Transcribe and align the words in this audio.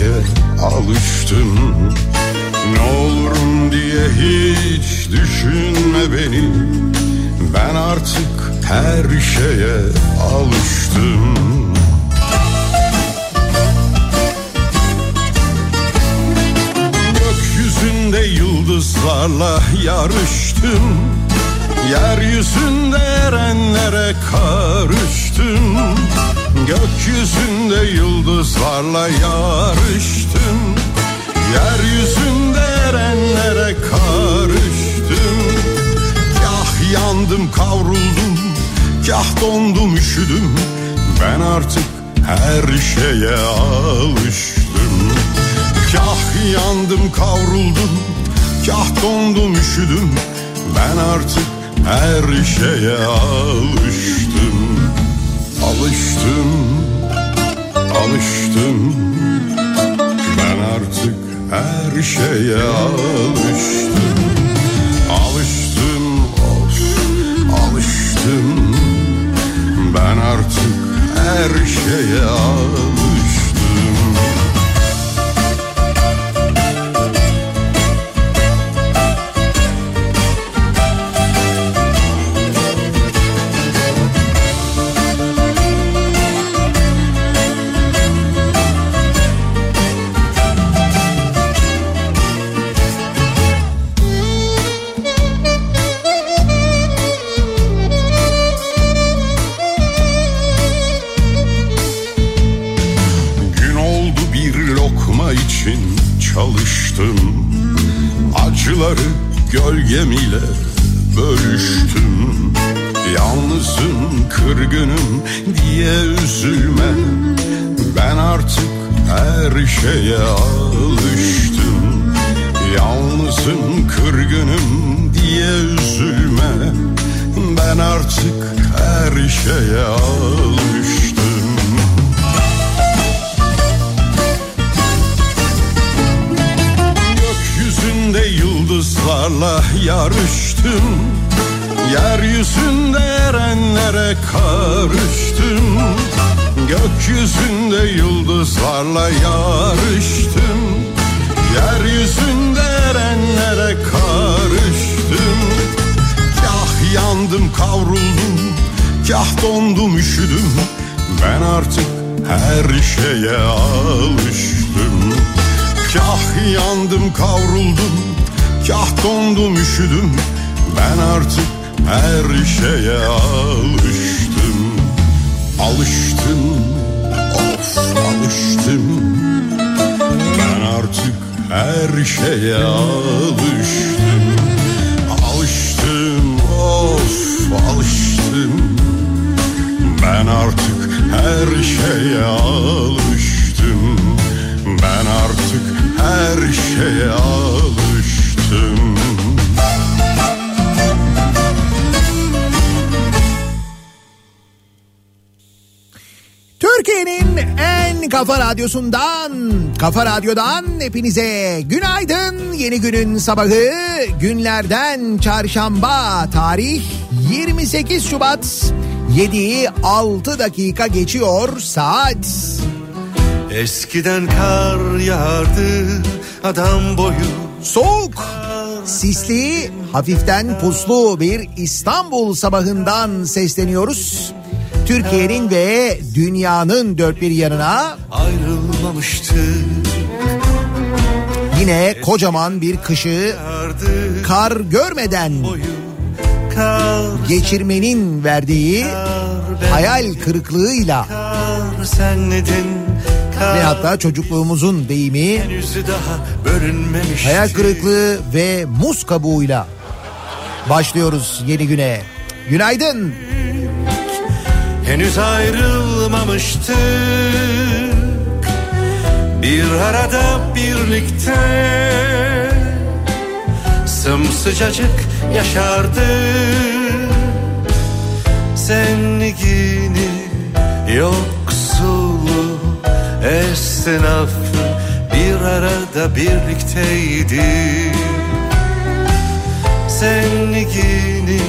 Şeye 0.00 0.12
alıştım 0.62 1.54
Ne 2.72 2.80
olurum 2.80 3.72
diye 3.72 4.08
hiç 4.08 5.08
düşünme 5.10 6.12
beni. 6.12 6.44
Ben 7.54 7.74
artık 7.74 8.64
her 8.64 9.20
şeye 9.20 9.80
alıştım. 10.32 11.34
Gökyüzünde 17.14 18.26
yıldızlarla 18.26 19.62
yarıştım. 19.84 20.96
Yeryüzünde 21.90 22.98
erenlere 22.98 24.14
karıştım. 24.32 25.76
Gökyüzünde 26.66 27.90
yıldızlarla 27.90 29.08
yarıştım 29.08 29.79
dondum 39.40 39.96
üşüdüm. 39.96 40.54
Ben 41.20 41.40
artık 41.40 41.84
her 42.26 42.78
şeye 42.78 43.36
alıştım. 43.36 45.12
Kah 45.92 46.52
yandım 46.54 47.12
kavruldum. 47.12 47.90
Kah 48.66 49.02
dondum 49.02 49.54
üşüdüm. 49.54 50.10
Ben 50.76 50.96
artık 50.96 51.46
her 51.84 52.44
şeye 52.44 52.96
alıştım. 52.96 54.60
Alıştım 55.64 56.80
Alıştım. 58.00 58.94
Ben 60.38 60.58
artık 60.74 61.14
her 61.50 62.02
şeye 62.02 62.62
alıştım. 62.62 63.90
Alıştım 65.10 65.59
her 71.40 71.66
şeye 71.66 72.22
alıştım 182.90 184.24
Alıştım 185.34 186.40
of 186.60 187.52
alıştım. 187.70 188.52
Ben 190.02 190.26
artık 190.26 190.90
her 191.10 191.62
şeye 191.62 192.24
alıştım. 192.24 193.96
Ben 194.66 195.06
artık 195.06 195.64
her 195.98 196.52
şeye 196.52 197.10
alıştım 197.10 197.79
kafa 208.08 208.38
radyosundan, 208.38 209.52
kafa 209.78 210.06
radyodan 210.06 210.64
hepinize 210.80 211.60
günaydın. 211.64 212.52
Yeni 212.52 212.80
günün 212.80 213.18
sabahı 213.18 213.70
günlerden 214.20 215.18
çarşamba 215.18 216.26
tarih 216.32 216.82
28 217.30 218.04
Şubat 218.04 218.72
7'yi 219.16 219.68
6 219.82 220.38
dakika 220.38 220.86
geçiyor 220.86 221.60
saat. 221.60 222.26
Eskiden 223.50 224.26
kar 224.26 224.98
yağardı 224.98 226.02
adam 226.44 226.98
boyu 226.98 227.50
Soğuk, 227.62 228.24
sisli, 228.84 229.70
hafiften 229.92 230.58
puslu 230.60 231.20
bir 231.20 231.48
İstanbul 231.56 232.34
sabahından 232.34 233.24
sesleniyoruz. 233.24 234.32
Türkiye'nin 234.90 235.50
ve 235.50 235.98
dünyanın 236.14 236.98
dört 236.98 237.20
bir 237.20 237.30
yanına 237.30 237.98
ayrılmamıştı 238.10 239.34
yine 241.60 241.94
kocaman 242.02 242.60
bir 242.60 242.76
kışı 242.76 243.36
kar 244.26 244.52
görmeden 244.52 245.32
geçirmenin 247.28 248.24
verdiği 248.24 248.86
hayal 249.70 250.14
kırıklığıyla 250.24 251.06
ve 253.40 253.62
hatta 253.62 253.98
çocukluğumuzun 253.98 254.88
deyimi 254.88 255.42
hayal 257.24 257.48
kırıklığı 257.48 258.18
ve 258.34 258.64
muz 258.64 259.04
kabuğuyla 259.04 259.66
başlıyoruz 260.70 261.44
yeni 261.46 261.66
güne. 261.66 262.02
Günaydın. 262.48 263.14
Henüz 264.90 265.18
ayrılmamıştık 265.18 266.74
Bir 269.42 269.64
arada 269.64 270.54
birlikte 270.54 271.34
Sımsıcacık 273.86 275.08
yaşardık 275.34 276.00
Zenligini 278.54 280.10
yoksulu 280.96 282.58
esnafı 283.24 284.58
Bir 285.14 285.44
arada 285.44 286.16
birlikteydik 286.16 287.96
Zenligini 289.88 291.40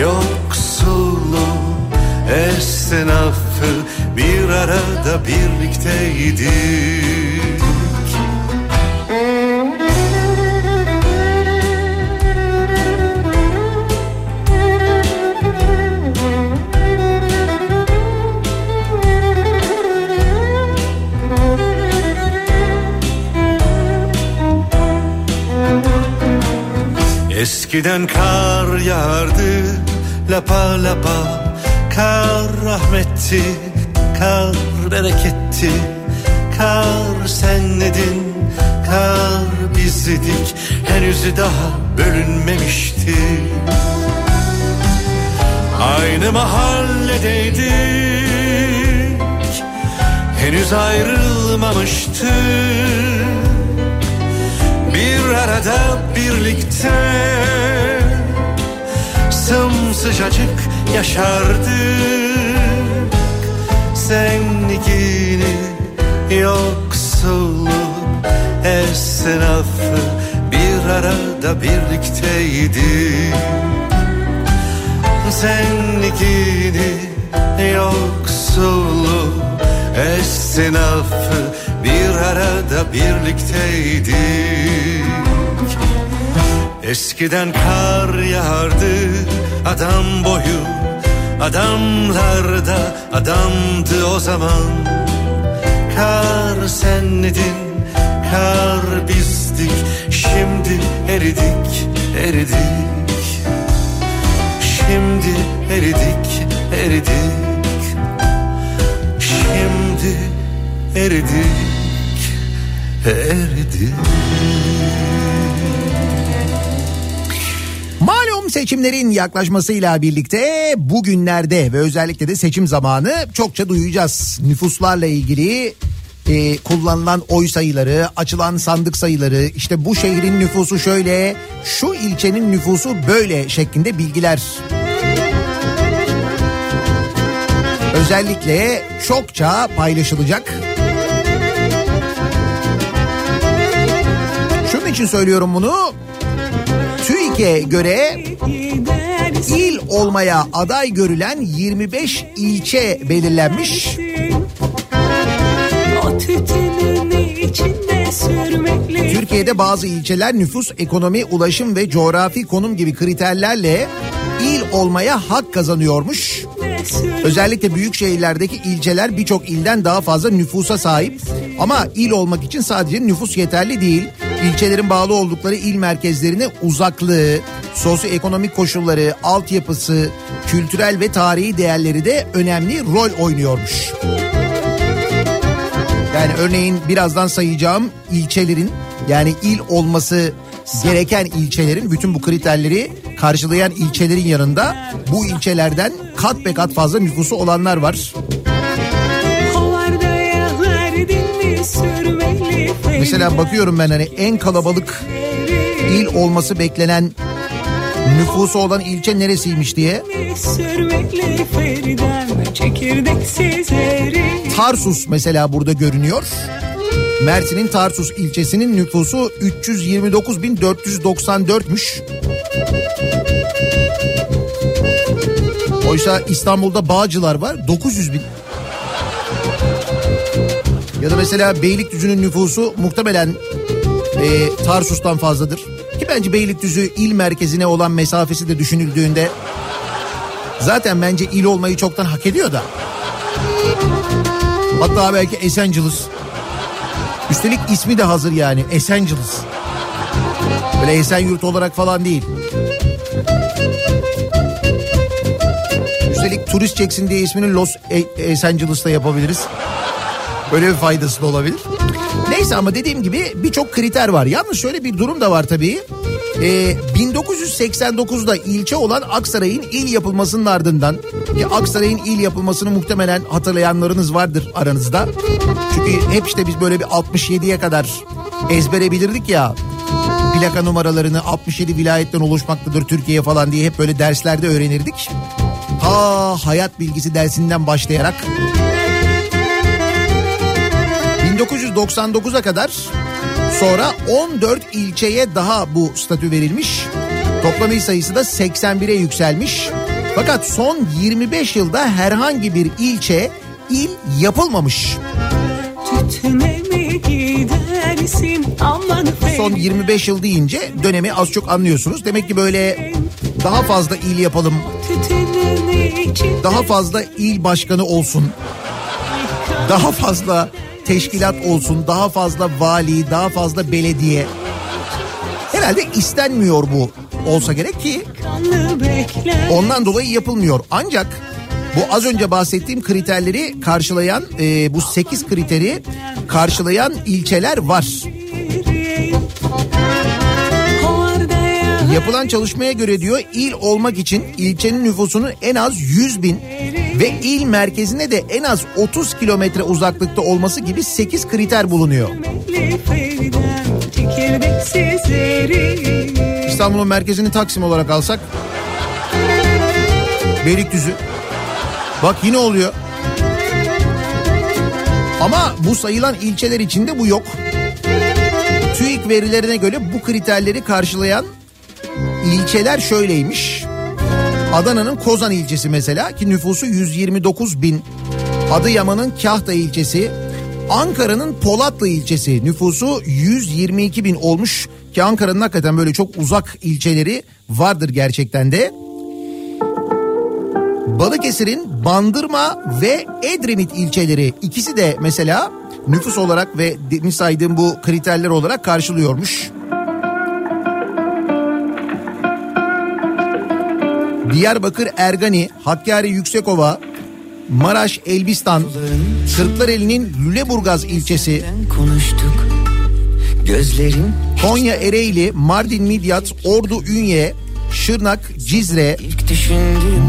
yoksulu 0.00 1.57
esnafı 2.28 3.72
bir 4.16 4.48
arada 4.48 5.20
birlikteydik. 5.26 6.48
Eskiden 27.30 28.06
kar 28.06 28.78
yağardı 28.78 29.78
lapa 30.30 30.84
lapa 30.84 31.48
Kar 31.98 32.50
rahmetti, 32.64 33.42
kar 34.18 34.56
bereketti 34.90 35.70
Kar 36.58 37.26
senledin, 37.26 38.22
kar 38.86 39.74
bizdik 39.76 40.54
Henüz 40.84 41.36
daha 41.36 41.70
bölünmemişti. 41.98 43.14
Aynı 45.98 46.32
mahalledeydik 46.32 47.62
Henüz 50.40 50.72
ayrılmamıştık 50.72 52.28
bir 54.94 55.34
arada 55.34 55.98
birlikte 56.16 56.92
Sımsıcacık 59.30 60.77
yaşardık. 60.94 62.08
Zenligini 64.08 65.54
yoksulluk 66.40 68.26
esnafı 68.64 69.98
Bir 70.52 70.90
arada 70.90 71.62
birlikteydik 71.62 73.34
Zenligini 75.30 76.90
yoksulluk 77.74 79.34
esnafı 79.96 81.54
bir 81.84 82.14
arada 82.16 82.92
birlikteydik 82.92 84.18
Eskiden 86.88 87.52
kar 87.52 88.18
yağardı 88.18 88.94
adam 89.66 90.24
boyu 90.24 90.60
Adamlar 91.42 92.66
da 92.66 92.96
adamdı 93.12 94.04
o 94.14 94.18
zaman. 94.20 94.62
Kar 95.96 96.68
senledin, 96.68 97.84
kar 98.30 99.08
bizdik 99.08 99.72
Şimdi 100.10 100.80
eridik, 101.08 101.88
eridik. 102.18 102.56
Şimdi 104.60 105.34
eridik, 105.72 106.46
eridik. 106.84 107.32
Şimdi 109.20 110.16
eridik, 110.96 111.36
eridik 113.06 113.94
seçimlerin 118.58 119.10
yaklaşmasıyla 119.10 120.02
birlikte 120.02 120.74
bugünlerde 120.76 121.72
ve 121.72 121.78
özellikle 121.78 122.28
de 122.28 122.36
seçim 122.36 122.66
zamanı 122.66 123.26
çokça 123.32 123.68
duyacağız. 123.68 124.40
Nüfuslarla 124.46 125.06
ilgili 125.06 125.74
e, 126.28 126.56
kullanılan 126.56 127.22
oy 127.28 127.48
sayıları, 127.48 128.08
açılan 128.16 128.56
sandık 128.56 128.96
sayıları, 128.96 129.42
işte 129.56 129.84
bu 129.84 129.94
şehrin 129.94 130.40
nüfusu 130.40 130.78
şöyle, 130.78 131.36
şu 131.64 131.94
ilçenin 131.94 132.52
nüfusu 132.52 132.96
böyle 133.08 133.48
şeklinde 133.48 133.98
bilgiler. 133.98 134.42
Özellikle 137.94 138.82
çokça 139.08 139.68
paylaşılacak. 139.76 140.54
Şunun 144.72 144.86
için 144.86 145.06
söylüyorum 145.06 145.54
bunu. 145.54 145.92
TÜİK'e 147.38 147.60
göre 147.60 148.24
il 149.56 149.78
olmaya 149.88 150.46
aday 150.52 150.90
görülen 150.90 151.40
25 151.40 152.24
ilçe 152.36 153.00
belirlenmiş. 153.08 153.96
Türkiye'de 159.12 159.58
bazı 159.58 159.86
ilçeler 159.86 160.34
nüfus, 160.34 160.72
ekonomi, 160.78 161.24
ulaşım 161.24 161.76
ve 161.76 161.90
coğrafi 161.90 162.46
konum 162.46 162.76
gibi 162.76 162.94
kriterlerle 162.94 163.86
il 164.42 164.60
olmaya 164.72 165.30
hak 165.30 165.54
kazanıyormuş. 165.54 166.44
Özellikle 167.24 167.74
büyük 167.74 167.94
şehirlerdeki 167.94 168.56
ilçeler 168.56 169.16
birçok 169.16 169.48
ilden 169.48 169.84
daha 169.84 170.00
fazla 170.00 170.30
nüfusa 170.30 170.78
sahip. 170.78 171.20
Ama 171.58 171.86
il 171.94 172.10
olmak 172.10 172.44
için 172.44 172.60
sadece 172.60 173.06
nüfus 173.06 173.36
yeterli 173.36 173.80
değil. 173.80 174.08
İlçelerin 174.44 174.90
bağlı 174.90 175.14
oldukları 175.14 175.54
il 175.54 175.74
merkezlerine 175.74 176.48
uzaklığı, 176.62 177.38
sosyoekonomik 177.74 178.56
koşulları, 178.56 179.14
altyapısı, 179.22 180.10
kültürel 180.46 181.00
ve 181.00 181.12
tarihi 181.12 181.56
değerleri 181.56 182.04
de 182.04 182.26
önemli 182.34 182.84
rol 182.84 183.10
oynuyormuş. 183.24 183.92
Yani 186.14 186.32
örneğin 186.38 186.78
birazdan 186.88 187.26
sayacağım 187.26 187.90
ilçelerin 188.12 188.70
yani 189.08 189.34
il 189.42 189.58
olması 189.68 190.32
gereken 190.84 191.24
ilçelerin 191.24 191.90
bütün 191.90 192.14
bu 192.14 192.20
kriterleri 192.20 192.92
karşılayan 193.20 193.72
ilçelerin 193.72 194.26
yanında 194.26 194.76
bu 195.12 195.26
ilçelerden 195.26 195.92
kat 196.16 196.44
be 196.44 196.54
kat 196.54 196.72
fazla 196.72 196.98
nüfusu 196.98 197.36
olanlar 197.36 197.76
var. 197.76 198.12
Mesela 202.98 203.38
bakıyorum 203.38 203.78
ben 203.78 203.90
hani 203.90 204.02
en 204.02 204.38
kalabalık 204.38 205.02
il 205.92 206.06
olması 206.06 206.58
beklenen 206.58 207.12
nüfusu 208.18 208.58
olan 208.58 208.80
ilçe 208.80 209.18
neresiymiş 209.18 209.76
diye. 209.76 210.02
Tarsus 214.56 215.08
mesela 215.08 215.52
burada 215.52 215.72
görünüyor. 215.72 216.22
Mersin'in 217.24 217.66
Tarsus 217.66 218.10
ilçesinin 218.10 218.76
nüfusu 218.76 219.32
329.494'müş. 219.40 222.02
Oysa 225.88 226.20
İstanbul'da 226.20 226.88
Bağcılar 226.88 227.34
var 227.34 227.68
900 227.68 228.12
bin. 228.12 228.22
Ya 231.02 231.10
da 231.10 231.16
mesela 231.16 231.62
Beylikdüzü'nün 231.62 232.22
nüfusu 232.22 232.74
muhtemelen 232.76 233.34
e, 234.22 234.56
Tarsus'tan 234.64 235.18
fazladır. 235.18 235.58
Ki 235.98 236.06
bence 236.08 236.32
Beylikdüzü 236.32 236.92
il 236.96 237.12
merkezine 237.12 237.66
olan 237.66 237.90
mesafesi 237.90 238.48
de 238.48 238.58
düşünüldüğünde 238.58 239.28
zaten 240.60 241.02
bence 241.02 241.24
il 241.24 241.44
olmayı 241.44 241.76
çoktan 241.76 242.04
hak 242.04 242.26
ediyor 242.26 242.52
da. 242.52 242.62
Hatta 244.80 245.14
belki 245.14 245.36
Esenciles. 245.36 246.00
Üstelik 247.30 247.60
ismi 247.70 247.98
de 247.98 248.02
hazır 248.02 248.32
yani 248.32 248.64
Esenciles. 248.70 249.36
Böyle 250.80 250.92
Esenyurt 250.92 251.44
olarak 251.44 251.76
falan 251.76 252.04
değil. 252.04 252.24
Üstelik 256.18 256.46
turist 256.46 256.76
çeksin 256.76 257.08
diye 257.08 257.20
ismini 257.20 257.52
Los 257.52 257.76
E- 257.90 258.46
Angeles'ta 258.46 258.90
yapabiliriz. 258.90 259.46
Böyle 260.52 260.68
bir 260.68 260.74
faydası 260.74 261.22
da 261.22 261.26
olabilir. 261.26 261.60
Neyse 262.30 262.56
ama 262.56 262.74
dediğim 262.74 263.02
gibi 263.02 263.32
birçok 263.34 263.72
kriter 263.72 264.08
var. 264.08 264.26
Yalnız 264.26 264.58
şöyle 264.58 264.84
bir 264.84 264.98
durum 264.98 265.20
da 265.20 265.30
var 265.30 265.42
tabii. 265.42 265.78
Ee, 266.42 266.76
1989'da 266.94 268.36
ilçe 268.36 268.76
olan 268.76 269.02
Aksaray'ın 269.10 269.62
il 269.72 269.92
yapılmasının 269.92 270.46
ardından 270.46 270.96
ki 271.36 271.46
Aksaray'ın 271.46 271.98
il 271.98 272.20
yapılmasını 272.20 272.70
muhtemelen 272.70 273.22
hatırlayanlarınız 273.28 274.14
vardır 274.14 274.50
aranızda. 274.54 275.08
Çünkü 275.74 276.10
hep 276.10 276.26
işte 276.28 276.46
biz 276.46 276.60
böyle 276.60 276.80
bir 276.80 276.84
67'ye 276.84 277.60
kadar 277.60 277.86
ezbere 278.50 278.90
bilirdik 278.90 279.28
ya 279.28 279.54
plaka 280.38 280.62
numaralarını 280.62 281.24
67 281.24 281.76
vilayetten 281.76 282.20
oluşmaktadır 282.20 282.84
Türkiye 282.84 283.22
falan 283.22 283.52
diye 283.52 283.66
hep 283.66 283.78
böyle 283.78 283.98
derslerde 283.98 284.48
öğrenirdik. 284.48 285.10
Ha 285.80 286.36
hayat 286.44 286.80
bilgisi 286.80 287.14
dersinden 287.14 287.66
başlayarak 287.66 288.14
1999'a 291.38 292.42
kadar 292.42 292.70
sonra 293.60 293.92
14 294.10 294.74
ilçeye 294.74 295.34
daha 295.34 295.74
bu 295.74 295.92
statü 295.94 296.30
verilmiş. 296.30 296.80
Toplam 297.42 297.72
il 297.72 297.80
sayısı 297.80 298.14
da 298.14 298.20
81'e 298.20 298.94
yükselmiş. 298.94 299.68
Fakat 300.14 300.46
son 300.46 300.78
25 301.00 301.56
yılda 301.56 301.88
herhangi 301.88 302.54
bir 302.54 302.70
ilçe 302.78 303.30
il 303.70 303.90
yapılmamış. 304.20 304.96
Son 309.36 309.54
25 309.54 310.08
yıl 310.08 310.22
deyince 310.22 310.72
dönemi 310.82 311.12
az 311.12 311.30
çok 311.30 311.52
anlıyorsunuz. 311.52 312.04
Demek 312.04 312.28
ki 312.28 312.36
böyle 312.36 312.92
daha 313.44 313.62
fazla 313.62 313.96
il 313.96 314.18
yapalım, 314.18 314.54
daha 316.44 316.62
fazla 316.62 317.02
il 317.02 317.44
başkanı 317.44 317.84
olsun, 317.84 318.30
daha 319.68 319.92
fazla 319.92 320.48
teşkilat 320.84 321.34
olsun, 321.46 321.84
daha 321.86 322.08
fazla 322.08 322.50
vali, 322.58 323.10
daha 323.10 323.28
fazla 323.28 323.72
belediye. 323.72 324.26
Herhalde 325.52 325.84
istenmiyor 325.94 326.64
bu 326.74 326.90
olsa 327.30 327.52
gerek 327.52 327.80
ki 327.80 328.02
ondan 329.50 329.86
dolayı 329.86 330.10
yapılmıyor. 330.10 330.60
Ancak 330.70 331.06
bu 331.76 331.94
az 331.94 332.06
önce 332.06 332.30
bahsettiğim 332.30 332.82
kriterleri 332.82 333.60
karşılayan, 333.60 334.24
e, 334.40 334.74
bu 334.74 334.80
8 334.80 335.26
kriteri 335.26 335.82
karşılayan 336.28 336.94
ilçeler 337.06 337.58
var. 337.58 337.86
Yapılan 341.94 342.28
çalışmaya 342.28 342.72
göre 342.72 343.00
diyor 343.00 343.20
il 343.32 343.52
olmak 343.52 343.98
için 343.98 344.24
ilçenin 344.38 344.84
nüfusunun 344.84 345.30
en 345.42 345.54
az 345.54 345.80
100 345.80 346.22
bin 346.22 346.40
ve 347.00 347.08
il 347.22 347.44
merkezine 347.44 348.10
de 348.10 348.24
en 348.30 348.42
az 348.42 348.64
30 348.76 349.18
kilometre 349.18 349.62
uzaklıkta 349.62 350.22
olması 350.22 350.60
gibi 350.60 350.82
8 350.82 351.28
kriter 351.28 351.70
bulunuyor. 351.70 352.08
İstanbul'un 356.48 356.88
merkezini 356.88 357.30
Taksim 357.30 357.62
olarak 357.62 357.90
alsak 357.90 358.20
Beylikdüzü. 360.46 360.92
Bak 362.02 362.16
yine 362.22 362.36
oluyor. 362.36 362.72
Ama 365.20 365.54
bu 365.58 365.74
sayılan 365.74 366.14
ilçeler 366.22 366.60
içinde 366.60 366.98
bu 366.98 367.06
yok. 367.06 367.22
TÜİK 368.78 369.08
verilerine 369.08 369.56
göre 369.56 369.92
bu 369.92 370.02
kriterleri 370.02 370.64
karşılayan 370.64 371.37
ilçeler 372.26 372.78
şöyleymiş. 372.78 373.64
Adana'nın 374.54 374.96
Kozan 374.96 375.32
ilçesi 375.32 375.68
mesela 375.68 376.12
ki 376.12 376.28
nüfusu 376.28 376.66
129 376.66 377.62
bin. 377.62 377.82
Adıyaman'ın 378.52 379.12
Kahta 379.22 379.52
ilçesi. 379.52 380.10
Ankara'nın 380.70 381.34
Polatlı 381.34 381.88
ilçesi 381.88 382.44
nüfusu 382.44 383.00
122 383.06 384.04
bin 384.04 384.14
olmuş. 384.14 384.68
Ki 384.94 385.02
Ankara'nın 385.02 385.40
hakikaten 385.40 385.78
böyle 385.78 385.92
çok 385.92 386.16
uzak 386.16 386.58
ilçeleri 386.62 387.22
vardır 387.50 387.88
gerçekten 387.88 388.52
de. 388.52 388.72
Balıkesir'in 390.86 391.84
Bandırma 391.84 392.62
ve 392.82 393.06
Edremit 393.22 393.70
ilçeleri 393.76 394.34
ikisi 394.42 394.76
de 394.76 394.96
mesela 395.00 395.50
nüfus 395.88 396.18
olarak 396.18 396.58
ve 396.58 396.76
demin 396.90 397.10
saydığım 397.10 397.56
bu 397.56 397.76
kriterler 397.82 398.28
olarak 398.28 398.64
karşılıyormuş. 398.64 399.50
Diyarbakır 404.32 404.88
Ergani, 404.96 405.48
Hakkari 405.64 406.08
Yüksekova, 406.08 406.80
Maraş 407.48 408.00
Elbistan, 408.06 408.62
Kırklareli'nin 409.36 410.16
Lüleburgaz 410.24 410.84
ilçesi, 410.84 411.44
konuştuk. 411.76 412.46
Gözlerin 413.46 414.12
Konya 414.42 414.74
Ereğli, 414.74 415.32
Mardin 415.34 415.82
Midyat, 415.82 416.32
Ordu 416.44 416.84
Ünye, 416.84 417.34
Şırnak, 417.72 418.30
Cizre, 418.38 418.96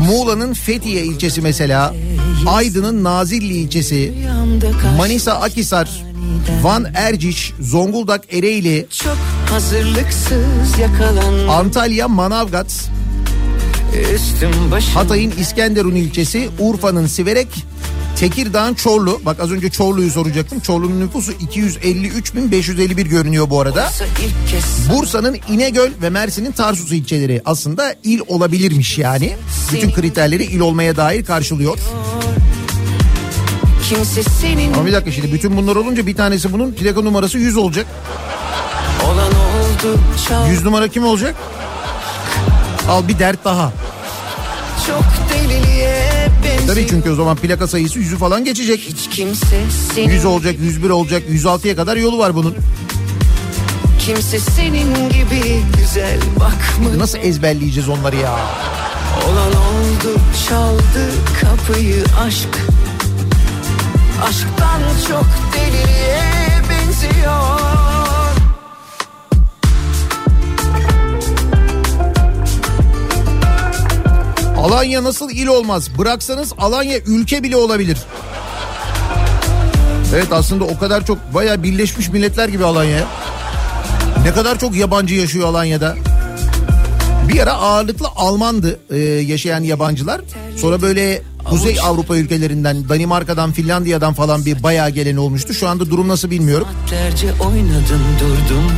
Muğla'nın 0.07 0.53
Fethiye 0.53 1.03
ilçesi 1.03 1.41
mesela, 1.41 1.93
Aydın'ın 2.47 3.03
Nazilli 3.03 3.53
ilçesi, 3.53 4.13
Manisa 4.97 5.33
Akisar, 5.33 5.89
Van 6.61 6.85
Erciş, 6.95 7.53
Zonguldak 7.59 8.33
Ereğli, 8.33 8.87
Çok 9.03 9.17
hazırlıksız 9.49 10.79
yakalan 10.81 11.47
Antalya 11.47 12.07
Manavgat, 12.07 12.89
Hatay'ın 14.93 15.31
İskenderun 15.39 15.95
ilçesi, 15.95 16.49
Urfa'nın 16.59 17.07
Siverek, 17.07 17.47
Tekirdağ'ın 18.19 18.73
Çorlu. 18.73 19.21
Bak 19.25 19.39
az 19.39 19.51
önce 19.51 19.69
Çorlu'yu 19.69 20.11
soracaktım. 20.11 20.59
Çorlu'nun 20.59 20.99
nüfusu 20.99 21.31
253.551 21.31 23.03
görünüyor 23.03 23.49
bu 23.49 23.61
arada. 23.61 23.91
Bursa'nın 24.93 25.37
İnegöl 25.49 25.91
ve 26.01 26.09
Mersin'in 26.09 26.51
Tarsus 26.51 26.91
ilçeleri 26.91 27.41
aslında 27.45 27.95
il 28.03 28.19
olabilirmiş 28.27 28.97
yani. 28.97 29.35
Bütün 29.71 29.91
kriterleri 29.91 30.43
il 30.43 30.59
olmaya 30.59 30.95
dair 30.97 31.25
karşılıyor. 31.25 31.77
kimse 33.89 34.23
senin 34.23 34.73
Ama 34.73 34.85
bir 34.85 34.93
dakika 34.93 35.11
şimdi 35.11 35.33
bütün 35.33 35.57
bunlar 35.57 35.75
olunca 35.75 36.07
bir 36.07 36.15
tanesi 36.15 36.53
bunun 36.53 36.71
plaka 36.71 37.01
numarası 37.01 37.37
100 37.37 37.57
olacak. 37.57 37.85
olan 39.05 39.27
oldu 39.27 39.99
Çok 40.29 40.49
100 40.49 40.63
numara 40.63 40.87
kim 40.87 41.05
olacak? 41.05 41.35
Al 42.89 43.07
bir 43.07 43.19
dert 43.19 43.45
daha. 43.45 43.71
çok 44.87 45.03
deliliğe 45.33 46.27
benziyor 46.43 46.67
Tabii 46.75 46.87
çünkü 46.89 47.11
o 47.11 47.15
zaman 47.15 47.37
plaka 47.37 47.67
sayısı 47.67 47.99
100'ü 47.99 48.17
falan 48.17 48.45
geçecek. 48.45 48.79
Hiç 48.79 49.09
kimse 49.15 49.57
senin 49.95 50.09
100 50.09 50.25
olacak, 50.25 50.55
101 50.59 50.89
olacak, 50.89 51.23
106'ya 51.29 51.75
kadar 51.75 51.97
yolu 51.97 52.17
var 52.19 52.35
bunun. 52.35 52.55
Kimse 53.99 54.39
senin 54.39 55.09
gibi 55.09 55.61
güzel 55.77 56.19
bakmadı 56.39 56.99
Nasıl 56.99 57.17
ezberleyeceğiz 57.17 57.89
onları 57.89 58.15
ya? 58.15 58.35
Olan 59.29 59.47
oldu 59.47 60.19
çaldı 60.49 61.11
kapıyı 61.41 62.03
aşk 62.27 62.49
Aşktan 64.29 64.81
çok 65.07 65.25
deliliğe 65.53 66.21
benziyor 66.69 67.59
Alanya 74.59 75.03
nasıl 75.03 75.29
il 75.29 75.47
olmaz? 75.47 75.97
Bıraksanız 75.97 76.53
Alanya 76.57 76.99
ülke 76.99 77.43
bile 77.43 77.55
olabilir. 77.55 77.97
Evet 80.13 80.27
aslında 80.31 80.63
o 80.63 80.79
kadar 80.79 81.05
çok 81.05 81.33
baya 81.33 81.63
Birleşmiş 81.63 82.09
Milletler 82.09 82.49
gibi 82.49 82.65
Alanya. 82.65 83.07
Ne 84.23 84.31
kadar 84.33 84.59
çok 84.59 84.75
yabancı 84.75 85.15
yaşıyor 85.15 85.47
Alanya'da. 85.47 85.95
Bir 87.27 87.39
ara 87.39 87.53
ağırlıklı 87.53 88.07
Almandı 88.15 88.79
e, 88.89 88.97
yaşayan 88.99 89.63
yabancılar. 89.63 90.21
Sonra 90.57 90.81
böyle 90.81 91.21
Kuzey 91.45 91.77
Avrupa 91.83 92.17
ülkelerinden, 92.17 92.89
Danimarka'dan, 92.89 93.51
Finlandiya'dan 93.51 94.13
falan 94.13 94.45
bir 94.45 94.63
bayağı 94.63 94.89
gelen 94.89 95.17
olmuştu. 95.17 95.53
Şu 95.53 95.67
anda 95.67 95.89
durum 95.89 96.07
nasıl 96.07 96.29
bilmiyorum. 96.31 96.67
Oynadım 97.41 98.01
durdum 98.19 98.71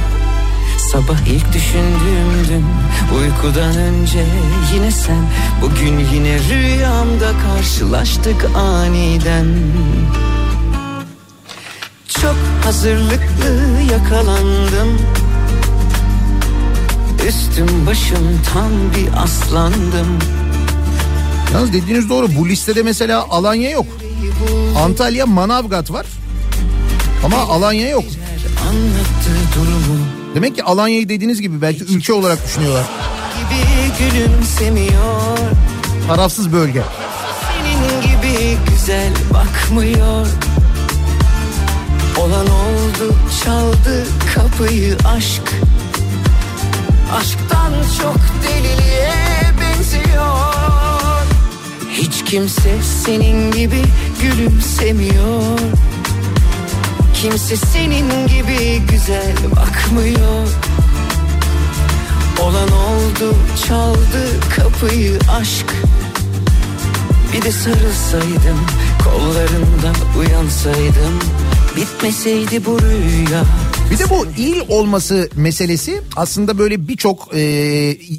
Sabah 0.92 1.28
ilk 1.28 1.54
düşündüğümdün 1.54 2.66
Uykudan 3.18 3.78
önce 3.78 4.26
yine 4.74 4.92
sen 4.92 5.26
Bugün 5.62 6.00
yine 6.14 6.40
rüyamda 6.40 7.32
karşılaştık 7.48 8.46
aniden 8.56 9.46
Çok 12.08 12.36
hazırlıklı 12.64 13.82
yakalandım 13.92 15.00
Üstüm 17.28 17.88
başım 17.88 18.42
tam 18.54 18.72
bir 18.96 19.24
aslandım 19.24 20.20
Yalnız 21.54 21.74
dediğiniz 21.74 22.10
doğru 22.10 22.28
bu 22.40 22.50
listede 22.50 22.84
mesela 22.84 23.26
Alanya 23.30 23.70
yok. 23.70 23.86
Antalya, 24.78 25.26
Manavgat 25.26 25.92
var. 25.92 26.06
Ama 27.26 27.38
Alanya 27.38 27.90
yok. 27.90 28.04
Anlattı 28.70 29.32
durumu 29.56 30.21
Demek 30.36 30.56
ki 30.56 30.64
Alanya'yı 30.64 31.10
dediğiniz 31.10 31.42
gibi 31.42 31.62
belki 31.62 31.84
ülke 31.84 32.14
olarak 32.14 32.46
düşünüyorlar. 32.46 32.84
gibi 33.38 33.92
gülümsemiyor. 34.00 35.38
Tarafsız 36.08 36.54
bölge. 36.54 36.84
Senin 37.48 38.02
gibi 38.02 38.58
güzel 38.70 39.14
bakmıyor. 39.34 40.28
Olan 42.20 42.46
oldu 42.48 43.16
çaldı 43.44 44.06
kapıyı 44.36 44.98
aşk. 45.06 45.52
Aşktan 47.14 47.72
çok 48.02 48.18
deliliğe 48.44 49.14
benziyor. 49.62 50.54
Hiç 51.92 52.24
kimse 52.26 52.78
senin 53.06 53.52
gibi 53.52 53.82
gülümsemiyor 54.22 55.60
Kimse 57.22 57.56
senin 57.56 58.28
gibi 58.28 58.82
güzel 58.92 59.36
bakmıyor. 59.56 60.48
Olan 62.42 62.70
oldu 62.72 63.36
çaldı 63.68 64.40
kapıyı 64.56 65.20
aşk. 65.40 65.66
Bir 67.34 67.42
de 67.42 67.52
sarılsaydım 67.52 68.60
kollarında 69.04 69.94
uyansaydım. 70.20 71.20
Bitmeseydi 71.78 72.66
bu 72.66 72.80
rüya 72.82 73.44
Bir 73.92 74.00
de 74.00 74.10
bu 74.10 74.26
il 74.38 74.62
olması 74.70 75.30
meselesi 75.36 76.02
aslında 76.16 76.58
böyle 76.58 76.88
birçok 76.88 77.30
e, 77.34 77.42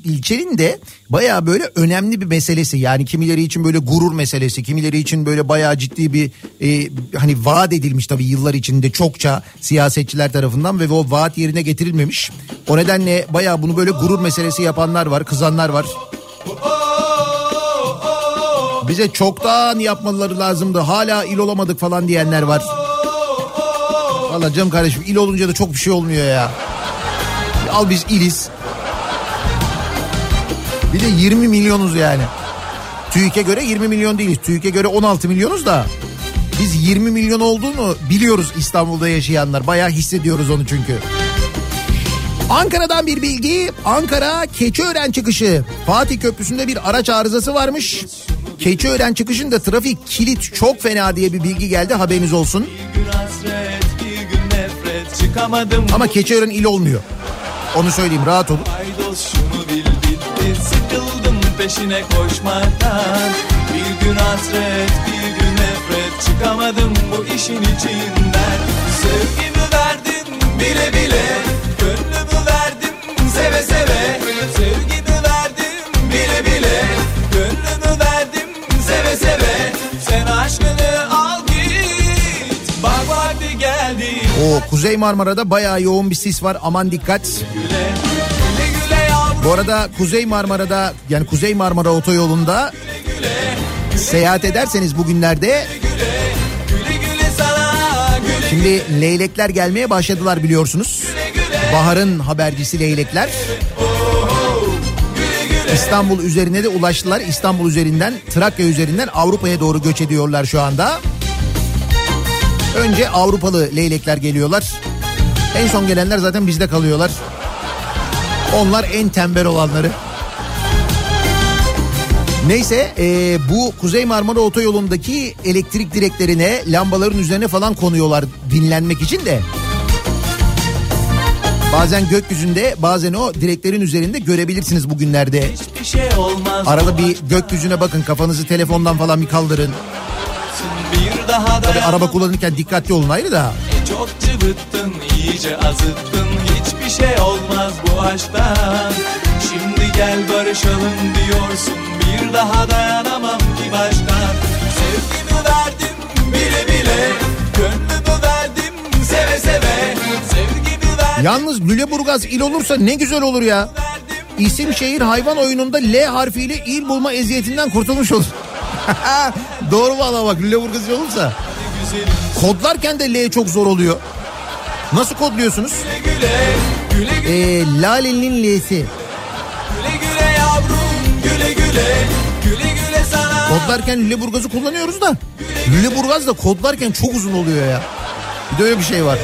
ilçenin 0.04 0.58
de 0.58 0.80
baya 1.10 1.46
böyle 1.46 1.70
önemli 1.74 2.20
bir 2.20 2.26
meselesi. 2.26 2.78
Yani 2.78 3.04
kimileri 3.04 3.42
için 3.42 3.64
böyle 3.64 3.78
gurur 3.78 4.12
meselesi, 4.12 4.62
kimileri 4.62 4.98
için 4.98 5.26
böyle 5.26 5.48
bayağı 5.48 5.78
ciddi 5.78 6.12
bir 6.12 6.30
e, 6.60 6.90
hani 7.18 7.44
vaat 7.44 7.72
edilmiş 7.72 8.06
tabii 8.06 8.24
yıllar 8.24 8.54
içinde 8.54 8.90
çokça 8.90 9.42
siyasetçiler 9.60 10.32
tarafından 10.32 10.80
ve 10.80 10.92
o 10.92 11.10
vaat 11.10 11.38
yerine 11.38 11.62
getirilmemiş. 11.62 12.30
O 12.68 12.76
nedenle 12.76 13.26
bayağı 13.30 13.62
bunu 13.62 13.76
böyle 13.76 13.90
gurur 13.90 14.20
meselesi 14.20 14.62
yapanlar 14.62 15.06
var, 15.06 15.24
kızanlar 15.24 15.68
var. 15.68 15.86
Bize 18.88 19.08
çoktan 19.08 19.78
yapmaları 19.78 20.38
lazımdı. 20.38 20.78
Hala 20.78 21.24
il 21.24 21.38
olamadık 21.38 21.80
falan 21.80 22.08
diyenler 22.08 22.42
var. 22.42 22.81
Valla 24.32 24.52
canım 24.52 24.70
kardeşim 24.70 25.02
il 25.06 25.16
olunca 25.16 25.48
da 25.48 25.52
çok 25.52 25.72
bir 25.72 25.78
şey 25.78 25.92
olmuyor 25.92 26.26
ya. 26.26 26.50
Al 27.72 27.90
biz 27.90 28.06
iliz. 28.10 28.48
Bir 30.92 31.00
de 31.00 31.06
20 31.06 31.48
milyonuz 31.48 31.96
yani. 31.96 32.22
TÜİK'e 33.10 33.42
göre 33.42 33.64
20 33.64 33.88
milyon 33.88 34.18
değiliz. 34.18 34.38
TÜİK'e 34.44 34.70
göre 34.70 34.86
16 34.86 35.28
milyonuz 35.28 35.66
da. 35.66 35.86
Biz 36.60 36.88
20 36.88 37.10
milyon 37.10 37.40
olduğunu 37.40 37.96
biliyoruz 38.10 38.52
İstanbul'da 38.56 39.08
yaşayanlar. 39.08 39.66
Bayağı 39.66 39.88
hissediyoruz 39.88 40.50
onu 40.50 40.66
çünkü. 40.66 40.98
Ankara'dan 42.50 43.06
bir 43.06 43.22
bilgi. 43.22 43.70
Ankara 43.84 44.46
Keçiören 44.46 45.12
çıkışı. 45.12 45.64
Fatih 45.86 46.20
Köprüsü'nde 46.20 46.68
bir 46.68 46.90
araç 46.90 47.10
arızası 47.10 47.54
varmış. 47.54 48.04
Keçiören 48.58 49.14
çıkışında 49.14 49.58
trafik 49.58 50.06
kilit 50.06 50.54
çok 50.54 50.82
fena 50.82 51.16
diye 51.16 51.32
bir 51.32 51.44
bilgi 51.44 51.68
geldi 51.68 51.94
haberiniz 51.94 52.32
olsun. 52.32 52.66
Çıkamadım. 55.32 55.86
Ama 55.94 56.06
Keçiören 56.06 56.50
il 56.50 56.64
olmuyor. 56.64 57.00
Onu 57.76 57.90
söyleyeyim 57.90 58.26
rahat 58.26 58.50
olun. 58.50 58.60
Aydos 58.78 59.32
şunu 59.32 59.68
bil 59.68 59.84
bitti. 59.84 60.60
Sıkıldım 60.62 61.40
peşine 61.58 62.02
koşmaktan. 62.02 63.30
Bir 63.74 64.06
gün 64.06 64.16
hasret 64.16 64.92
bir 65.06 65.28
gün 65.40 65.52
nefret. 65.52 66.26
Çıkamadım 66.26 66.92
bu 67.12 67.24
işin 67.34 67.62
içinden. 67.62 68.58
Sevgimi 69.02 69.64
verdim 69.72 70.34
bile 70.60 70.92
bile. 70.92 71.22
Gönlümü 71.78 72.46
verdim 72.46 72.94
seve 73.34 73.62
seve. 73.62 74.20
Sevgimi 74.56 75.11
Kuzey 84.70 84.96
Marmara'da 84.96 85.50
bayağı 85.50 85.82
yoğun 85.82 86.10
bir 86.10 86.14
sis 86.14 86.42
var 86.42 86.56
aman 86.62 86.90
dikkat. 86.90 87.22
Bu 89.44 89.52
arada 89.52 89.88
Kuzey 89.98 90.26
Marmara'da 90.26 90.92
yani 91.08 91.26
Kuzey 91.26 91.54
Marmara 91.54 91.90
otoyolunda 91.90 92.72
seyahat 93.96 94.44
ederseniz 94.44 94.98
bugünlerde 94.98 95.66
şimdi 98.50 99.00
leylekler 99.00 99.48
gelmeye 99.48 99.90
başladılar 99.90 100.42
biliyorsunuz. 100.42 101.04
Baharın 101.72 102.18
habercisi 102.18 102.80
leylekler. 102.80 103.28
İstanbul 105.74 106.20
üzerine 106.20 106.64
de 106.64 106.68
ulaştılar. 106.68 107.20
İstanbul 107.20 107.68
üzerinden 107.68 108.14
Trakya 108.30 108.66
üzerinden 108.66 109.08
Avrupa'ya 109.14 109.60
doğru 109.60 109.82
göç 109.82 110.00
ediyorlar 110.00 110.44
şu 110.44 110.60
anda. 110.60 111.00
Önce 112.76 113.08
Avrupalı 113.08 113.68
leylekler 113.76 114.16
geliyorlar. 114.16 114.72
En 115.56 115.66
son 115.68 115.86
gelenler 115.86 116.18
zaten 116.18 116.46
bizde 116.46 116.68
kalıyorlar. 116.68 117.10
Onlar 118.56 118.86
en 118.94 119.08
tembel 119.08 119.46
olanları. 119.46 119.90
Neyse 122.46 122.92
e, 122.98 123.38
bu 123.50 123.72
Kuzey 123.80 124.04
Marmara 124.04 124.40
Otoyolu'ndaki 124.40 125.34
elektrik 125.44 125.94
direklerine 125.94 126.62
lambaların 126.66 127.18
üzerine 127.18 127.48
falan 127.48 127.74
konuyorlar 127.74 128.24
dinlenmek 128.50 129.02
için 129.02 129.26
de. 129.26 129.40
Bazen 131.72 132.08
gökyüzünde 132.08 132.74
bazen 132.78 133.12
o 133.12 133.34
direklerin 133.34 133.80
üzerinde 133.80 134.18
görebilirsiniz 134.18 134.90
bugünlerde. 134.90 135.50
şey 135.82 136.08
Arada 136.66 136.98
bir 136.98 137.16
gökyüzüne 137.30 137.80
bakın 137.80 138.02
kafanızı 138.02 138.46
telefondan 138.46 138.96
falan 138.96 139.20
bir 139.20 139.26
kaldırın. 139.26 139.70
Bir 140.92 141.28
daha 141.28 141.60
Tabii 141.60 141.80
araba 141.80 142.10
kullanırken 142.10 142.56
dikkatli 142.56 142.94
olun 142.94 143.08
ayrı 143.08 143.32
da. 143.32 143.52
çok 143.88 144.08
cıvıttın 144.20 144.92
iyice 145.16 145.56
azıttın. 145.56 146.26
Hiçbir 146.44 147.04
şey 147.04 147.20
olmaz 147.22 147.72
bu 147.86 148.00
aşktan. 148.00 148.92
Şimdi 149.50 149.92
gel 149.96 150.18
barışalım 150.32 150.92
diyorsun. 151.14 151.74
Bir 152.00 152.32
daha 152.32 152.70
dayanamam 152.70 153.38
ki 153.38 153.72
baştan. 153.72 154.34
Sevgimi 154.78 155.38
verdim 155.44 155.96
bile 156.32 156.66
bile. 156.68 157.10
Gönlümü 157.56 158.22
verdim 158.22 158.74
seve 159.04 159.38
seve. 159.38 159.94
Sevgimi 160.30 160.98
verdim. 160.98 161.24
Yalnız 161.24 161.60
Lüleburgaz 161.60 162.24
il 162.24 162.40
olursa 162.40 162.76
ne 162.76 162.94
güzel 162.94 163.22
olur 163.22 163.42
ya. 163.42 163.68
İsim 164.38 164.74
şehir 164.74 165.00
hayvan 165.00 165.36
oyununda 165.38 165.78
L 165.78 166.04
harfiyle 166.04 166.64
il 166.66 166.88
bulma 166.88 167.12
eziyetinden 167.12 167.70
kurtulmuş 167.70 168.12
olur. 168.12 168.24
Doğru 169.70 169.98
valla 169.98 170.24
bak 170.24 170.40
Lüleburgaz 170.40 170.90
olursa. 170.90 171.32
Kodlarken 172.40 172.98
de 173.00 173.14
L 173.14 173.30
çok 173.30 173.48
zor 173.48 173.66
oluyor. 173.66 173.96
Nasıl 174.92 175.14
kodluyorsunuz? 175.14 175.72
güle 176.04 176.20
güle 176.94 177.10
güle 177.20 177.58
Ee, 177.60 177.80
Lale'nin 177.80 178.42
L'si. 178.42 178.68
güle 178.68 178.86
güle 180.00 180.32
yavrum 180.38 181.22
güle 181.22 181.52
güle 181.52 181.94
güle 182.44 182.70
güle 182.74 183.04
sana 183.10 183.48
Kodlarken 183.48 184.00
Lüleburgaz'ı 184.00 184.48
kullanıyoruz 184.48 185.00
da. 185.00 185.16
Lüleburgaz 185.70 186.26
da 186.26 186.32
kodlarken 186.32 186.92
çok 186.92 187.14
uzun 187.14 187.32
oluyor 187.32 187.66
ya. 187.66 187.82
Bir 188.52 188.58
de 188.58 188.62
öyle 188.64 188.78
bir 188.78 188.84
şey 188.84 189.04
var. 189.04 189.18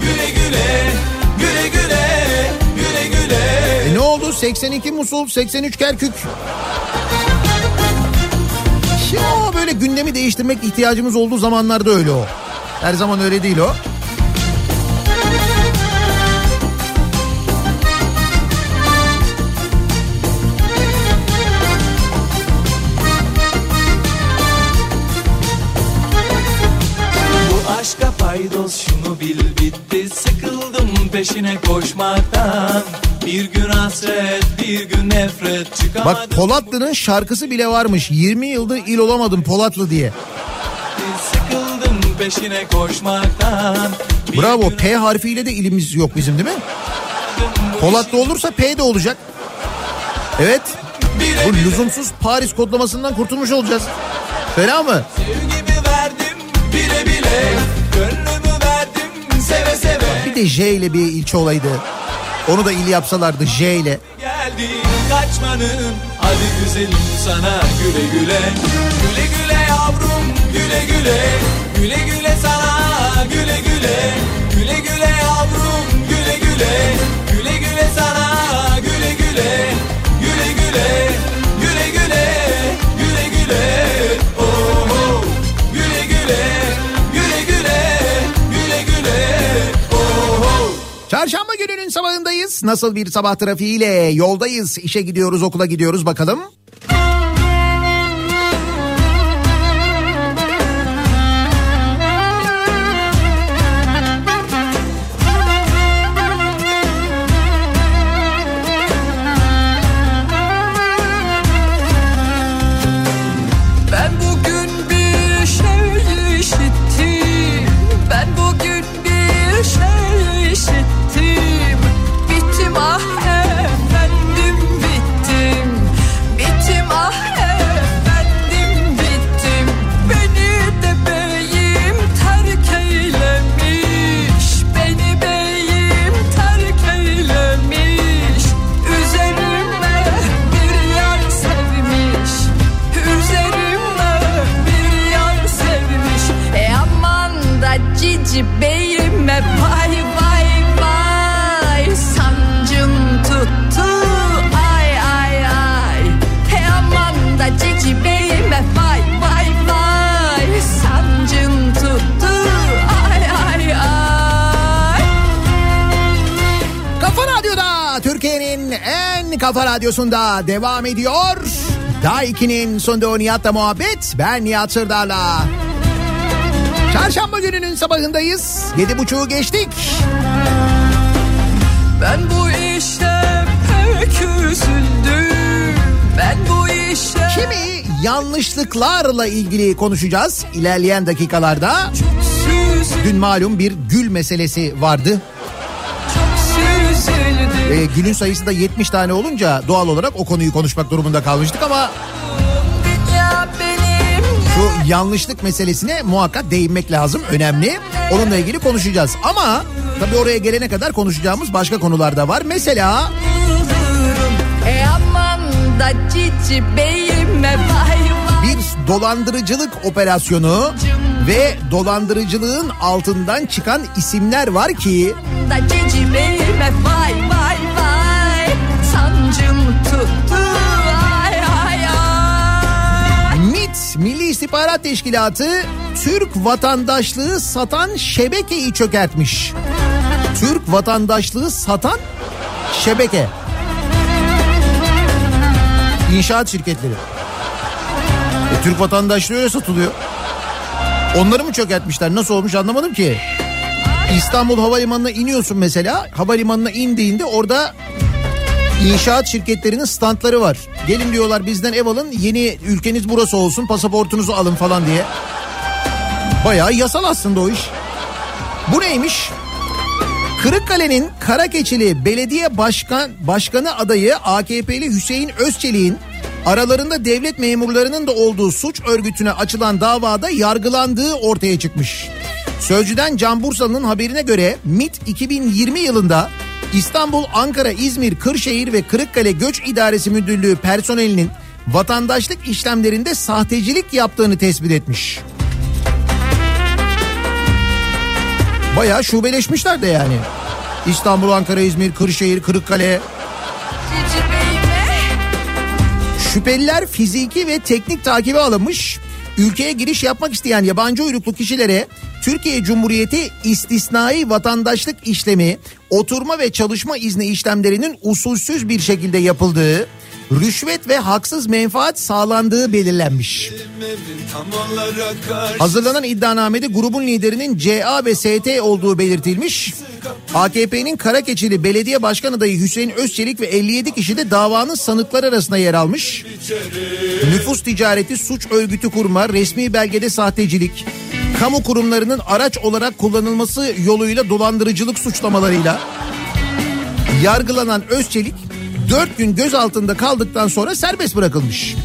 güle 0.00 0.30
güle 0.30 0.92
güle 1.38 1.68
güle 1.68 2.50
güle 2.76 3.08
güle 3.08 3.90
E 3.90 3.94
ne 3.94 3.98
oldu? 4.00 4.32
82 4.32 4.92
Musul, 4.92 5.28
83 5.28 5.76
Kerkük. 5.76 6.12
Şimdi 9.12 9.24
o 9.24 9.54
böyle 9.54 9.72
gündemi 9.72 10.14
değiştirmek 10.14 10.64
ihtiyacımız 10.64 11.16
olduğu 11.16 11.38
zamanlarda 11.38 11.90
öyle 11.90 12.10
o. 12.10 12.24
Her 12.80 12.94
zaman 12.94 13.20
öyle 13.20 13.42
değil 13.42 13.58
o. 13.58 13.72
paydos 28.18 28.76
şunu 28.76 29.20
bil 29.20 29.38
bitti 29.60 30.08
Sıkıldım 30.08 31.08
peşine 31.12 31.56
koşmaktan 31.66 32.82
bir 33.26 33.44
gün 33.44 33.68
hasret 33.68 34.44
bir 34.62 34.84
gün 34.84 35.10
nefret 35.10 35.76
Çıkamadım 35.76 36.30
Bak 36.30 36.30
Polatlı'nın 36.30 36.92
şarkısı 36.92 37.50
bile 37.50 37.66
varmış. 37.66 38.10
20 38.10 38.46
yıldır 38.46 38.76
il 38.86 38.98
olamadım 38.98 39.42
Polatlı 39.42 39.90
diye. 39.90 40.12
Sıkıldım 41.32 42.16
peşine 42.18 42.66
koşmaktan 42.72 43.76
Bir 44.32 44.38
Bravo 44.42 44.68
gün 44.68 44.76
P 44.76 44.96
harfiyle 44.96 45.46
de 45.46 45.52
ilimiz 45.52 45.94
yok 45.94 46.16
bizim 46.16 46.34
değil 46.38 46.48
mi? 46.48 46.62
Polatlı 47.80 48.18
olursa 48.18 48.50
P 48.50 48.78
de 48.78 48.82
olacak. 48.82 49.16
Evet. 50.40 50.62
Bu 51.46 51.54
lüzumsuz 51.54 52.08
Paris 52.20 52.54
kodlamasından 52.54 53.14
kurtulmuş 53.14 53.52
olacağız. 53.52 53.82
Fena 54.56 54.82
mı? 54.82 55.02
Sevgimi 55.16 55.88
verdim 55.88 56.38
bile 56.72 57.06
bile 57.06 57.54
Gönlümü 57.94 58.64
verdim 58.64 59.40
seve 59.48 59.76
seve 59.76 60.04
Bir 60.26 60.34
de 60.34 60.46
J 60.46 60.70
ile 60.70 60.92
bir 60.92 61.00
ilçe 61.00 61.36
olaydı. 61.36 61.68
Onu 62.48 62.64
da 62.64 62.72
il 62.72 62.86
yapsalardı 62.88 63.46
J 63.46 63.76
ile. 63.76 64.00
Geldi 64.20 64.68
kaçmanın 65.10 65.94
Hadi 66.20 66.64
güzelim 66.64 66.98
sana 67.24 67.60
güle 67.82 68.06
güle 68.20 68.40
Güle 69.02 69.26
güle 69.26 69.58
yavrum 69.68 70.41
Nasıl 92.62 92.94
bir 92.94 93.06
sabah 93.06 93.34
trafiğiyle 93.34 93.86
yoldayız. 94.14 94.78
İşe 94.78 95.02
gidiyoruz, 95.02 95.42
okula 95.42 95.66
gidiyoruz 95.66 96.06
bakalım. 96.06 96.40
Radyosunda 169.92 170.46
devam 170.46 170.86
ediyor. 170.86 171.36
Daiki'nin 172.02 172.78
sunduğu 172.78 173.18
Nihat'la 173.18 173.52
muhabbet. 173.52 174.14
Ben 174.18 174.44
Nihat 174.44 174.72
Sırdar'la. 174.72 175.42
Çarşamba 176.92 177.40
gününün 177.40 177.74
sabahındayız. 177.74 178.64
Yedi 178.78 178.98
buçuğu 178.98 179.28
geçtik. 179.28 179.68
Ben 182.02 182.20
bu 182.30 182.50
işte 182.78 183.22
pek 183.68 184.08
üzüldüm. 184.10 185.76
Ben 186.18 186.36
bu 186.48 186.68
işte 186.92 187.20
Kimi 187.34 187.82
yanlışlıklarla 188.02 189.26
ilgili 189.26 189.76
konuşacağız 189.76 190.44
ilerleyen 190.54 191.06
dakikalarda. 191.06 191.92
Dün 193.04 193.16
malum 193.16 193.58
bir 193.58 193.72
gül 193.90 194.08
meselesi 194.08 194.80
vardı. 194.80 195.20
Ee, 197.72 197.84
gülün 197.84 198.12
sayısı 198.12 198.46
da 198.46 198.52
70 198.52 198.90
tane 198.90 199.12
olunca 199.12 199.62
doğal 199.68 199.88
olarak 199.88 200.12
o 200.16 200.24
konuyu 200.24 200.52
konuşmak 200.52 200.90
durumunda 200.90 201.22
kalmıştık 201.22 201.62
ama 201.62 201.90
şu 204.54 204.88
yanlışlık 204.88 205.42
meselesine 205.42 206.02
muhakkak 206.02 206.50
değinmek 206.50 206.92
lazım. 206.92 207.22
Önemli. 207.30 207.78
Onunla 208.12 208.36
ilgili 208.36 208.58
konuşacağız. 208.58 209.16
Ama 209.24 209.64
tabii 210.00 210.16
oraya 210.16 210.38
gelene 210.38 210.68
kadar 210.68 210.92
konuşacağımız 210.92 211.52
başka 211.52 211.78
konular 211.78 212.16
da 212.16 212.28
var. 212.28 212.42
Mesela. 212.46 213.12
E 214.68 214.84
bir 218.42 218.88
dolandırıcılık 218.88 219.70
operasyonu 219.84 220.72
ve 221.26 221.54
dolandırıcılığın 221.70 222.68
altından 222.80 223.46
çıkan 223.46 223.82
isimler 223.96 224.48
var 224.48 224.74
ki 224.74 225.14
İstihbarat 234.52 234.82
Teşkilatı 234.82 235.62
Türk 236.04 236.28
vatandaşlığı 236.36 237.40
satan 237.40 237.96
şebekeyi 237.96 238.72
çökertmiş. 238.72 239.52
Türk 240.40 240.72
vatandaşlığı 240.72 241.50
satan 241.50 241.98
şebeke. 242.84 243.26
İnşaat 246.16 246.48
şirketleri. 246.48 246.92
E, 248.52 248.62
Türk 248.64 248.80
vatandaşlığı 248.80 249.36
öyle 249.36 249.48
satılıyor. 249.48 249.92
Onları 251.18 251.44
mı 251.44 251.52
çökertmişler? 251.52 252.14
Nasıl 252.14 252.34
olmuş 252.34 252.54
anlamadım 252.54 252.94
ki. 252.94 253.18
İstanbul 254.16 254.58
Havalimanı'na 254.58 255.10
iniyorsun 255.10 255.58
mesela. 255.58 256.06
Havalimanına 256.16 256.70
indiğinde 256.70 257.24
orada 257.24 257.74
İnşaat 258.86 259.26
şirketlerinin 259.26 259.84
standları 259.84 260.40
var. 260.40 260.58
Gelin 260.86 261.12
diyorlar 261.12 261.46
bizden 261.46 261.72
ev 261.72 261.86
alın 261.86 262.10
yeni 262.10 262.58
ülkeniz 262.66 263.08
burası 263.08 263.36
olsun 263.36 263.66
pasaportunuzu 263.66 264.32
alın 264.32 264.54
falan 264.54 264.86
diye. 264.86 265.04
Bayağı 266.44 266.72
yasal 266.72 267.04
aslında 267.04 267.40
o 267.40 267.48
iş. 267.48 267.60
Bu 268.74 268.80
neymiş? 268.80 269.30
Kırıkkale'nin 270.42 271.08
Karakeçili 271.20 272.04
Belediye 272.04 272.56
Başkan 272.58 273.10
Başkanı 273.20 273.76
adayı 273.76 274.16
AKP'li 274.16 274.94
Hüseyin 274.94 275.30
Özçelik'in 275.38 275.98
aralarında 276.46 277.04
devlet 277.04 277.38
memurlarının 277.38 278.06
da 278.06 278.12
olduğu 278.12 278.52
suç 278.52 278.80
örgütüne 278.88 279.32
açılan 279.32 279.80
davada 279.80 280.30
yargılandığı 280.30 281.14
ortaya 281.14 281.58
çıkmış. 281.58 282.08
Sözcüden 282.60 283.16
Can 283.16 283.42
Bursalı'nın 283.42 283.84
haberine 283.84 284.22
göre 284.22 284.56
MIT 284.64 285.08
2020 285.08 285.80
yılında 285.80 286.30
İstanbul, 286.72 287.24
Ankara, 287.32 287.70
İzmir, 287.70 288.14
Kırşehir 288.16 288.72
ve 288.72 288.82
Kırıkkale 288.82 289.32
Göç 289.32 289.62
İdaresi 289.66 290.10
Müdürlüğü 290.10 290.56
personelinin 290.56 291.30
vatandaşlık 291.68 292.48
işlemlerinde 292.48 293.14
sahtecilik 293.14 293.92
yaptığını 293.92 294.38
tespit 294.38 294.70
etmiş. 294.70 295.20
Bayağı 298.76 299.04
şubeleşmişler 299.04 299.82
de 299.82 299.86
yani. 299.86 300.16
İstanbul, 300.86 301.30
Ankara, 301.30 301.60
İzmir, 301.60 301.94
Kırşehir, 301.94 302.42
Kırıkkale. 302.42 303.00
Şüpheliler 306.32 306.86
fiziki 306.86 307.46
ve 307.46 307.58
teknik 307.58 308.04
takibe 308.04 308.38
alınmış. 308.38 308.98
Ülkeye 309.38 309.72
giriş 309.72 310.02
yapmak 310.02 310.34
isteyen 310.34 310.64
yabancı 310.64 311.04
uyruklu 311.04 311.32
kişilere 311.32 311.86
Türkiye 312.22 312.62
Cumhuriyeti 312.62 313.30
istisnai 313.44 314.30
vatandaşlık 314.30 315.08
işlemi, 315.08 315.58
oturma 315.90 316.38
ve 316.38 316.52
çalışma 316.52 316.96
izni 316.96 317.26
işlemlerinin 317.26 317.98
usulsüz 318.02 318.68
bir 318.68 318.80
şekilde 318.80 319.18
yapıldığı, 319.18 319.88
rüşvet 320.30 320.88
ve 320.88 320.98
haksız 320.98 321.46
menfaat 321.46 322.00
sağlandığı 322.00 322.72
belirlenmiş. 322.72 323.50
Hazırlanan 325.58 326.04
iddianamede 326.04 326.66
grubun 326.66 327.06
liderinin 327.06 327.58
CA 327.58 328.04
ve 328.04 328.14
ST 328.14 328.60
olduğu 328.60 328.98
belirtilmiş. 328.98 329.74
AKP'nin 330.34 330.96
Karakeçili 330.96 331.64
Belediye 331.64 332.02
Başkan 332.02 332.32
adayı 332.32 332.60
Hüseyin 332.60 332.90
Özçelik 332.90 333.40
ve 333.40 333.46
57 333.46 333.94
kişi 333.94 334.16
de 334.16 334.30
davanın 334.30 334.74
sanıkları 334.74 335.26
arasında 335.26 335.56
yer 335.56 335.74
almış. 335.74 336.24
Nüfus 337.24 337.62
ticareti, 337.62 338.16
suç 338.16 338.46
örgütü 338.50 338.90
kurma, 338.90 339.28
resmi 339.28 339.72
belgede 339.72 340.10
sahtecilik, 340.10 340.84
kamu 341.38 341.62
kurumlarının 341.62 342.20
araç 342.26 342.58
olarak 342.58 342.98
kullanılması 342.98 343.74
yoluyla 343.84 344.28
dolandırıcılık 344.28 344.98
suçlamalarıyla 344.98 345.80
yargılanan 347.22 347.82
Özçelik 347.88 348.34
4 348.92 349.18
gün 349.18 349.36
gözaltında 349.36 349.96
kaldıktan 349.96 350.48
sonra 350.48 350.74
serbest 350.74 351.16
bırakılmış. 351.16 351.76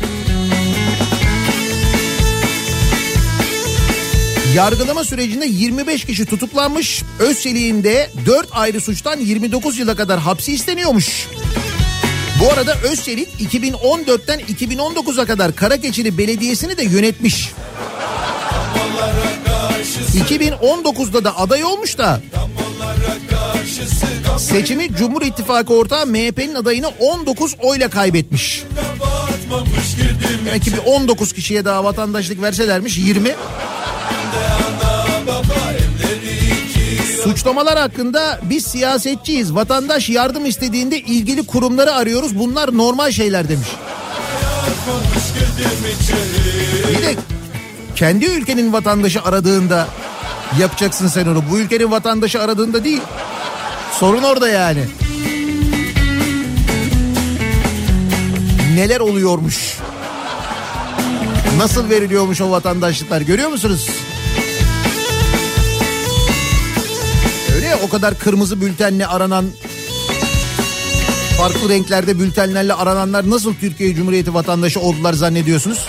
Yargılama 4.56 5.04
sürecinde 5.04 5.46
25 5.46 6.06
kişi 6.06 6.26
tutuklanmış. 6.26 7.04
Özçelik'in 7.20 7.84
de 7.84 8.12
4 8.26 8.48
ayrı 8.52 8.82
suçtan 8.82 9.20
29 9.20 9.80
yıla 9.80 9.96
kadar 9.96 10.20
hapsi 10.20 10.54
isteniyormuş. 10.54 11.28
Bu 12.42 12.52
arada 12.52 12.76
Özçelik 12.92 13.30
2014'ten 13.42 14.40
2019'a 14.40 15.26
kadar 15.26 15.56
Karakeçili 15.56 16.18
Belediyesi'ni 16.18 16.78
de 16.78 16.84
yönetmiş. 16.84 17.52
2019'da 20.30 21.24
da 21.24 21.40
aday 21.40 21.64
olmuş 21.64 21.98
da 21.98 22.22
seçimi 24.38 24.96
Cumhur 24.96 25.22
İttifakı 25.22 25.74
ortağı 25.74 26.06
MHP'nin 26.06 26.56
adayını 26.56 26.88
19 26.88 27.56
oyla 27.62 27.90
kaybetmiş. 27.90 28.64
Demek 30.46 30.64
ki 30.64 30.74
bir 30.74 30.92
19 30.92 31.34
kişiye 31.34 31.66
daha 31.66 31.84
vatandaşlık 31.84 32.42
verselermiş 32.42 32.98
20. 32.98 33.36
Suçlamalar 37.24 37.78
hakkında 37.80 38.40
biz 38.44 38.66
siyasetçiyiz. 38.66 39.56
Vatandaş 39.56 40.10
yardım 40.10 40.46
istediğinde 40.46 41.00
ilgili 41.00 41.46
kurumları 41.46 41.94
arıyoruz. 41.94 42.40
Bunlar 42.40 42.78
normal 42.78 43.12
şeyler 43.12 43.50
demiş. 43.50 43.68
Bir 46.90 47.04
de 47.04 47.16
kendi 47.96 48.26
ülkenin 48.26 48.74
vatandaşı 48.74 49.22
aradığında 49.22 49.88
yapacaksın 50.60 51.08
sen 51.08 51.28
onu. 51.28 51.44
Bu 51.52 51.60
ülkenin 51.60 51.92
vatandaşı 51.92 52.42
aradığında 52.42 52.84
değil. 52.84 53.02
Sorun 54.00 54.24
orada 54.24 54.50
yani. 54.50 54.84
Neler 58.76 59.00
oluyormuş? 59.00 59.78
Nasıl 61.58 61.90
veriliyormuş 61.90 62.42
o 62.42 62.52
vatandaşlıklar 62.52 63.22
görüyor 63.22 63.50
musunuz? 63.50 63.90
Öyle 67.56 67.66
ya 67.66 67.80
o 67.84 67.90
kadar 67.90 68.20
kırmızı 68.20 68.62
bültenle 68.62 69.08
aranan 69.08 69.46
farklı 71.38 71.70
renklerde 71.70 72.20
bültenlerle 72.20 72.74
arananlar 72.74 73.30
nasıl 73.30 73.54
Türkiye 73.56 73.96
Cumhuriyeti 73.96 74.34
vatandaşı 74.34 74.80
oldular 74.80 75.14
zannediyorsunuz? 75.14 75.88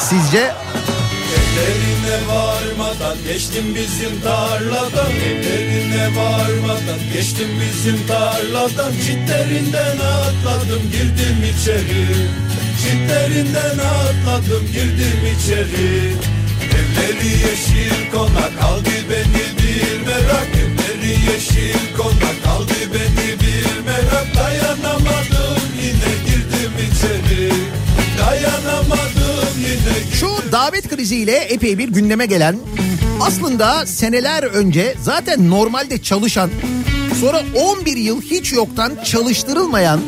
Sizce? 0.00 0.52
Evlerine 1.58 2.28
varmadan 2.28 3.16
geçtim 3.26 3.74
bizim 3.74 4.20
tarladan. 4.20 5.10
Evlerine 5.10 6.06
varmadan 6.16 7.00
geçtim 7.12 7.48
bizim 7.60 8.06
tarladan. 8.06 8.92
Çitlerinden 8.92 9.96
atladım 9.96 10.82
girdim 10.92 11.38
içeri. 11.52 12.06
Çitlerinden 12.82 13.78
atladım 13.78 14.66
girdim 14.72 15.20
içeri. 15.34 16.12
Evleri 16.78 17.28
yeşil 17.28 18.10
konak 18.12 18.60
kaldı 18.60 18.90
beni 19.10 19.44
bir 19.58 20.06
merak. 20.06 20.48
Evleri 20.54 21.10
yeşil 21.32 21.96
konak 21.96 22.44
kaldı 22.44 22.74
beni 22.94 23.40
bir 23.40 23.86
merak. 23.86 24.26
Dayanamadım 24.36 25.62
yine 25.82 26.12
girdim 26.26 26.72
içeri 26.88 27.52
Şu 30.20 30.52
davet 30.52 30.88
kriziyle 30.88 31.36
epey 31.36 31.78
bir 31.78 31.88
gündeme 31.88 32.26
gelen 32.26 32.56
aslında 33.20 33.86
seneler 33.86 34.42
önce 34.42 34.94
zaten 35.02 35.50
normalde 35.50 36.02
çalışan 36.02 36.50
sonra 37.20 37.42
11 37.54 37.96
yıl 37.96 38.22
hiç 38.22 38.52
yoktan 38.52 38.92
çalıştırılmayan 39.04 40.00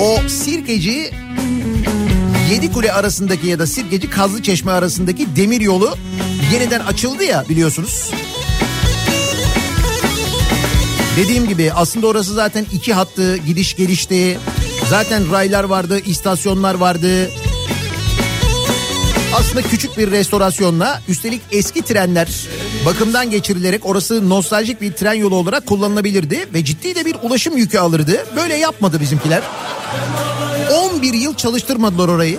o 0.00 0.28
sirkeci 0.28 1.10
Yedikule 2.50 2.92
arasındaki 2.92 3.46
ya 3.46 3.58
da 3.58 3.66
Sirkeci 3.66 4.10
Kazlıçeşme 4.10 4.72
arasındaki 4.72 5.36
demir 5.36 5.60
yolu 5.60 5.96
yeniden 6.52 6.80
açıldı 6.80 7.24
ya 7.24 7.44
biliyorsunuz. 7.48 8.10
Dediğim 11.16 11.48
gibi 11.48 11.72
aslında 11.72 12.06
orası 12.06 12.34
zaten 12.34 12.66
iki 12.72 12.92
hattı 12.92 13.36
gidiş 13.36 13.76
gelişti. 13.76 14.38
Zaten 14.90 15.32
raylar 15.32 15.64
vardı, 15.64 16.00
istasyonlar 16.06 16.74
vardı. 16.74 17.30
Aslında 19.34 19.62
küçük 19.62 19.98
bir 19.98 20.10
restorasyonla 20.10 21.00
üstelik 21.08 21.40
eski 21.50 21.82
trenler 21.82 22.28
bakımdan 22.86 23.30
geçirilerek 23.30 23.86
orası 23.86 24.28
nostaljik 24.28 24.80
bir 24.80 24.92
tren 24.92 25.12
yolu 25.14 25.34
olarak 25.34 25.66
kullanılabilirdi 25.66 26.48
ve 26.54 26.64
ciddi 26.64 26.94
de 26.94 27.04
bir 27.04 27.16
ulaşım 27.22 27.56
yükü 27.56 27.78
alırdı. 27.78 28.26
Böyle 28.36 28.54
yapmadı 28.54 29.00
bizimkiler. 29.00 29.42
11 30.94 31.14
yıl 31.14 31.34
çalıştırmadılar 31.34 32.08
orayı. 32.08 32.38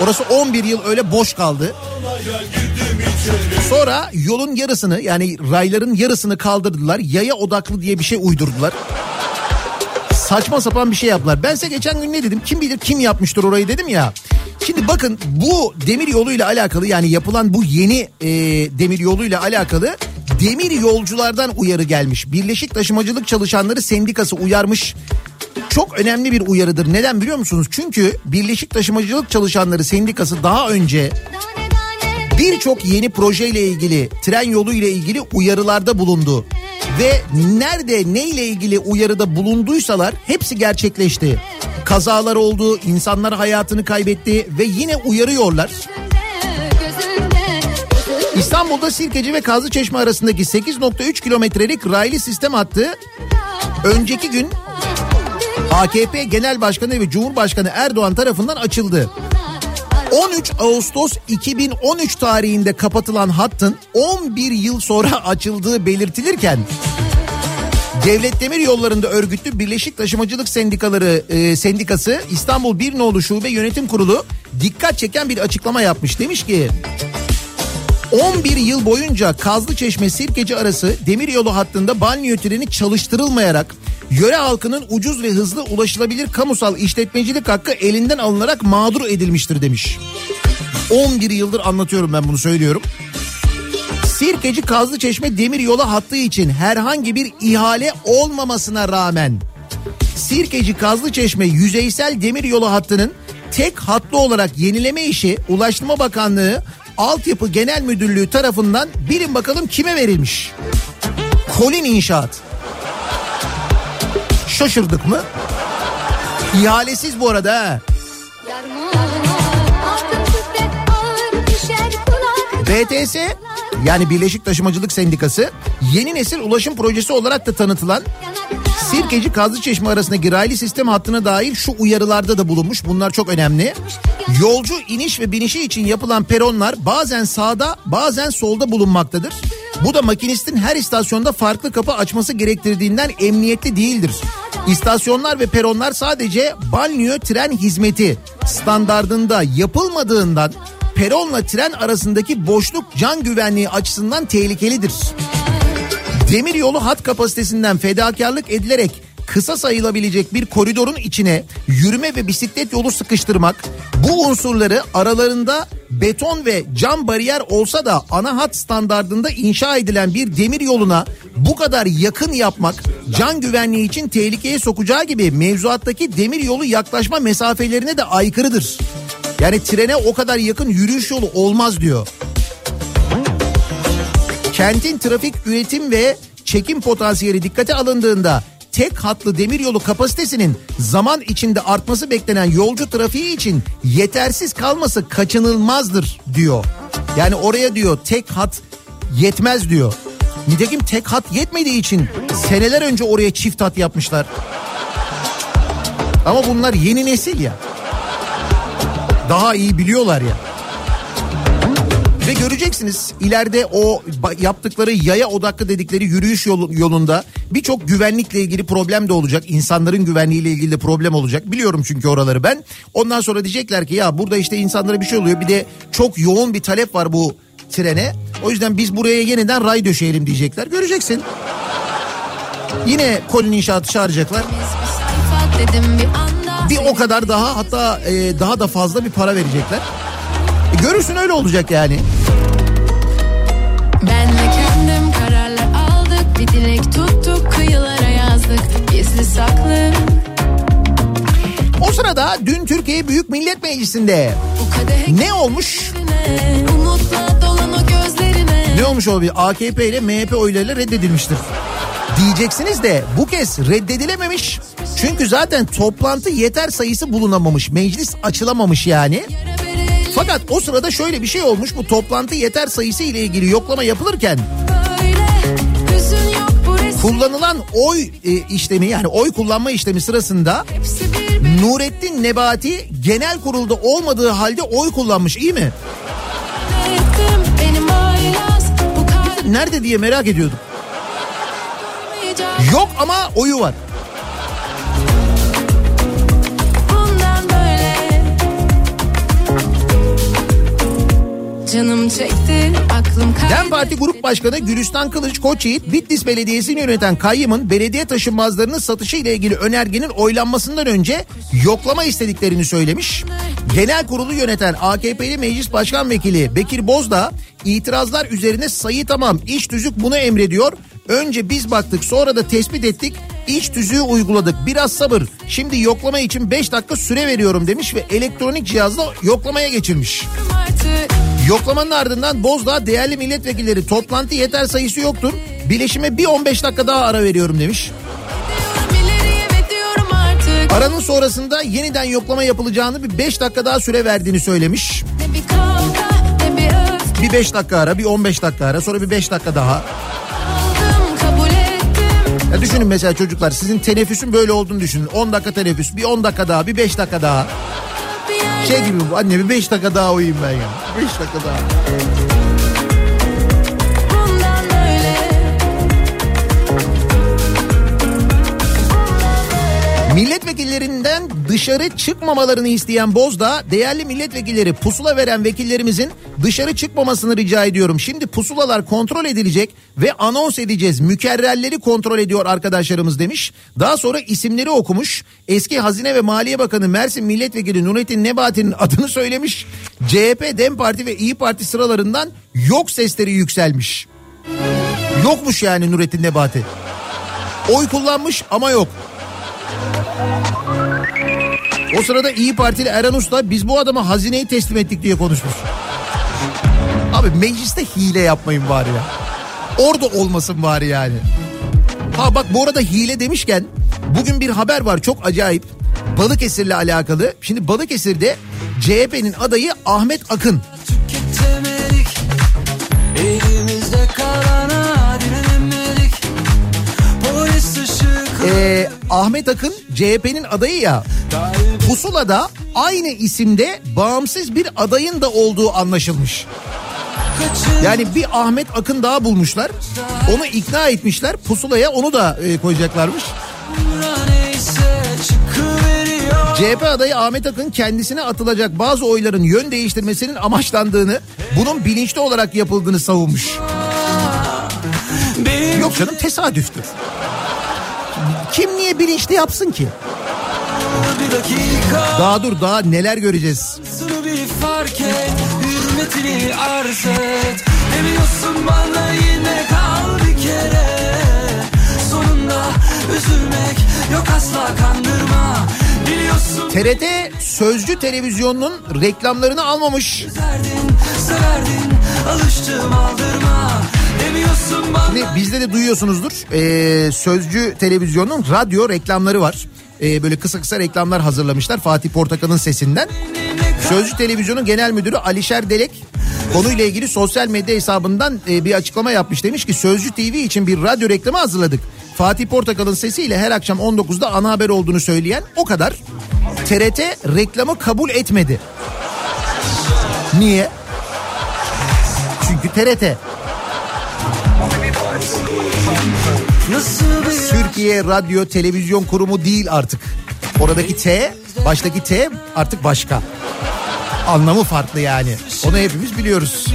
Orası 0.00 0.24
11 0.30 0.64
yıl 0.64 0.84
öyle 0.84 1.12
boş 1.12 1.32
kaldı. 1.32 1.74
Sonra 3.70 4.10
yolun 4.12 4.56
yarısını 4.56 5.02
yani 5.02 5.36
rayların 5.50 5.94
yarısını 5.94 6.38
kaldırdılar. 6.38 6.98
Yaya 6.98 7.34
odaklı 7.34 7.82
diye 7.82 7.98
bir 7.98 8.04
şey 8.04 8.18
uydurdular. 8.22 8.72
Saçma 10.14 10.60
sapan 10.60 10.90
bir 10.90 10.96
şey 10.96 11.08
yaptılar. 11.08 11.42
Ben 11.42 11.54
size 11.54 11.68
geçen 11.68 12.02
gün 12.02 12.12
ne 12.12 12.22
dedim? 12.22 12.42
Kim 12.44 12.60
bilir 12.60 12.78
kim 12.78 13.00
yapmıştır 13.00 13.44
orayı 13.44 13.68
dedim 13.68 13.88
ya. 13.88 14.12
Şimdi 14.66 14.88
bakın 14.88 15.18
bu 15.26 15.74
demir 15.86 16.08
yoluyla 16.08 16.46
alakalı 16.46 16.86
yani 16.86 17.10
yapılan 17.10 17.54
bu 17.54 17.64
yeni 17.64 18.08
e, 18.20 18.28
demir 18.78 18.98
yoluyla 18.98 19.42
alakalı 19.42 19.96
demir 20.40 20.70
yolculardan 20.70 21.52
uyarı 21.56 21.82
gelmiş. 21.82 22.32
Birleşik 22.32 22.74
Taşımacılık 22.74 23.26
Çalışanları 23.26 23.82
Sendikası 23.82 24.36
uyarmış. 24.36 24.94
Çok 25.68 25.98
önemli 25.98 26.32
bir 26.32 26.40
uyarıdır. 26.40 26.92
Neden 26.92 27.20
biliyor 27.20 27.38
musunuz? 27.38 27.66
Çünkü 27.70 28.16
Birleşik 28.24 28.70
Taşımacılık 28.70 29.30
Çalışanları 29.30 29.84
Sendikası 29.84 30.42
daha 30.42 30.68
önce 30.68 31.10
birçok 32.38 32.84
yeni 32.84 33.10
projeyle 33.10 33.68
ilgili, 33.68 34.08
tren 34.22 34.50
yolu 34.50 34.72
ile 34.72 34.90
ilgili 34.90 35.20
uyarılarda 35.20 35.98
bulundu. 35.98 36.46
Ve 36.98 37.22
nerede 37.58 38.14
neyle 38.14 38.46
ilgili 38.46 38.78
uyarıda 38.78 39.36
bulunduysalar 39.36 40.14
hepsi 40.26 40.56
gerçekleşti. 40.56 41.40
Kazalar 41.84 42.36
oldu, 42.36 42.78
insanlar 42.78 43.34
hayatını 43.34 43.84
kaybetti 43.84 44.48
ve 44.58 44.64
yine 44.64 44.96
uyarıyorlar. 44.96 45.70
İstanbul'da 48.36 48.90
Sirkeci 48.90 49.34
ve 49.34 49.40
Kazlıçeşme 49.40 49.98
arasındaki 49.98 50.42
8.3 50.42 51.12
kilometrelik 51.20 51.86
raylı 51.86 52.18
sistem 52.18 52.54
hattı 52.54 52.94
önceki 53.84 54.30
gün 54.30 54.48
AKP 55.72 56.24
Genel 56.24 56.60
Başkanı 56.60 57.00
ve 57.00 57.10
Cumhurbaşkanı 57.10 57.70
Erdoğan 57.74 58.14
tarafından 58.14 58.56
açıldı. 58.56 59.10
13 60.12 60.52
Ağustos 60.58 61.12
2013 61.28 62.14
tarihinde 62.14 62.72
kapatılan 62.72 63.28
hattın 63.28 63.76
11 63.94 64.50
yıl 64.50 64.80
sonra 64.80 65.24
açıldığı 65.24 65.86
belirtilirken 65.86 66.58
Devlet 68.04 68.40
Demir 68.40 68.58
Yolları'nda 68.58 69.08
örgütlü 69.08 69.58
Birleşik 69.58 69.96
Taşımacılık 69.96 70.48
Sendikaları 70.48 71.22
e, 71.28 71.56
Sendikası 71.56 72.22
İstanbul 72.30 72.78
Bir 72.78 72.98
Nolu 72.98 73.22
Şube 73.22 73.48
Yönetim 73.48 73.86
Kurulu 73.86 74.24
dikkat 74.60 74.98
çeken 74.98 75.28
bir 75.28 75.38
açıklama 75.38 75.82
yapmış. 75.82 76.18
Demiş 76.18 76.42
ki 76.46 76.68
11 78.12 78.56
yıl 78.56 78.84
boyunca 78.84 79.36
Kazlıçeşme 79.36 80.10
Sirkeci 80.10 80.56
arası 80.56 80.96
demiryolu 81.06 81.54
hattında 81.56 82.00
banliyö 82.00 82.36
treni 82.36 82.70
çalıştırılmayarak 82.70 83.74
yöre 84.20 84.36
halkının 84.36 84.84
ucuz 84.88 85.22
ve 85.22 85.30
hızlı 85.30 85.62
ulaşılabilir 85.62 86.32
kamusal 86.32 86.78
işletmecilik 86.78 87.48
hakkı 87.48 87.72
elinden 87.72 88.18
alınarak 88.18 88.62
mağdur 88.62 89.04
edilmiştir 89.04 89.62
demiş. 89.62 89.98
11 90.90 91.30
yıldır 91.30 91.60
anlatıyorum 91.60 92.12
ben 92.12 92.24
bunu 92.28 92.38
söylüyorum. 92.38 92.82
Sirkeci 94.06 94.62
Kazlıçeşme 94.62 95.38
demiryolu 95.38 95.90
hattı 95.90 96.16
için 96.16 96.50
herhangi 96.50 97.14
bir 97.14 97.32
ihale 97.40 97.92
olmamasına 98.04 98.88
rağmen 98.88 99.40
Sirkeci 100.16 100.74
Kazlıçeşme 100.74 101.46
yüzeysel 101.46 102.22
demiryolu 102.22 102.70
hattının 102.70 103.12
tek 103.50 103.78
hatlı 103.78 104.18
olarak 104.18 104.58
yenileme 104.58 105.04
işi 105.04 105.38
Ulaştırma 105.48 105.98
Bakanlığı 105.98 106.62
Altyapı 106.96 107.48
Genel 107.48 107.82
Müdürlüğü 107.82 108.30
tarafından 108.30 108.88
bilin 109.10 109.34
bakalım 109.34 109.66
kime 109.66 109.96
verilmiş? 109.96 110.52
Kolin 111.58 111.84
İnşaat 111.84 112.51
şaşırdık 114.62 115.06
mı? 115.06 115.20
İhalesiz 116.62 117.20
bu 117.20 117.30
arada 117.30 117.54
ha. 117.54 117.80
BTS 122.66 123.16
yani 123.86 124.10
Birleşik 124.10 124.44
Taşımacılık 124.44 124.92
Sendikası 124.92 125.50
yeni 125.92 126.14
nesil 126.14 126.38
ulaşım 126.38 126.76
projesi 126.76 127.12
olarak 127.12 127.46
da 127.46 127.52
tanıtılan 127.52 128.02
Sirkeci 128.90 129.32
Kazlıçeşme 129.32 129.88
arasındaki 129.88 130.32
raylı 130.32 130.56
sistem 130.56 130.88
hattına 130.88 131.24
dair 131.24 131.54
şu 131.54 131.74
uyarılarda 131.78 132.38
da 132.38 132.48
bulunmuş. 132.48 132.84
Bunlar 132.84 133.10
çok 133.10 133.28
önemli. 133.28 133.74
Yolcu 134.40 134.74
iniş 134.88 135.20
ve 135.20 135.32
binişi 135.32 135.64
için 135.64 135.86
yapılan 135.86 136.24
peronlar 136.24 136.74
bazen 136.78 137.24
sağda 137.24 137.76
bazen 137.86 138.30
solda 138.30 138.70
bulunmaktadır. 138.70 139.34
Bu 139.84 139.94
da 139.94 140.02
makinistin 140.02 140.56
her 140.56 140.76
istasyonda 140.76 141.32
farklı 141.32 141.72
kapı 141.72 141.92
açması 141.92 142.32
gerektirdiğinden 142.32 143.10
emniyetli 143.20 143.76
değildir. 143.76 144.10
İstasyonlar 144.68 145.40
ve 145.40 145.46
peronlar 145.46 145.92
sadece 145.92 146.54
banliyö 146.72 147.18
tren 147.18 147.52
hizmeti 147.52 148.18
standardında 148.46 149.42
yapılmadığından 149.56 150.52
peronla 150.94 151.46
tren 151.46 151.72
arasındaki 151.72 152.46
boşluk 152.46 152.84
can 152.96 153.22
güvenliği 153.22 153.68
açısından 153.68 154.24
tehlikelidir. 154.24 154.92
Demir 156.32 156.54
yolu 156.54 156.84
hat 156.84 157.02
kapasitesinden 157.02 157.78
fedakarlık 157.78 158.50
edilerek 158.50 159.02
kısa 159.32 159.56
sayılabilecek 159.56 160.34
bir 160.34 160.46
koridorun 160.46 160.96
içine 160.96 161.44
yürüme 161.66 162.16
ve 162.16 162.26
bisiklet 162.26 162.72
yolu 162.72 162.90
sıkıştırmak 162.90 163.64
bu 164.08 164.26
unsurları 164.26 164.82
aralarında 164.94 165.68
beton 165.90 166.46
ve 166.46 166.64
cam 166.74 167.06
bariyer 167.06 167.42
olsa 167.50 167.84
da 167.84 168.02
ana 168.10 168.36
hat 168.36 168.56
standardında 168.56 169.30
inşa 169.30 169.76
edilen 169.76 170.14
bir 170.14 170.36
demir 170.36 170.60
yoluna 170.60 171.06
bu 171.36 171.56
kadar 171.56 171.86
yakın 171.86 172.32
yapmak 172.32 172.74
can 173.18 173.40
güvenliği 173.40 173.88
için 173.88 174.08
tehlikeye 174.08 174.58
sokacağı 174.58 175.04
gibi 175.04 175.30
mevzuattaki 175.30 176.16
demir 176.16 176.44
yolu 176.44 176.64
yaklaşma 176.64 177.18
mesafelerine 177.18 177.96
de 177.96 178.04
aykırıdır. 178.04 178.78
Yani 179.40 179.60
trene 179.60 179.96
o 179.96 180.14
kadar 180.14 180.36
yakın 180.36 180.68
yürüyüş 180.68 181.10
yolu 181.10 181.30
olmaz 181.34 181.80
diyor. 181.80 182.08
Kentin 184.52 184.98
trafik 184.98 185.34
üretim 185.46 185.90
ve 185.90 186.16
çekim 186.44 186.80
potansiyeli 186.80 187.42
dikkate 187.42 187.74
alındığında 187.74 188.42
tek 188.72 189.04
hatlı 189.04 189.38
demiryolu 189.38 189.80
kapasitesinin 189.80 190.56
zaman 190.78 191.20
içinde 191.20 191.60
artması 191.60 192.10
beklenen 192.10 192.50
yolcu 192.50 192.90
trafiği 192.90 193.36
için 193.36 193.62
yetersiz 193.84 194.52
kalması 194.52 195.08
kaçınılmazdır 195.08 196.20
diyor. 196.34 196.64
Yani 197.16 197.34
oraya 197.34 197.74
diyor 197.74 197.98
tek 198.04 198.30
hat 198.30 198.62
yetmez 199.16 199.70
diyor. 199.70 199.94
Nitekim 200.48 200.80
tek 200.80 201.08
hat 201.12 201.24
yetmediği 201.32 201.78
için 201.78 202.08
seneler 202.48 202.82
önce 202.82 203.04
oraya 203.04 203.30
çift 203.30 203.60
hat 203.60 203.78
yapmışlar. 203.78 204.26
Ama 206.26 206.46
bunlar 206.46 206.74
yeni 206.74 207.06
nesil 207.06 207.40
ya. 207.40 207.52
Daha 209.28 209.54
iyi 209.54 209.78
biliyorlar 209.78 210.22
ya. 210.22 210.51
Ve 212.26 212.32
göreceksiniz 212.32 213.12
ileride 213.20 213.66
o 213.72 214.02
yaptıkları 214.40 214.92
yaya 214.92 215.28
odaklı 215.28 215.68
dedikleri 215.68 216.04
yürüyüş 216.04 216.46
yolu, 216.46 216.68
yolunda 216.74 217.24
birçok 217.50 217.88
güvenlikle 217.88 218.40
ilgili 218.40 218.66
problem 218.66 219.08
de 219.08 219.12
olacak. 219.12 219.44
İnsanların 219.50 220.04
güvenliğiyle 220.04 220.50
ilgili 220.50 220.70
de 220.72 220.76
problem 220.76 221.14
olacak. 221.14 221.52
Biliyorum 221.52 221.82
çünkü 221.86 222.08
oraları 222.08 222.42
ben. 222.42 222.64
Ondan 222.94 223.20
sonra 223.20 223.44
diyecekler 223.44 223.86
ki 223.86 223.94
ya 223.94 224.18
burada 224.18 224.36
işte 224.36 224.56
insanlara 224.56 225.00
bir 225.00 225.06
şey 225.06 225.18
oluyor. 225.18 225.40
Bir 225.40 225.48
de 225.48 225.66
çok 225.92 226.18
yoğun 226.18 226.54
bir 226.54 226.60
talep 226.60 226.94
var 226.94 227.12
bu 227.12 227.34
trene. 227.70 228.12
O 228.44 228.50
yüzden 228.50 228.76
biz 228.76 228.96
buraya 228.96 229.22
yeniden 229.22 229.64
ray 229.64 229.84
döşeyelim 229.84 230.26
diyecekler. 230.26 230.66
Göreceksin. 230.66 231.22
Yine 232.86 233.20
kolin 233.30 233.52
inşaatı 233.52 233.92
çağıracaklar. 233.92 234.42
Bir 236.70 236.78
o 236.90 236.94
kadar 236.94 237.28
daha 237.28 237.56
hatta 237.56 238.00
e, 238.00 238.40
daha 238.40 238.60
da 238.60 238.66
fazla 238.66 239.04
bir 239.04 239.10
para 239.10 239.34
verecekler. 239.34 239.80
E, 240.72 240.82
görürsün 240.82 241.16
öyle 241.16 241.32
olacak 241.32 241.70
yani. 241.70 242.00
Ben 244.02 244.28
ve 244.28 244.50
kendim 244.54 245.12
kararlar 245.12 245.66
aldık 245.90 246.38
Bir 246.38 246.48
dilek 246.48 246.82
tuttuk 246.84 247.52
kıyılara 247.52 248.08
yazdık 248.08 248.90
Gizli 248.92 249.24
saklı 249.24 249.90
O 251.80 251.92
sırada 251.92 252.38
dün 252.46 252.66
Türkiye 252.66 253.08
Büyük 253.08 253.28
Millet 253.28 253.62
Meclisi'nde 253.62 254.34
ne 255.08 255.32
olmuş? 255.32 255.92
Ne 258.76 258.84
olmuş 258.84 259.08
o 259.08 259.20
bir 259.20 259.48
AKP 259.48 259.88
ile 259.88 260.00
MHP 260.00 260.32
oylarıyla 260.36 260.76
reddedilmiştir. 260.76 261.38
Diyeceksiniz 262.18 262.82
de 262.82 263.04
bu 263.18 263.26
kez 263.26 263.58
reddedilememiş. 263.58 264.60
Çünkü 264.96 265.28
zaten 265.28 265.66
toplantı 265.66 266.30
yeter 266.30 266.68
sayısı 266.68 267.12
bulunamamış. 267.12 267.70
Meclis 267.70 268.14
açılamamış 268.22 268.86
yani. 268.86 269.24
Fakat 270.26 270.42
o 270.50 270.60
sırada 270.60 270.90
şöyle 270.90 271.22
bir 271.22 271.26
şey 271.26 271.42
olmuş. 271.42 271.76
Bu 271.76 271.86
toplantı 271.86 272.34
yeter 272.34 272.66
sayısı 272.66 273.02
ile 273.02 273.20
ilgili 273.20 273.50
yoklama 273.50 273.82
yapılırken 273.82 274.38
kullanılan 277.02 277.56
oy 277.72 278.02
e, 278.02 278.30
işlemi 278.30 278.86
yani 278.86 279.06
oy 279.06 279.32
kullanma 279.32 279.70
işlemi 279.70 280.00
sırasında 280.00 280.64
Nurettin 281.62 282.22
Nebati 282.22 282.88
genel 283.00 283.40
kurulda 283.40 283.74
olmadığı 283.74 284.28
halde 284.28 284.62
oy 284.62 284.90
kullanmış 284.90 285.36
iyi 285.36 285.52
mi? 285.52 285.72
Nerede 289.46 289.82
diye 289.82 289.98
merak 289.98 290.26
ediyordum. 290.26 290.58
Yok 292.72 292.88
ama 292.98 293.30
oyu 293.36 293.60
var. 293.60 293.74
Canım 301.72 302.08
çekti 302.08 302.72
aklım 302.92 303.34
kaydı 303.34 303.54
DEM 303.54 303.70
Parti 303.70 303.96
Grup 303.96 304.22
Başkanı 304.22 304.58
Gülistan 304.58 305.10
Kılıç 305.10 305.40
Koçyiğit, 305.40 305.92
Bitlis 305.92 306.26
Belediyesi'ni 306.26 306.80
yöneten 306.80 307.16
kayyımın 307.16 307.70
belediye 307.70 308.04
taşınmazlarının 308.04 308.78
satışı 308.78 309.16
ile 309.16 309.34
ilgili 309.34 309.54
önergenin 309.54 310.08
oylanmasından 310.08 310.86
önce 310.86 311.24
yoklama 311.64 312.04
istediklerini 312.04 312.64
söylemiş. 312.64 313.24
Genel 313.74 314.06
kurulu 314.06 314.34
yöneten 314.34 314.74
AKP'li 314.80 315.38
Meclis 315.38 315.72
Başkan 315.72 316.10
Vekili 316.10 316.56
Bekir 316.56 316.86
Bozdağ 316.86 317.32
itirazlar 317.64 318.26
üzerine 318.26 318.68
sayı 318.68 319.06
tamam 319.06 319.40
iş 319.46 319.66
tüzük 319.66 320.02
bunu 320.02 320.16
emrediyor. 320.16 320.72
Önce 321.08 321.48
biz 321.48 321.70
baktık 321.70 322.04
sonra 322.04 322.36
da 322.36 322.48
tespit 322.48 322.84
ettik. 322.84 323.14
İç 323.46 323.68
tüzüğü 323.68 324.00
uyguladık. 324.00 324.54
Biraz 324.66 324.92
sabır. 324.92 325.22
Şimdi 325.48 325.80
yoklama 325.80 326.20
için 326.20 326.50
5 326.50 326.72
dakika 326.72 326.96
süre 326.96 327.26
veriyorum 327.26 327.66
demiş 327.66 327.94
ve 327.94 328.04
elektronik 328.10 328.66
cihazla 328.66 329.12
yoklamaya 329.22 329.68
geçirmiş. 329.68 330.22
artık 330.66 331.31
Yoklamanın 331.48 331.90
ardından 331.90 332.42
Bozdağ 332.42 332.86
değerli 332.86 333.16
milletvekilleri 333.16 333.86
toplantı 333.86 334.34
yeter 334.34 334.64
sayısı 334.64 335.00
yoktur. 335.00 335.32
Bileşime 335.68 336.16
bir 336.16 336.26
15 336.26 336.62
dakika 336.62 336.86
daha 336.86 337.00
ara 337.00 337.22
veriyorum 337.22 337.60
demiş. 337.60 337.90
Aranın 340.72 341.00
sonrasında 341.00 341.62
yeniden 341.62 342.04
yoklama 342.04 342.42
yapılacağını 342.42 343.02
bir 343.02 343.18
5 343.18 343.40
dakika 343.40 343.64
daha 343.64 343.80
süre 343.80 344.04
verdiğini 344.04 344.40
söylemiş. 344.40 345.04
Bir 345.34 345.48
kavga 345.48 346.08
ne 346.38 346.56
bir 346.56 346.66
öfke 346.66 347.22
Bir 347.22 347.32
5 347.32 347.54
dakika 347.54 347.78
ara 347.78 347.98
bir 347.98 348.04
15 348.04 348.42
dakika 348.42 348.66
ara 348.66 348.80
sonra 348.80 349.02
bir 349.02 349.10
5 349.10 349.30
dakika 349.30 349.54
daha. 349.54 349.82
Ya 352.52 352.60
düşünün 352.60 352.86
mesela 352.86 353.14
çocuklar 353.14 353.50
sizin 353.50 353.78
teneffüsün 353.78 354.32
böyle 354.32 354.52
olduğunu 354.52 354.80
düşünün. 354.80 355.06
10 355.06 355.32
dakika 355.32 355.52
teneffüs 355.52 355.96
bir 355.96 356.04
10 356.04 356.24
dakika 356.24 356.48
daha 356.48 356.66
bir 356.66 356.76
5 356.76 356.98
dakika 356.98 357.22
daha. 357.22 357.46
Şey 358.68 358.84
gibi 358.84 358.98
bu 359.10 359.16
anne 359.16 359.38
bir 359.38 359.48
5 359.48 359.70
dakika 359.70 359.94
daha 359.94 360.12
uyuyayım 360.12 360.38
ben 360.42 360.50
ya. 360.50 360.68
5 360.98 361.04
dakika 361.04 361.38
daha. 361.48 361.58
Milletvekillerinden 370.14 371.22
dışarı 371.52 371.88
çıkmamalarını 371.96 372.68
isteyen 372.68 373.14
Bozdağ, 373.14 373.62
değerli 373.70 374.04
milletvekilleri 374.04 374.72
pusula 374.72 375.16
veren 375.16 375.44
vekillerimizin 375.44 376.10
dışarı 376.42 376.76
çıkmamasını 376.76 377.36
rica 377.36 377.64
ediyorum. 377.64 378.00
Şimdi 378.00 378.26
pusulalar 378.26 378.86
kontrol 378.86 379.24
edilecek 379.24 379.70
ve 379.98 380.12
anons 380.12 380.58
edeceğiz. 380.58 381.00
Mükerrerleri 381.00 381.78
kontrol 381.80 382.18
ediyor 382.18 382.46
arkadaşlarımız 382.46 383.18
demiş. 383.18 383.52
Daha 383.78 383.96
sonra 383.96 384.20
isimleri 384.20 384.70
okumuş. 384.70 385.24
Eski 385.48 385.80
Hazine 385.80 386.14
ve 386.14 386.20
Maliye 386.20 386.58
Bakanı 386.58 386.88
Mersin 386.88 387.24
Milletvekili 387.24 387.84
Nurettin 387.84 388.24
Nebati'nin 388.24 388.74
adını 388.78 389.08
söylemiş. 389.08 389.66
CHP, 390.08 390.58
DEM 390.58 390.76
Parti 390.76 391.06
ve 391.06 391.16
İyi 391.16 391.34
Parti 391.34 391.64
sıralarından 391.64 392.30
yok 392.54 392.90
sesleri 392.90 393.30
yükselmiş. 393.32 394.06
Yokmuş 395.24 395.62
yani 395.62 395.90
Nurettin 395.90 396.22
Nebati. 396.22 396.64
Oy 397.68 397.88
kullanmış 397.88 398.44
ama 398.50 398.70
yok. 398.70 398.88
O 401.98 402.02
sırada 402.02 402.30
İyi 402.30 402.56
Partili 402.56 402.88
Eren 402.88 403.12
Usta 403.12 403.50
biz 403.50 403.68
bu 403.68 403.78
adama 403.78 404.08
hazineyi 404.08 404.46
teslim 404.46 404.76
ettik 404.78 405.02
diye 405.02 405.16
konuşmuş. 405.16 405.52
Abi 407.14 407.30
mecliste 407.30 407.84
hile 407.84 408.20
yapmayın 408.20 408.68
bari 408.68 408.88
ya. 408.88 409.02
Orada 409.78 410.06
olmasın 410.06 410.62
bari 410.62 410.86
yani. 410.86 411.14
Ha 412.16 412.34
bak 412.34 412.46
bu 412.54 412.64
arada 412.64 412.80
hile 412.80 413.20
demişken 413.20 413.64
bugün 414.18 414.40
bir 414.40 414.50
haber 414.50 414.80
var 414.80 415.02
çok 415.02 415.26
acayip. 415.26 415.64
Balıkesir'le 416.18 416.70
alakalı. 416.74 417.34
Şimdi 417.40 417.68
Balıkesir'de 417.68 418.36
CHP'nin 418.80 419.32
adayı 419.32 419.72
Ahmet 419.86 420.32
Akın. 420.32 420.60
Ee, 428.46 428.88
Ahmet 429.10 429.48
Akın 429.48 429.74
CHP'nin 429.94 430.44
adayı 430.44 430.80
ya. 430.80 431.04
Pusula'da 431.88 432.48
aynı 432.74 433.08
isimde 433.08 433.80
bağımsız 433.96 434.54
bir 434.54 434.68
adayın 434.76 435.20
da 435.20 435.30
olduğu 435.30 435.72
anlaşılmış. 435.72 436.46
Yani 437.84 438.14
bir 438.14 438.40
Ahmet 438.40 438.66
Akın 438.76 439.02
daha 439.02 439.24
bulmuşlar. 439.24 439.70
Onu 440.34 440.46
ikna 440.46 440.88
etmişler. 440.88 441.36
Pusula'ya 441.36 441.90
onu 441.90 442.12
da 442.12 442.38
e, 442.42 442.58
koyacaklarmış. 442.58 443.24
CHP 446.56 446.82
adayı 446.82 447.16
Ahmet 447.18 447.46
Akın 447.46 447.70
kendisine 447.70 448.22
atılacak 448.22 448.78
bazı 448.78 449.06
oyların 449.06 449.42
yön 449.42 449.70
değiştirmesinin 449.70 450.34
amaçlandığını, 450.34 451.20
bunun 451.58 451.84
bilinçli 451.84 452.20
olarak 452.20 452.54
yapıldığını 452.54 453.00
savunmuş. 453.00 453.58
Yok 455.80 455.96
canım 455.96 456.14
tesadüftür. 456.14 456.84
Kim 458.52 458.76
niye 458.76 458.98
bilinçli 458.98 459.34
yapsın 459.34 459.70
ki? 459.70 459.88
Daha 462.18 462.42
dur 462.42 462.60
daha 462.60 462.80
neler 462.80 463.16
göreceğiz. 463.16 463.78
Şunu 463.98 464.24
bir 464.24 464.46
fark 464.46 465.00
et 465.00 465.32
Hürmetini 465.62 466.54
arz 466.54 467.06
et 467.06 467.64
Demiyorsun 467.96 468.66
bana 468.66 469.10
yine 469.12 469.66
kal 469.70 470.18
bir 470.18 470.42
kere 470.42 470.86
Sonunda 472.10 472.64
üzülmek 473.16 473.76
yok 474.12 474.24
asla 474.36 474.66
kandırma 474.76 475.66
Biliyorsun 476.06 476.68
TRT 476.70 477.04
Sözcü 477.42 477.98
Televizyonu'nun 477.98 478.72
reklamlarını 479.00 479.64
almamış. 479.64 480.26
severdin 480.34 480.96
severdin 481.18 481.92
Alıştım 482.28 482.92
aldırma 482.92 483.82
Şimdi 485.06 485.26
bizde 485.36 485.60
de 485.60 485.72
duyuyorsunuzdur. 485.72 486.32
Ee, 486.52 487.12
Sözcü 487.12 487.74
Televizyonu'nun 487.78 488.44
radyo 488.50 488.88
reklamları 488.88 489.40
var. 489.40 489.66
Ee, 490.02 490.22
böyle 490.22 490.36
kısa 490.36 490.60
kısa 490.60 490.78
reklamlar 490.78 491.22
hazırlamışlar 491.22 491.80
Fatih 491.80 492.10
Portakal'ın 492.10 492.56
sesinden. 492.56 493.08
Sözcü 493.88 494.16
Televizyonu 494.16 494.64
Genel 494.64 494.92
Müdürü 494.92 495.16
Alişer 495.16 495.70
Delek 495.70 495.90
konuyla 496.52 496.84
ilgili 496.84 497.08
sosyal 497.08 497.48
medya 497.48 497.74
hesabından 497.74 498.40
e, 498.48 498.64
bir 498.64 498.74
açıklama 498.74 499.10
yapmış. 499.10 499.44
Demiş 499.44 499.64
ki 499.64 499.74
Sözcü 499.74 500.10
TV 500.10 500.20
için 500.20 500.66
bir 500.66 500.82
radyo 500.82 501.08
reklamı 501.08 501.38
hazırladık. 501.38 501.80
Fatih 502.16 502.46
Portakal'ın 502.46 502.94
sesiyle 502.94 503.38
her 503.38 503.50
akşam 503.50 503.78
19'da 503.78 504.32
ana 504.32 504.50
haber 504.50 504.68
olduğunu 504.68 505.00
söyleyen 505.00 505.42
o 505.56 505.64
kadar. 505.64 505.92
TRT 506.66 507.00
reklamı 507.36 507.78
kabul 507.78 508.10
etmedi. 508.10 508.60
Niye? 510.38 510.68
Çünkü 512.48 512.68
TRT. 512.68 513.16
Türkiye 517.50 518.04
Radyo 518.04 518.44
Televizyon 518.44 519.04
Kurumu 519.04 519.44
değil 519.44 519.66
artık. 519.70 520.00
Oradaki 520.60 520.96
T, 520.96 521.34
baştaki 521.64 522.00
T 522.04 522.30
artık 522.56 522.84
başka. 522.84 523.22
Anlamı 524.26 524.64
farklı 524.64 525.00
yani. 525.00 525.36
Onu 525.66 525.76
hepimiz 525.76 526.18
biliyoruz. 526.18 526.66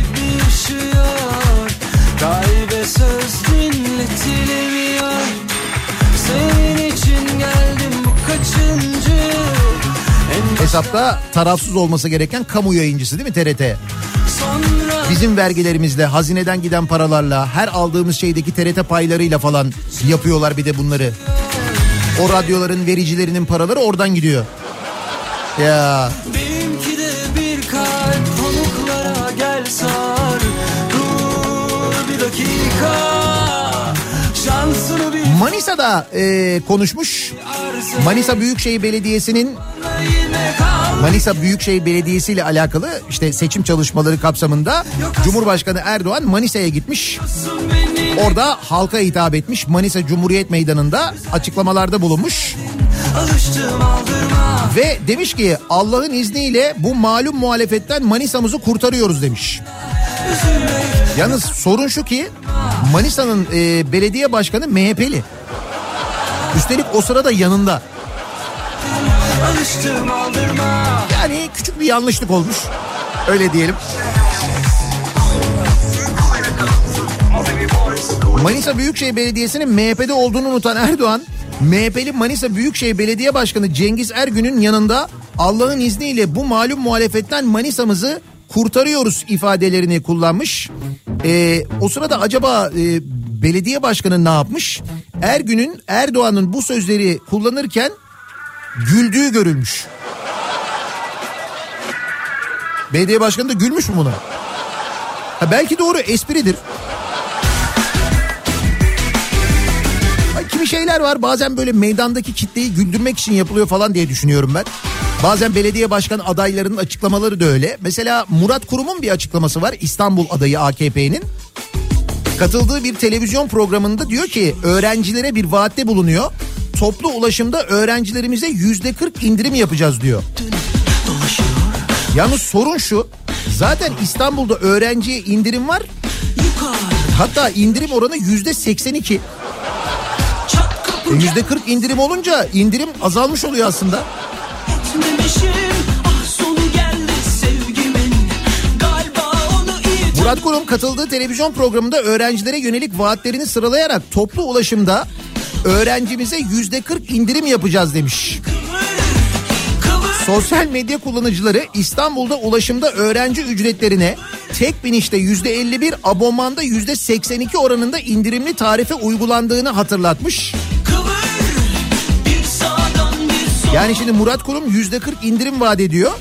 Kalbe 2.20 2.86
söz 2.86 3.46
dinletilemiyor 3.52 5.12
Senin 6.28 6.92
için 6.92 7.40
geldim 7.40 7.94
bu 8.06 8.28
kaçıncı 8.28 9.18
Hesapta 10.60 11.20
tarafsız 11.34 11.76
olması 11.76 12.10
gereken 12.10 12.44
kamu 12.44 12.74
yayıncısı 12.74 13.20
değil 13.20 13.30
mi 13.30 13.34
TRT? 13.34 13.62
Bizim 15.10 15.38
vergilerimizle, 15.38 16.06
hazineden 16.06 16.62
giden 16.62 16.86
paralarla, 16.86 17.48
her 17.54 17.68
aldığımız 17.68 18.18
şeydeki 18.18 18.52
TRT 18.54 18.90
paylarıyla 18.90 19.40
falan 19.40 19.74
yapıyorlar 20.08 20.58
bir 20.58 20.66
de 20.66 20.78
bunları. 20.78 21.14
O 22.22 22.30
radyoların 22.30 22.86
vericilerinin 22.86 23.46
paraları 23.46 23.80
oradan 23.80 24.16
gidiyor. 24.16 24.46
Ya 25.62 26.10
Benimki 26.34 26.98
de 26.98 27.12
bir 27.36 27.68
kalp 27.68 28.28
pamuklara 28.38 29.32
gel 29.38 29.66
sar 29.66 30.40
Dur 30.94 32.14
bir 32.14 32.20
dakika 32.20 33.18
Manisa'da 35.40 36.08
e, 36.14 36.62
konuşmuş. 36.68 37.34
Manisa 38.06 38.40
Büyükşehir 38.40 38.84
Belediyesi'nin 38.84 39.56
Manisa 41.02 41.42
Büyükşehir 41.42 41.86
Belediyesi 41.86 42.34
ile 42.34 42.44
alakalı 42.44 43.02
işte 43.10 43.34
seçim 43.34 43.64
çalışmaları 43.64 44.20
kapsamında 44.20 44.86
Cumhurbaşkanı 45.24 45.82
Erdoğan 45.86 46.24
Manisa'ya 46.26 46.68
gitmiş. 46.68 47.20
Orada 48.26 48.58
halka 48.62 48.98
hitap 48.98 49.36
etmiş. 49.36 49.68
Manisa 49.68 50.08
Cumhuriyet 50.08 50.50
Meydanı'nda 50.50 51.14
açıklamalarda 51.32 52.02
bulunmuş. 52.02 52.56
Ve 54.76 54.98
demiş 55.08 55.34
ki 55.34 55.58
Allah'ın 55.70 56.14
izniyle 56.14 56.76
bu 56.78 56.96
malum 56.96 57.36
muhalefetten 57.36 58.04
Manisa'mızı 58.04 58.58
kurtarıyoruz 58.58 59.22
demiş. 59.22 59.62
Yalnız 61.18 61.44
sorun 61.44 61.88
şu 61.88 62.04
ki 62.04 62.28
Manisa'nın 62.92 63.48
e, 63.54 63.92
belediye 63.92 64.32
başkanı 64.32 64.68
MHP'li. 64.68 65.24
Üstelik 66.58 66.86
o 66.94 67.02
sırada 67.02 67.32
yanında. 67.32 67.82
Alıştım 69.46 70.12
aldırma 70.12 71.08
Yani 71.14 71.50
küçük 71.54 71.80
bir 71.80 71.86
yanlışlık 71.86 72.32
olmuş. 72.32 72.58
Öyle 73.28 73.54
diyelim. 73.54 73.76
Manisa 78.44 78.78
Büyükşehir 78.78 79.16
Belediyesi'nin 79.16 79.70
MHP'de 79.70 80.14
olduğunu 80.14 80.48
unutan 80.48 80.78
Erdoğan, 80.78 81.22
MHP'li 81.62 82.12
Manisa 82.12 82.56
Büyükşehir 82.56 82.98
Belediye 82.98 83.34
Başkanı 83.34 83.74
Cengiz 83.74 84.12
Ergün'ün 84.12 84.62
yanında 84.62 85.10
Allah'ın 85.38 85.80
izniyle 85.80 86.36
bu 86.36 86.46
malum 86.46 86.80
muhalefetten 86.80 87.46
Manisa'mızı 87.46 88.22
kurtarıyoruz 88.48 89.26
ifadelerini 89.30 90.04
kullanmış. 90.04 90.70
Ee, 91.26 91.64
o 91.82 91.90
sırada 91.90 92.22
acaba 92.22 92.70
e, 92.78 93.00
belediye 93.42 93.82
başkanı 93.82 94.26
ne 94.26 94.30
yapmış? 94.30 94.82
Ergün'ün 95.22 95.82
Erdoğan'ın 95.88 96.54
bu 96.54 96.62
sözleri 96.62 97.20
kullanırken 97.30 97.92
güldüğü 98.86 99.32
görülmüş. 99.32 99.86
Belediye 102.94 103.20
başkanı 103.20 103.50
da 103.50 103.54
gülmüş 103.54 103.90
mü 103.90 103.96
buna? 103.98 104.12
Ha 105.40 105.52
belki 105.52 105.78
doğru 105.78 106.00
espridir. 106.00 106.56
Ay, 110.38 110.48
Kimi 110.48 110.68
şeyler 110.68 111.00
var 111.00 111.22
bazen 111.22 111.58
böyle 111.58 111.72
meydandaki 111.72 112.34
kitleyi 112.34 112.74
güldürmek 112.74 113.20
için 113.20 113.34
yapılıyor 113.34 113.68
falan 113.68 113.94
diye 113.94 114.10
düşünüyorum 114.10 114.52
ben. 114.56 114.66
Bazen 115.24 115.56
belediye 115.56 115.90
başkan 115.90 116.20
adaylarının 116.20 116.78
açıklamaları 116.78 117.40
da 117.40 117.46
öyle. 117.46 117.78
Mesela 117.82 118.26
Murat 118.30 118.66
Kurum'un 118.66 119.02
bir 119.02 119.10
açıklaması 119.10 119.62
var 119.62 119.76
İstanbul 119.82 120.26
adayı 120.30 120.60
AKP'nin. 120.60 121.24
Katıldığı 122.40 122.84
bir 122.84 122.96
televizyon 122.96 123.48
programında 123.48 124.10
diyor 124.10 124.28
ki 124.28 124.56
öğrencilere 124.64 125.36
bir 125.36 125.46
vaatte 125.46 125.88
bulunuyor. 125.88 126.32
Toplu 126.80 127.10
ulaşımda 127.10 127.64
öğrencilerimize 127.64 128.48
yüzde 128.48 128.94
40 128.94 129.24
indirim 129.24 129.56
yapacağız 129.56 130.02
diyor. 130.02 130.24
Yalnız 132.16 132.42
sorun 132.42 132.78
şu. 132.78 133.08
Zaten 133.58 133.94
İstanbul'da 134.04 134.56
öğrenciye 134.56 135.20
indirim 135.20 135.68
var. 135.68 135.84
Hatta 137.18 137.50
indirim 137.50 137.92
oranı 137.92 138.18
yüzde 138.18 138.54
82. 138.54 139.16
E, 139.16 139.20
Yüzde 141.14 141.42
40 141.46 141.68
indirim 141.68 142.00
olunca 142.00 142.48
indirim 142.54 142.90
azalmış 143.02 143.46
oluyor 143.46 143.68
aslında. 143.68 144.04
Murat 150.20 150.42
Kurum 150.42 150.66
katıldığı 150.66 151.10
televizyon 151.10 151.52
programında 151.52 152.02
öğrencilere 152.02 152.60
yönelik 152.60 153.00
vaatlerini 153.00 153.46
sıralayarak 153.46 154.02
toplu 154.12 154.44
ulaşımda 154.44 155.08
öğrencimize 155.66 156.38
yüzde 156.38 156.82
40 156.82 157.12
indirim 157.12 157.46
yapacağız 157.46 157.94
demiş. 157.94 158.40
Sosyal 160.26 160.68
medya 160.68 160.98
kullanıcıları 160.98 161.66
İstanbul'da 161.74 162.36
ulaşımda 162.36 162.92
öğrenci 162.92 163.42
ücretlerine 163.42 164.16
tek 164.60 164.84
binişte 164.84 165.18
yüzde 165.18 165.54
51 165.54 165.94
abonmanda 166.04 166.62
yüzde 166.64 166.96
82 166.96 167.58
oranında 167.58 168.00
indirimli 168.00 168.54
tarife 168.54 168.94
uygulandığını 168.94 169.70
hatırlatmış. 169.70 170.54
Yani 173.74 173.96
şimdi 173.96 174.12
Murat 174.12 174.44
Kurum 174.44 174.72
yüzde 174.72 175.00
40 175.00 175.24
indirim 175.24 175.62
vaat 175.62 175.80
ediyor. 175.80 176.12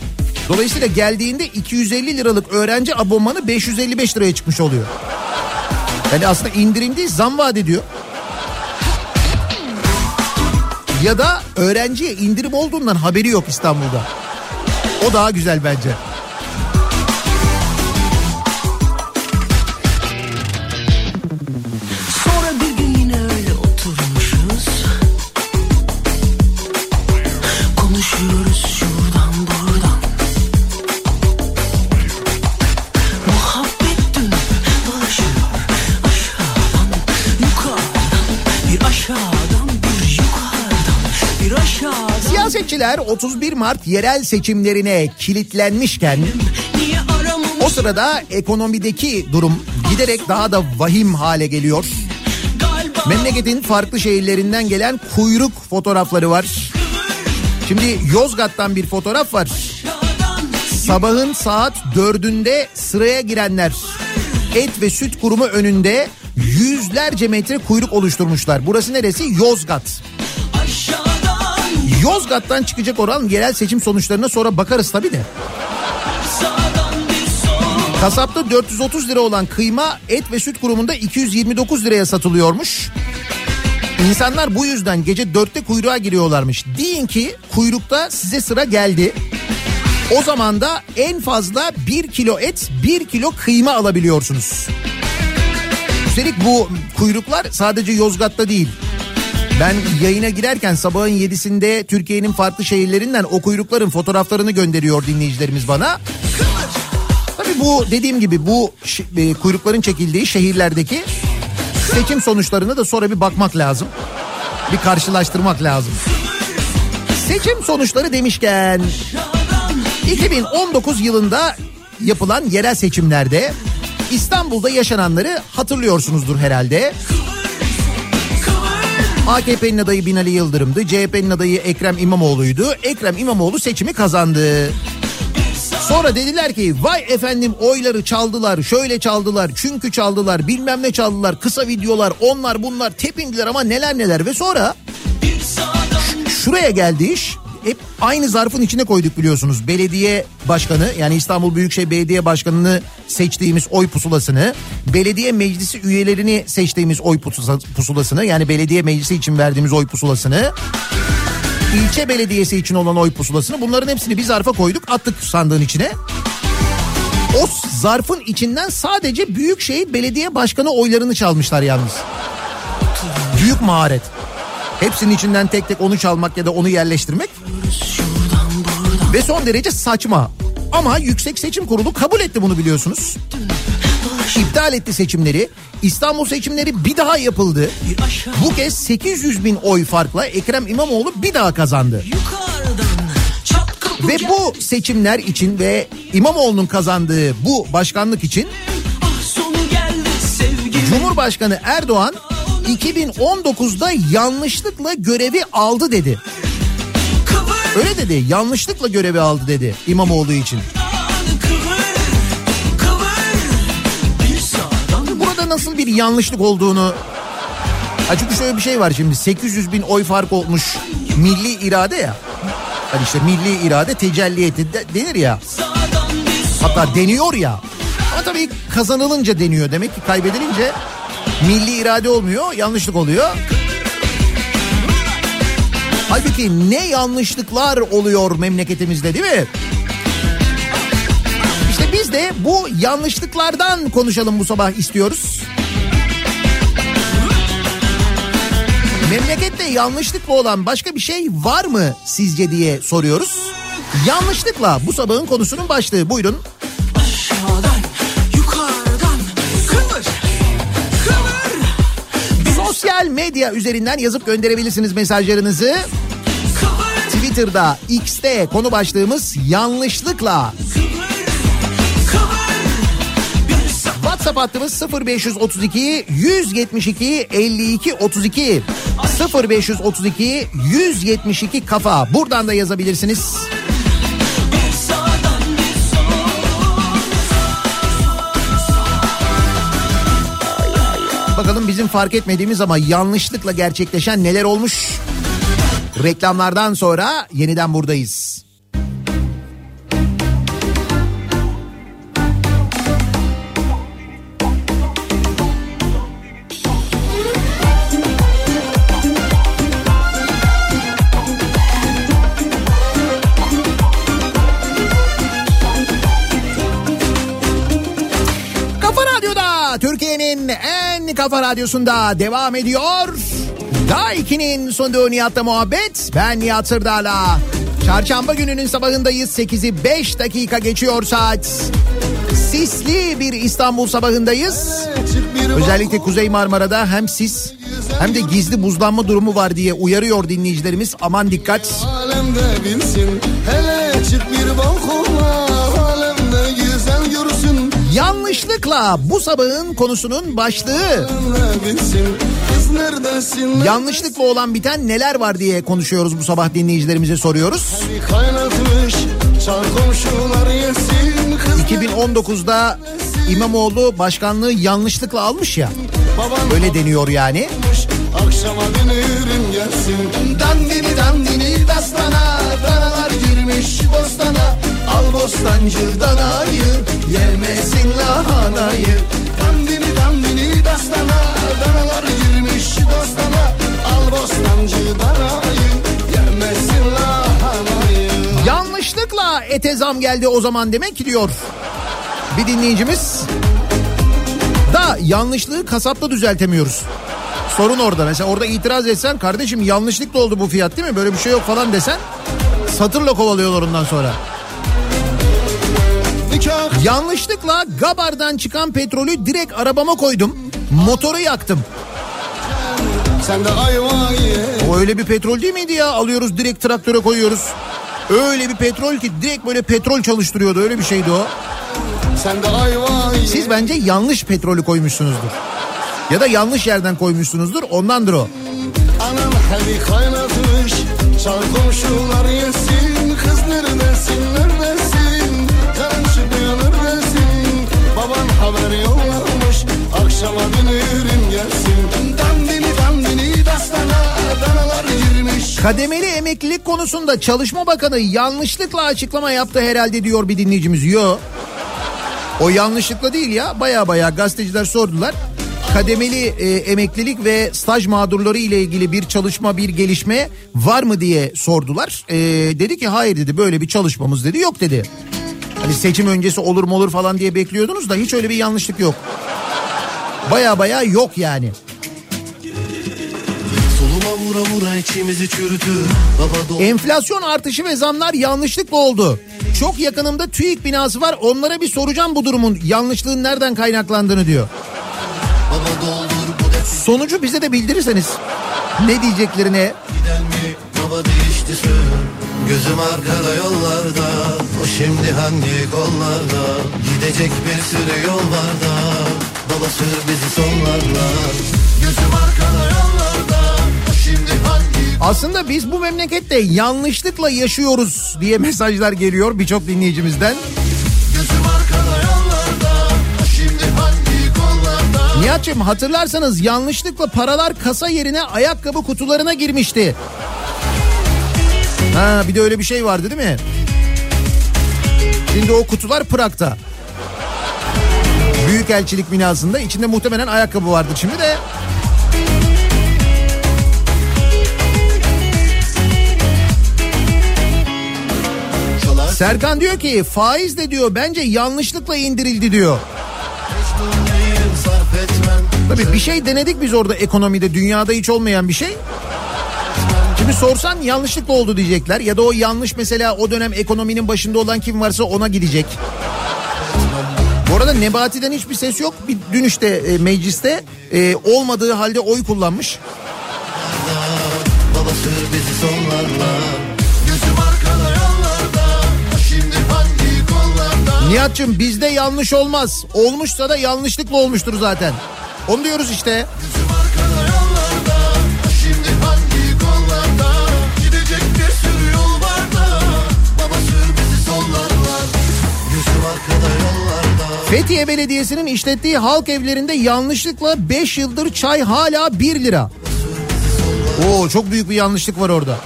Dolayısıyla 0.48 0.86
geldiğinde 0.86 1.46
250 1.46 2.16
liralık 2.16 2.52
öğrenci 2.52 2.96
abonmanı 2.96 3.48
555 3.48 4.16
liraya 4.16 4.34
çıkmış 4.34 4.60
oluyor. 4.60 4.84
Yani 6.12 6.26
aslında 6.26 6.48
indirim 6.48 6.96
değil 6.96 7.08
zam 7.08 7.38
vaat 7.38 7.56
ediyor. 7.56 7.82
Ya 11.06 11.18
da 11.18 11.42
öğrenciye 11.56 12.12
indirim 12.12 12.54
olduğundan 12.54 12.94
haberi 12.94 13.28
yok 13.28 13.44
İstanbul'da. 13.48 14.02
O 15.08 15.12
daha 15.12 15.30
güzel 15.30 15.64
bence. 15.64 15.90
Siyasetçiler 42.76 42.98
31 42.98 43.52
Mart 43.52 43.86
yerel 43.86 44.24
seçimlerine 44.24 45.08
kilitlenmişken 45.18 46.20
o 47.60 47.68
sırada 47.68 48.22
ekonomideki 48.30 49.26
durum 49.32 49.62
giderek 49.90 50.28
daha 50.28 50.52
da 50.52 50.62
vahim 50.76 51.14
hale 51.14 51.46
geliyor. 51.46 51.84
Memleketin 53.08 53.60
farklı 53.60 54.00
şehirlerinden 54.00 54.68
gelen 54.68 55.00
kuyruk 55.14 55.52
fotoğrafları 55.70 56.30
var. 56.30 56.72
Şimdi 57.68 57.98
Yozgat'tan 58.12 58.76
bir 58.76 58.86
fotoğraf 58.86 59.34
var. 59.34 59.48
Sabahın 60.86 61.32
saat 61.32 61.74
dördünde 61.94 62.68
sıraya 62.74 63.20
girenler 63.20 63.72
et 64.54 64.80
ve 64.80 64.90
süt 64.90 65.20
kurumu 65.20 65.44
önünde 65.44 66.08
yüzlerce 66.36 67.28
metre 67.28 67.58
kuyruk 67.58 67.92
oluşturmuşlar. 67.92 68.66
Burası 68.66 68.92
neresi? 68.92 69.24
Yozgat. 69.38 70.02
Yozgat'tan 72.02 72.62
çıkacak 72.62 73.00
olan 73.00 73.28
yerel 73.28 73.52
seçim 73.52 73.80
sonuçlarına 73.80 74.28
sonra 74.28 74.56
bakarız 74.56 74.90
tabii 74.90 75.12
de. 75.12 75.22
Kasapta 78.00 78.50
430 78.50 79.08
lira 79.08 79.20
olan 79.20 79.46
kıyma 79.46 79.98
et 80.08 80.32
ve 80.32 80.40
süt 80.40 80.60
kurumunda 80.60 80.94
229 80.94 81.84
liraya 81.84 82.06
satılıyormuş. 82.06 82.90
İnsanlar 84.08 84.54
bu 84.54 84.66
yüzden 84.66 85.04
gece 85.04 85.34
dörtte 85.34 85.64
kuyruğa 85.64 85.98
giriyorlarmış. 85.98 86.64
Deyin 86.78 87.06
ki 87.06 87.36
kuyrukta 87.54 88.10
size 88.10 88.40
sıra 88.40 88.64
geldi. 88.64 89.12
O 90.18 90.22
zaman 90.22 90.60
da 90.60 90.82
en 90.96 91.20
fazla 91.20 91.72
1 91.86 92.08
kilo 92.08 92.38
et 92.38 92.70
1 92.82 93.06
kilo 93.06 93.30
kıyma 93.30 93.72
alabiliyorsunuz. 93.74 94.66
Üstelik 96.06 96.44
bu 96.44 96.68
kuyruklar 96.96 97.46
sadece 97.50 97.92
Yozgat'ta 97.92 98.48
değil. 98.48 98.68
Ben 99.60 99.74
yayına 100.02 100.28
girerken 100.28 100.74
sabahın 100.74 101.08
7'sinde 101.08 101.86
Türkiye'nin 101.86 102.32
farklı 102.32 102.64
şehirlerinden 102.64 103.24
o 103.30 103.40
kuyrukların 103.40 103.90
fotoğraflarını 103.90 104.50
gönderiyor 104.50 105.06
dinleyicilerimiz 105.06 105.68
bana. 105.68 106.00
Tabii 107.36 107.60
bu 107.60 107.84
dediğim 107.90 108.20
gibi 108.20 108.46
bu 108.46 108.72
e, 109.16 109.34
kuyrukların 109.34 109.80
çekildiği 109.80 110.26
şehirlerdeki 110.26 111.04
seçim 111.94 112.20
sonuçlarına 112.20 112.76
da 112.76 112.84
sonra 112.84 113.10
bir 113.10 113.20
bakmak 113.20 113.56
lazım. 113.56 113.88
Bir 114.72 114.78
karşılaştırmak 114.78 115.62
lazım. 115.62 115.92
Seçim 117.28 117.62
sonuçları 117.64 118.12
demişken 118.12 118.82
2019 120.12 121.00
yılında 121.00 121.56
yapılan 122.04 122.44
yerel 122.50 122.74
seçimlerde 122.74 123.52
İstanbul'da 124.10 124.70
yaşananları 124.70 125.42
hatırlıyorsunuzdur 125.52 126.36
herhalde. 126.38 126.92
AKP'nin 129.26 129.78
adayı 129.78 130.06
Binali 130.06 130.30
Yıldırım'dı. 130.30 130.86
CHP'nin 130.86 131.30
adayı 131.30 131.58
Ekrem 131.58 131.98
İmamoğlu'ydu. 131.98 132.74
Ekrem 132.82 133.18
İmamoğlu 133.18 133.58
seçimi 133.58 133.92
kazandı. 133.92 134.72
Sonra 135.80 136.14
dediler 136.14 136.52
ki 136.52 136.74
vay 136.82 137.04
efendim 137.08 137.54
oyları 137.60 138.04
çaldılar 138.04 138.62
şöyle 138.62 138.98
çaldılar 138.98 139.50
çünkü 139.54 139.92
çaldılar 139.92 140.48
bilmem 140.48 140.82
ne 140.82 140.92
çaldılar 140.92 141.40
kısa 141.40 141.66
videolar 141.66 142.12
onlar 142.20 142.62
bunlar 142.62 142.90
tepindiler 142.90 143.46
ama 143.46 143.62
neler 143.62 143.98
neler 143.98 144.26
ve 144.26 144.34
sonra 144.34 144.74
şuraya 146.44 146.70
geldi 146.70 147.04
iş 147.04 147.36
hep 147.66 147.76
aynı 148.00 148.28
zarfın 148.28 148.62
içine 148.62 148.84
koyduk 148.84 149.18
biliyorsunuz 149.18 149.68
belediye 149.68 150.24
başkanı 150.48 150.88
yani 150.98 151.14
İstanbul 151.14 151.54
Büyükşehir 151.54 151.90
Belediye 151.90 152.24
Başkanı'nı 152.24 152.80
seçtiğimiz 153.08 153.68
oy 153.70 153.88
pusulasını 153.88 154.54
belediye 154.94 155.32
meclisi 155.32 155.80
üyelerini 155.80 156.44
seçtiğimiz 156.46 157.00
oy 157.00 157.18
pusulasını 157.76 158.24
yani 158.24 158.48
belediye 158.48 158.82
meclisi 158.82 159.14
için 159.14 159.38
verdiğimiz 159.38 159.72
oy 159.72 159.86
pusulasını 159.86 160.52
ilçe 161.76 162.08
belediyesi 162.08 162.56
için 162.56 162.74
olan 162.74 162.96
oy 162.96 163.10
pusulasını 163.10 163.60
bunların 163.60 163.88
hepsini 163.88 164.16
bir 164.16 164.22
zarfa 164.22 164.52
koyduk 164.52 164.90
attık 164.90 165.22
sandığın 165.24 165.60
içine. 165.60 165.92
O 167.42 167.48
zarfın 167.70 168.20
içinden 168.26 168.68
sadece 168.68 169.34
Büyükşehir 169.34 169.92
Belediye 169.92 170.34
Başkanı 170.34 170.70
oylarını 170.70 171.14
çalmışlar 171.14 171.62
yalnız. 171.62 171.92
Büyük 173.42 173.62
maharet. 173.62 174.02
Hepsinin 174.80 175.14
içinden 175.14 175.46
tek 175.46 175.68
tek 175.68 175.80
onu 175.80 175.98
çalmak 175.98 176.36
ya 176.36 176.46
da 176.46 176.50
onu 176.50 176.68
yerleştirmek. 176.68 177.30
Ve 179.16 179.22
son 179.22 179.46
derece 179.46 179.70
saçma. 179.70 180.30
Ama 180.72 180.98
Yüksek 180.98 181.38
Seçim 181.38 181.66
Kurulu 181.66 181.92
kabul 181.92 182.20
etti 182.20 182.42
bunu 182.42 182.58
biliyorsunuz. 182.58 183.16
İptal 184.36 184.72
etti 184.72 184.92
seçimleri. 184.92 185.48
İstanbul 185.82 186.26
seçimleri 186.26 186.84
bir 186.84 186.96
daha 186.96 187.18
yapıldı. 187.18 187.70
Bu 188.44 188.54
kez 188.54 188.74
800 188.78 189.44
bin 189.44 189.54
oy 189.54 189.84
farkla 189.84 190.26
Ekrem 190.26 190.66
İmamoğlu 190.66 191.12
bir 191.16 191.34
daha 191.34 191.54
kazandı. 191.54 192.04
Ve 194.08 194.16
bu 194.28 194.60
seçimler 194.60 195.18
için 195.18 195.58
ve 195.58 195.88
İmamoğlu'nun 196.12 196.66
kazandığı 196.66 197.44
bu 197.44 197.66
başkanlık 197.72 198.24
için 198.24 198.48
Cumhurbaşkanı 200.90 201.60
Erdoğan 201.64 202.14
2019'da 202.66 203.92
yanlışlıkla 204.12 204.94
görevi 204.94 205.42
aldı 205.52 205.92
dedi. 205.92 206.18
Öyle 207.76 207.96
dedi 207.96 208.24
yanlışlıkla 208.28 208.88
görevi 208.88 209.20
aldı 209.20 209.42
dedi 209.46 209.74
İmamoğlu 209.86 210.32
için. 210.32 210.60
Burada 215.20 215.48
nasıl 215.48 215.78
bir 215.78 215.86
yanlışlık 215.86 216.40
olduğunu... 216.40 216.94
Çünkü 218.20 218.36
şöyle 218.36 218.56
bir 218.56 218.62
şey 218.62 218.80
var 218.80 218.92
şimdi 218.96 219.16
800 219.16 219.72
bin 219.72 219.82
oy 219.82 220.04
fark 220.04 220.32
olmuş 220.32 220.76
milli 221.16 221.52
irade 221.52 221.96
ya. 221.96 222.16
Hani 222.92 223.02
işte 223.02 223.18
milli 223.24 223.66
irade 223.66 223.94
tecelli 223.94 224.44
etti 224.46 224.72
de- 224.72 224.84
denir 224.94 225.14
ya. 225.14 225.38
Hatta 226.62 226.94
deniyor 226.94 227.34
ya. 227.34 227.60
Ama 228.12 228.22
tabii 228.24 228.48
kazanılınca 228.74 229.38
deniyor. 229.38 229.72
Demek 229.72 229.94
ki 229.94 230.00
kaybedilince 230.06 230.72
milli 231.48 231.76
irade 231.76 232.08
olmuyor, 232.08 232.52
yanlışlık 232.52 232.96
oluyor. 232.96 233.30
Halbuki 236.08 236.70
ne 236.70 236.86
yanlışlıklar 236.86 237.78
oluyor 237.78 238.38
memleketimizde 238.38 239.14
değil 239.14 239.24
mi? 239.24 239.44
İşte 241.70 241.84
biz 241.92 242.12
de 242.12 242.32
bu 242.38 242.68
yanlışlıklardan 242.78 243.90
konuşalım 243.90 244.38
bu 244.38 244.44
sabah 244.44 244.70
istiyoruz. 244.70 245.42
Memlekette 249.10 249.64
yanlışlıkla 249.64 250.32
olan 250.32 250.66
başka 250.66 250.94
bir 250.94 251.00
şey 251.00 251.26
var 251.30 251.64
mı 251.64 251.94
sizce 252.04 252.50
diye 252.50 252.80
soruyoruz. 252.80 253.36
Yanlışlıkla 254.06 254.80
bu 254.86 254.92
sabahın 254.92 255.26
konusunun 255.26 255.68
başlığı. 255.68 256.10
Buyurun. 256.10 256.36
Sosyal 262.76 263.06
medya 263.06 263.52
üzerinden 263.52 263.98
yazıp 263.98 264.26
gönderebilirsiniz 264.26 264.92
mesajlarınızı. 264.92 265.76
Twitter'da, 267.12 267.78
X'te 267.88 268.46
konu 268.52 268.72
başlığımız 268.72 269.36
yanlışlıkla. 269.48 270.54
WhatsApp 274.02 274.38
hattımız 274.38 274.82
0532 274.92 276.06
172 276.08 277.26
52 277.32 277.94
32 277.94 278.62
0532 279.34 280.46
172 280.72 281.64
kafa. 281.64 282.08
Buradan 282.14 282.48
da 282.48 282.54
yazabilirsiniz. 282.54 283.36
Bakalım 291.56 291.68
bizim 291.68 291.88
fark 291.88 292.14
etmediğimiz 292.14 292.60
ama 292.60 292.78
yanlışlıkla 292.78 293.52
gerçekleşen 293.52 294.24
neler 294.24 294.44
olmuş? 294.44 295.00
Reklamlardan 296.02 296.74
sonra 296.74 297.26
yeniden 297.32 297.74
buradayız. 297.74 298.45
Kafa 321.30 321.42
radyosunda 321.42 322.18
devam 322.18 322.54
ediyor. 322.54 323.08
Daiki'nin 323.90 324.70
sunduğu 324.70 325.10
Nihat'la 325.10 325.44
muhabbet. 325.44 326.10
Ben 326.14 326.40
Nihat 326.40 326.68
Sırdar'la. 326.68 327.38
Çarşamba 327.86 328.34
gününün 328.34 328.66
sabahındayız. 328.66 329.38
8'i 329.38 329.84
5 329.84 330.18
dakika 330.18 330.58
geçiyor 330.58 331.02
saat. 331.02 331.46
Sisli 332.50 333.20
bir 333.20 333.32
İstanbul 333.32 333.86
sabahındayız. 333.86 334.88
Özellikle 335.56 335.98
Kuzey 335.98 336.28
Marmara'da 336.28 336.86
hem 336.86 337.08
sis 337.08 337.52
hem 337.98 338.14
de 338.14 338.20
gizli 338.20 338.62
buzlanma 338.62 339.08
durumu 339.08 339.34
var 339.34 339.56
diye 339.56 339.72
uyarıyor 339.72 340.28
dinleyicilerimiz. 340.28 340.94
Aman 341.00 341.30
dikkat. 341.30 341.84
Alemde 341.86 342.64
bilsin 342.64 343.20
hele 343.50 344.04
çık 344.04 344.32
bir 344.32 344.46
görsün 344.46 345.05
Yanlışlıkla 347.96 348.96
bu 349.00 349.20
sabahın 349.20 349.74
konusunun 349.74 350.36
başlığı. 350.36 351.08
Yanlışlıkla 353.64 354.22
olan 354.22 354.54
biten 354.54 354.88
neler 354.88 355.14
var 355.14 355.38
diye 355.38 355.62
konuşuyoruz 355.62 356.18
bu 356.18 356.24
sabah 356.24 356.54
dinleyicilerimize 356.54 357.16
soruyoruz. 357.16 357.80
Bir 357.94 358.02
kaynatmış 358.08 358.94
çal 359.44 359.62
komşular 359.62 360.54
yesin 360.54 361.38
kız 361.38 361.60
2019'da 361.60 362.78
İmamoğlu 363.30 363.98
başkanlığı 363.98 364.52
yanlışlıkla 364.52 365.22
almış 365.22 365.58
ya. 365.58 365.70
Öyle 366.54 366.74
deniyor 366.74 367.08
yani. 367.08 367.48
akşama 368.26 368.62
dönürüm 368.62 369.52
gelsin 369.52 370.10
dandini 370.40 370.96
dandini 370.96 371.68
dastana 371.68 372.40
danalar 372.66 373.10
girmiş 373.10 373.80
bostana 373.92 374.25
al 375.26 375.32
bostancı 375.32 376.00
danayı 376.00 376.84
yemesin 377.10 377.92
lahanayı 377.98 378.98
dandini 379.40 379.96
dandini 379.96 380.64
dastana 380.64 381.20
danalar 381.60 382.02
girmiş 382.02 382.76
bostana 382.76 383.44
al 383.86 384.12
bostancı 384.12 384.98
danayı 384.98 385.70
yemesin 386.14 386.84
lahanayı 386.94 388.10
Yanlışlıkla 388.46 389.44
ete 389.44 389.76
zam 389.76 390.00
geldi 390.00 390.28
o 390.28 390.40
zaman 390.40 390.72
demek 390.72 391.04
diyor. 391.04 391.30
Bir 392.38 392.46
dinleyicimiz. 392.46 393.22
Da 394.72 394.98
yanlışlığı 395.00 395.66
kasapta 395.66 396.10
düzeltemiyoruz. 396.10 396.82
Sorun 397.56 397.78
orada. 397.78 398.04
Mesela 398.04 398.30
orada 398.30 398.46
itiraz 398.46 398.86
etsen 398.86 399.18
kardeşim 399.18 399.62
yanlışlıkla 399.62 400.20
oldu 400.20 400.38
bu 400.38 400.46
fiyat 400.46 400.76
değil 400.76 400.88
mi? 400.88 400.96
Böyle 400.96 401.12
bir 401.12 401.18
şey 401.18 401.32
yok 401.32 401.42
falan 401.42 401.72
desen 401.72 401.98
satırla 402.78 403.14
kovalıyorlar 403.14 403.62
ondan 403.62 403.84
sonra. 403.84 404.12
Yanlışlıkla 406.86 407.64
Gabar'dan 407.80 408.36
çıkan 408.36 408.72
petrolü 408.72 409.26
direkt 409.26 409.52
arabama 409.52 409.94
koydum. 409.94 410.36
Motoru 410.86 411.18
yaktım. 411.18 411.60
sen 413.22 413.44
de 413.44 413.48
O 414.70 414.76
öyle 414.76 414.98
bir 414.98 415.04
petrol 415.04 415.42
değil 415.42 415.54
miydi 415.54 415.72
ya? 415.72 415.86
Alıyoruz 415.86 416.38
direkt 416.38 416.62
traktöre 416.62 416.98
koyuyoruz. 416.98 417.40
Öyle 418.10 418.48
bir 418.48 418.54
petrol 418.54 418.96
ki 418.96 419.12
direkt 419.22 419.46
böyle 419.46 419.62
petrol 419.62 420.02
çalıştırıyordu. 420.02 420.60
Öyle 420.60 420.78
bir 420.78 420.84
şeydi 420.84 421.10
o. 421.10 421.26
sen 422.22 422.42
de 422.42 422.46
Siz 423.26 423.50
bence 423.50 423.74
yanlış 423.74 424.24
petrolü 424.24 424.62
koymuşsunuzdur. 424.62 425.30
Ya 426.10 426.20
da 426.20 426.26
yanlış 426.26 426.66
yerden 426.66 426.96
koymuşsunuzdur. 426.96 427.62
Ondandır 427.70 428.12
o. 428.12 428.28
Anam 429.00 429.32
hadi 429.50 429.78
kaynatmış 429.78 430.72
Çal 431.24 431.42
komşular 431.54 432.24
yesin 432.30 433.05
Akşama 440.16 440.40
dönürüm 440.40 441.30
gelsin 441.30 442.18
Dandini 442.18 442.66
dandini 442.78 443.46
dastana 443.46 444.16
Danalar 444.40 444.84
girmiş 444.84 445.56
Kademeli 445.56 446.06
emeklilik 446.06 446.64
konusunda 446.64 447.20
Çalışma 447.20 447.66
Bakanı 447.66 447.98
yanlışlıkla 447.98 448.82
açıklama 448.82 449.30
yaptı 449.30 449.60
herhalde 449.60 450.04
diyor 450.04 450.28
bir 450.28 450.38
dinleyicimiz. 450.38 450.84
Yo. 450.84 451.18
O 452.40 452.48
yanlışlıkla 452.48 453.12
değil 453.12 453.28
ya. 453.28 453.60
Baya 453.60 453.88
baya 453.88 454.08
gazeteciler 454.08 454.64
sordular. 454.64 455.14
Kademeli 455.74 456.24
e, 456.26 456.56
emeklilik 456.56 457.24
ve 457.24 457.50
staj 457.52 457.86
mağdurları 457.86 458.38
ile 458.38 458.62
ilgili 458.62 458.92
bir 458.92 459.04
çalışma, 459.04 459.56
bir 459.56 459.68
gelişme 459.68 460.28
var 460.54 460.82
mı 460.82 461.00
diye 461.00 461.32
sordular. 461.34 462.04
E, 462.08 462.16
dedi 462.58 462.78
ki 462.78 462.88
hayır 462.88 463.16
dedi 463.16 463.36
böyle 463.36 463.60
bir 463.60 463.68
çalışmamız 463.68 464.24
dedi 464.24 464.38
yok 464.38 464.60
dedi. 464.60 464.82
Hani 465.62 465.74
seçim 465.74 466.06
öncesi 466.06 466.40
olur 466.40 466.64
mu 466.64 466.74
olur 466.74 466.90
falan 466.90 467.18
diye 467.18 467.34
bekliyordunuz 467.34 467.88
da 467.88 467.94
hiç 467.94 468.14
öyle 468.14 468.30
bir 468.30 468.36
yanlışlık 468.36 468.80
yok. 468.80 468.94
Baya 470.30 470.58
baya 470.58 470.82
yok 470.82 471.18
yani. 471.18 471.50
Vura 474.26 474.40
vura 474.40 474.76
Enflasyon 476.60 477.22
artışı 477.22 477.64
ve 477.64 477.76
zamlar 477.76 478.14
yanlışlıkla 478.14 478.76
oldu. 478.76 479.20
Çok 479.60 479.78
yakınımda 479.78 480.26
TÜİK 480.26 480.64
binası 480.64 481.00
var. 481.00 481.16
Onlara 481.20 481.60
bir 481.60 481.68
soracağım 481.68 482.14
bu 482.14 482.24
durumun. 482.24 482.58
Yanlışlığın 482.64 483.22
nereden 483.22 483.54
kaynaklandığını 483.54 484.26
diyor. 484.26 484.48
Sonucu 486.84 487.22
bize 487.22 487.42
de 487.42 487.52
bildirirseniz. 487.52 488.06
Ne 488.86 489.02
diyeceklerine? 489.02 489.72
Giden 489.98 490.22
mi? 490.22 490.56
Baba 490.84 491.04
değişti 491.04 491.68
Gözüm 492.48 492.78
arkada 492.80 493.34
yollarda. 493.34 494.08
O 494.62 494.66
şimdi 494.78 495.12
hangi 495.12 495.70
kollarda? 495.70 496.42
Gidecek 496.94 497.30
bir 497.46 497.62
sürü 497.62 498.06
yol 498.06 498.16
var 498.16 498.52
da 498.62 498.76
Sür 499.56 499.84
bizi 500.08 500.30
sonlarla 500.34 501.08
Gözüm 501.80 502.14
arkada 502.14 502.64
yollarda 502.64 503.62
şimdi 504.04 504.30
hangi 504.44 504.98
aslında 505.00 505.48
biz 505.48 505.72
bu 505.72 505.78
memlekette 505.78 506.38
yanlışlıkla 506.38 507.30
yaşıyoruz 507.30 508.16
diye 508.20 508.38
mesajlar 508.38 508.92
geliyor 508.92 509.38
birçok 509.38 509.66
dinleyicimizden. 509.66 510.36
Nihat'cığım 515.20 515.60
hatırlarsanız 515.60 516.40
yanlışlıkla 516.40 517.06
paralar 517.06 517.58
kasa 517.58 517.88
yerine 517.88 518.22
ayakkabı 518.22 518.82
kutularına 518.82 519.34
girmişti. 519.34 519.94
Ha 521.94 522.22
bir 522.28 522.34
de 522.34 522.40
öyle 522.40 522.58
bir 522.58 522.64
şey 522.64 522.84
vardı 522.84 523.10
değil 523.10 523.30
mi? 523.30 523.36
Şimdi 525.34 525.52
o 525.52 525.66
kutular 525.66 526.04
Prag'da. 526.04 526.56
Büyükelçilik 528.48 529.12
binasında 529.12 529.58
içinde 529.58 529.86
muhtemelen 529.86 530.26
ayakkabı 530.26 530.70
vardır 530.70 530.96
şimdi 531.00 531.18
de. 531.18 531.36
Serkan 539.12 539.60
diyor 539.60 539.78
ki 539.78 540.04
faiz 540.04 540.56
de 540.56 540.70
diyor 540.70 540.94
bence 540.94 541.20
yanlışlıkla 541.20 541.96
indirildi 541.96 542.52
diyor. 542.52 542.78
Tabii 545.68 545.92
bir 545.92 545.98
şey 545.98 546.26
denedik 546.26 546.60
biz 546.60 546.74
orada 546.74 546.94
ekonomide 546.94 547.54
dünyada 547.54 547.92
hiç 547.92 548.10
olmayan 548.10 548.48
bir 548.48 548.52
şey. 548.52 548.76
Şimdi 550.18 550.32
sorsan 550.32 550.82
yanlışlıkla 550.82 551.32
oldu 551.32 551.56
diyecekler 551.56 552.00
ya 552.00 552.16
da 552.16 552.22
o 552.22 552.32
yanlış 552.32 552.76
mesela 552.76 553.16
o 553.16 553.30
dönem 553.30 553.52
ekonominin 553.52 554.08
başında 554.08 554.38
olan 554.38 554.60
kim 554.60 554.80
varsa 554.80 555.04
ona 555.04 555.28
gidecek. 555.28 555.66
Bu 557.56 557.60
arada 557.60 557.72
Nebati'den 557.72 558.32
hiçbir 558.32 558.54
ses 558.54 558.80
yok. 558.80 558.94
Bir 559.08 559.16
dün 559.32 559.44
işte 559.44 559.66
e, 559.66 559.98
mecliste 559.98 560.64
e, 560.92 561.16
olmadığı 561.16 561.72
halde 561.72 562.00
oy 562.00 562.24
kullanmış. 562.24 562.78
Baba 564.74 564.90
sür 564.90 565.32
bizi 565.32 565.60
sonlarla 565.60 566.26
Nihat'cığım 571.08 571.58
bizde 571.58 571.86
yanlış 571.86 572.32
olmaz. 572.32 572.84
Olmuşsa 572.94 573.48
da 573.48 573.56
yanlışlıkla 573.56 574.16
olmuştur 574.16 574.54
zaten. 574.60 574.94
Onu 575.48 575.64
diyoruz 575.64 575.90
işte. 575.90 576.26
Gözüm 576.40 576.75
Fethiye 587.50 587.88
Belediyesi'nin 587.88 588.46
işlettiği 588.46 588.98
halk 588.98 589.28
evlerinde 589.28 589.72
yanlışlıkla 589.72 590.68
5 590.68 590.98
yıldır 590.98 591.32
çay 591.32 591.62
hala 591.62 592.18
1 592.18 592.44
lira. 592.44 592.70
Oo 594.08 594.28
çok 594.28 594.50
büyük 594.50 594.70
bir 594.70 594.74
yanlışlık 594.74 595.20
var 595.20 595.28
orada. 595.28 595.58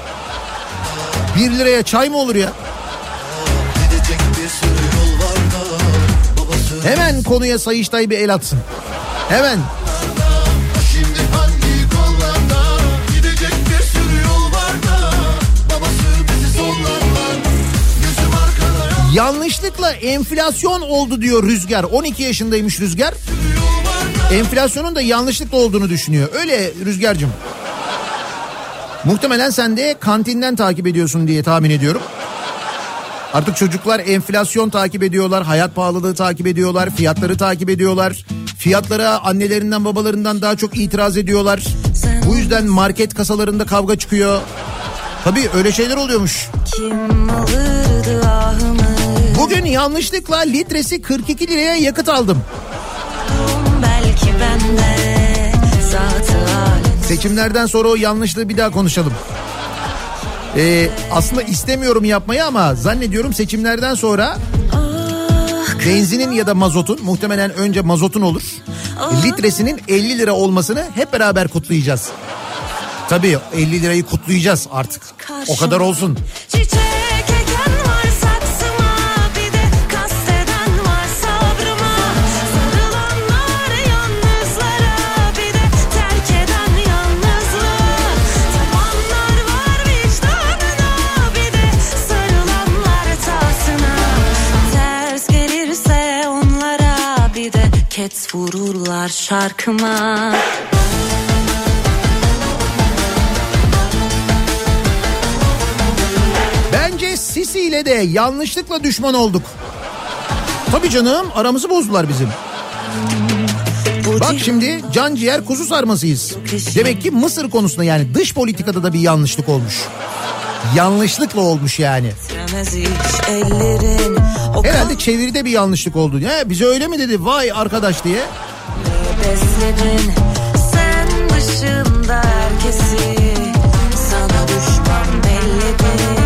1 1.36 1.50
liraya 1.50 1.82
çay 1.82 2.08
mı 2.08 2.16
olur 2.16 2.34
ya? 2.34 2.52
Hemen 6.84 7.22
konuya 7.22 7.58
Sayıştay 7.58 8.10
bir 8.10 8.18
el 8.18 8.34
atsın. 8.34 8.58
Hemen. 9.28 9.58
Yanlışlıkla 19.14 19.92
enflasyon 19.92 20.80
oldu 20.80 21.22
diyor 21.22 21.42
Rüzgar. 21.42 21.84
12 21.84 22.22
yaşındaymış 22.22 22.80
Rüzgar. 22.80 23.14
Enflasyonun 24.32 24.94
da 24.94 25.00
yanlışlıkla 25.00 25.56
olduğunu 25.58 25.88
düşünüyor. 25.88 26.28
Öyle 26.32 26.72
Rüzgar'cığım. 26.84 27.30
Muhtemelen 29.04 29.50
sen 29.50 29.76
de 29.76 29.96
kantinden 30.00 30.56
takip 30.56 30.86
ediyorsun 30.86 31.28
diye 31.28 31.42
tahmin 31.42 31.70
ediyorum. 31.70 32.02
Artık 33.34 33.56
çocuklar 33.56 34.00
enflasyon 34.06 34.70
takip 34.70 35.02
ediyorlar, 35.02 35.44
hayat 35.44 35.74
pahalılığı 35.74 36.14
takip 36.14 36.46
ediyorlar, 36.46 36.90
fiyatları 36.96 37.36
takip 37.36 37.70
ediyorlar. 37.70 38.24
Fiyatlara 38.58 39.18
annelerinden 39.18 39.84
babalarından 39.84 40.42
daha 40.42 40.56
çok 40.56 40.76
itiraz 40.76 41.16
ediyorlar. 41.16 41.64
Bu 42.26 42.36
yüzden 42.36 42.66
market 42.66 43.14
kasalarında 43.14 43.66
kavga 43.66 43.96
çıkıyor. 43.98 44.40
Tabii 45.24 45.48
öyle 45.54 45.72
şeyler 45.72 45.96
oluyormuş. 45.96 46.48
Kim 46.76 47.30
Bugün 49.50 49.64
yanlışlıkla 49.64 50.38
litresi 50.38 51.02
42 51.02 51.48
liraya 51.48 51.76
yakıt 51.76 52.08
aldım. 52.08 52.42
Belki 53.82 54.26
bende 54.26 55.52
Seçimlerden 57.06 57.66
sonra 57.66 57.88
o 57.88 57.94
yanlışlığı 57.94 58.48
bir 58.48 58.56
daha 58.56 58.70
konuşalım. 58.70 59.12
Ee, 60.56 60.88
aslında 61.12 61.42
istemiyorum 61.42 62.04
yapmayı 62.04 62.44
ama 62.44 62.74
zannediyorum 62.74 63.32
seçimlerden 63.32 63.94
sonra 63.94 64.38
benzinin 65.86 66.30
ya 66.30 66.46
da 66.46 66.54
mazotun 66.54 66.98
muhtemelen 67.02 67.54
önce 67.54 67.80
mazotun 67.80 68.22
olur. 68.22 68.42
Litresinin 69.24 69.80
50 69.88 70.18
lira 70.18 70.32
olmasını 70.32 70.86
hep 70.94 71.12
beraber 71.12 71.48
kutlayacağız. 71.48 72.08
Tabii 73.08 73.38
50 73.54 73.82
lirayı 73.82 74.02
kutlayacağız 74.02 74.68
artık. 74.72 75.02
O 75.48 75.56
kadar 75.56 75.80
olsun. 75.80 76.18
Çiçek 76.48 77.09
ket 98.10 98.34
vururlar 98.34 99.08
şarkıma 99.08 100.34
Bence 106.72 107.16
Sisi 107.16 107.60
ile 107.60 107.84
de 107.84 107.90
yanlışlıkla 107.90 108.84
düşman 108.84 109.14
olduk. 109.14 109.42
Tabii 110.72 110.90
canım 110.90 111.26
aramızı 111.34 111.70
bozdular 111.70 112.08
bizim. 112.08 112.28
Bak 114.20 114.34
şimdi 114.44 114.80
can 114.92 115.14
ciğer 115.14 115.44
kuzu 115.44 115.64
sarmasıyız. 115.64 116.36
Demek 116.74 117.02
ki 117.02 117.10
Mısır 117.10 117.50
konusunda 117.50 117.84
yani 117.84 118.14
dış 118.14 118.34
politikada 118.34 118.82
da 118.82 118.92
bir 118.92 119.00
yanlışlık 119.00 119.48
olmuş. 119.48 119.74
Yanlışlıkla 120.76 121.40
olmuş 121.40 121.78
yani. 121.78 122.12
Herhalde 124.64 124.98
çeviride 124.98 125.44
bir 125.44 125.50
yanlışlık 125.50 125.96
oldu. 125.96 126.18
Ya 126.18 126.50
bize 126.50 126.64
öyle 126.64 126.86
mi 126.86 126.98
dedi? 126.98 127.24
Vay 127.24 127.52
arkadaş 127.52 128.04
diye. 128.04 128.22
besledin 129.20 130.12
Sen 130.72 131.28
dışında 131.28 132.22
herkesi. 132.24 132.96
Sana 134.10 134.48
düşman 134.48 135.22
belledin 135.24 136.22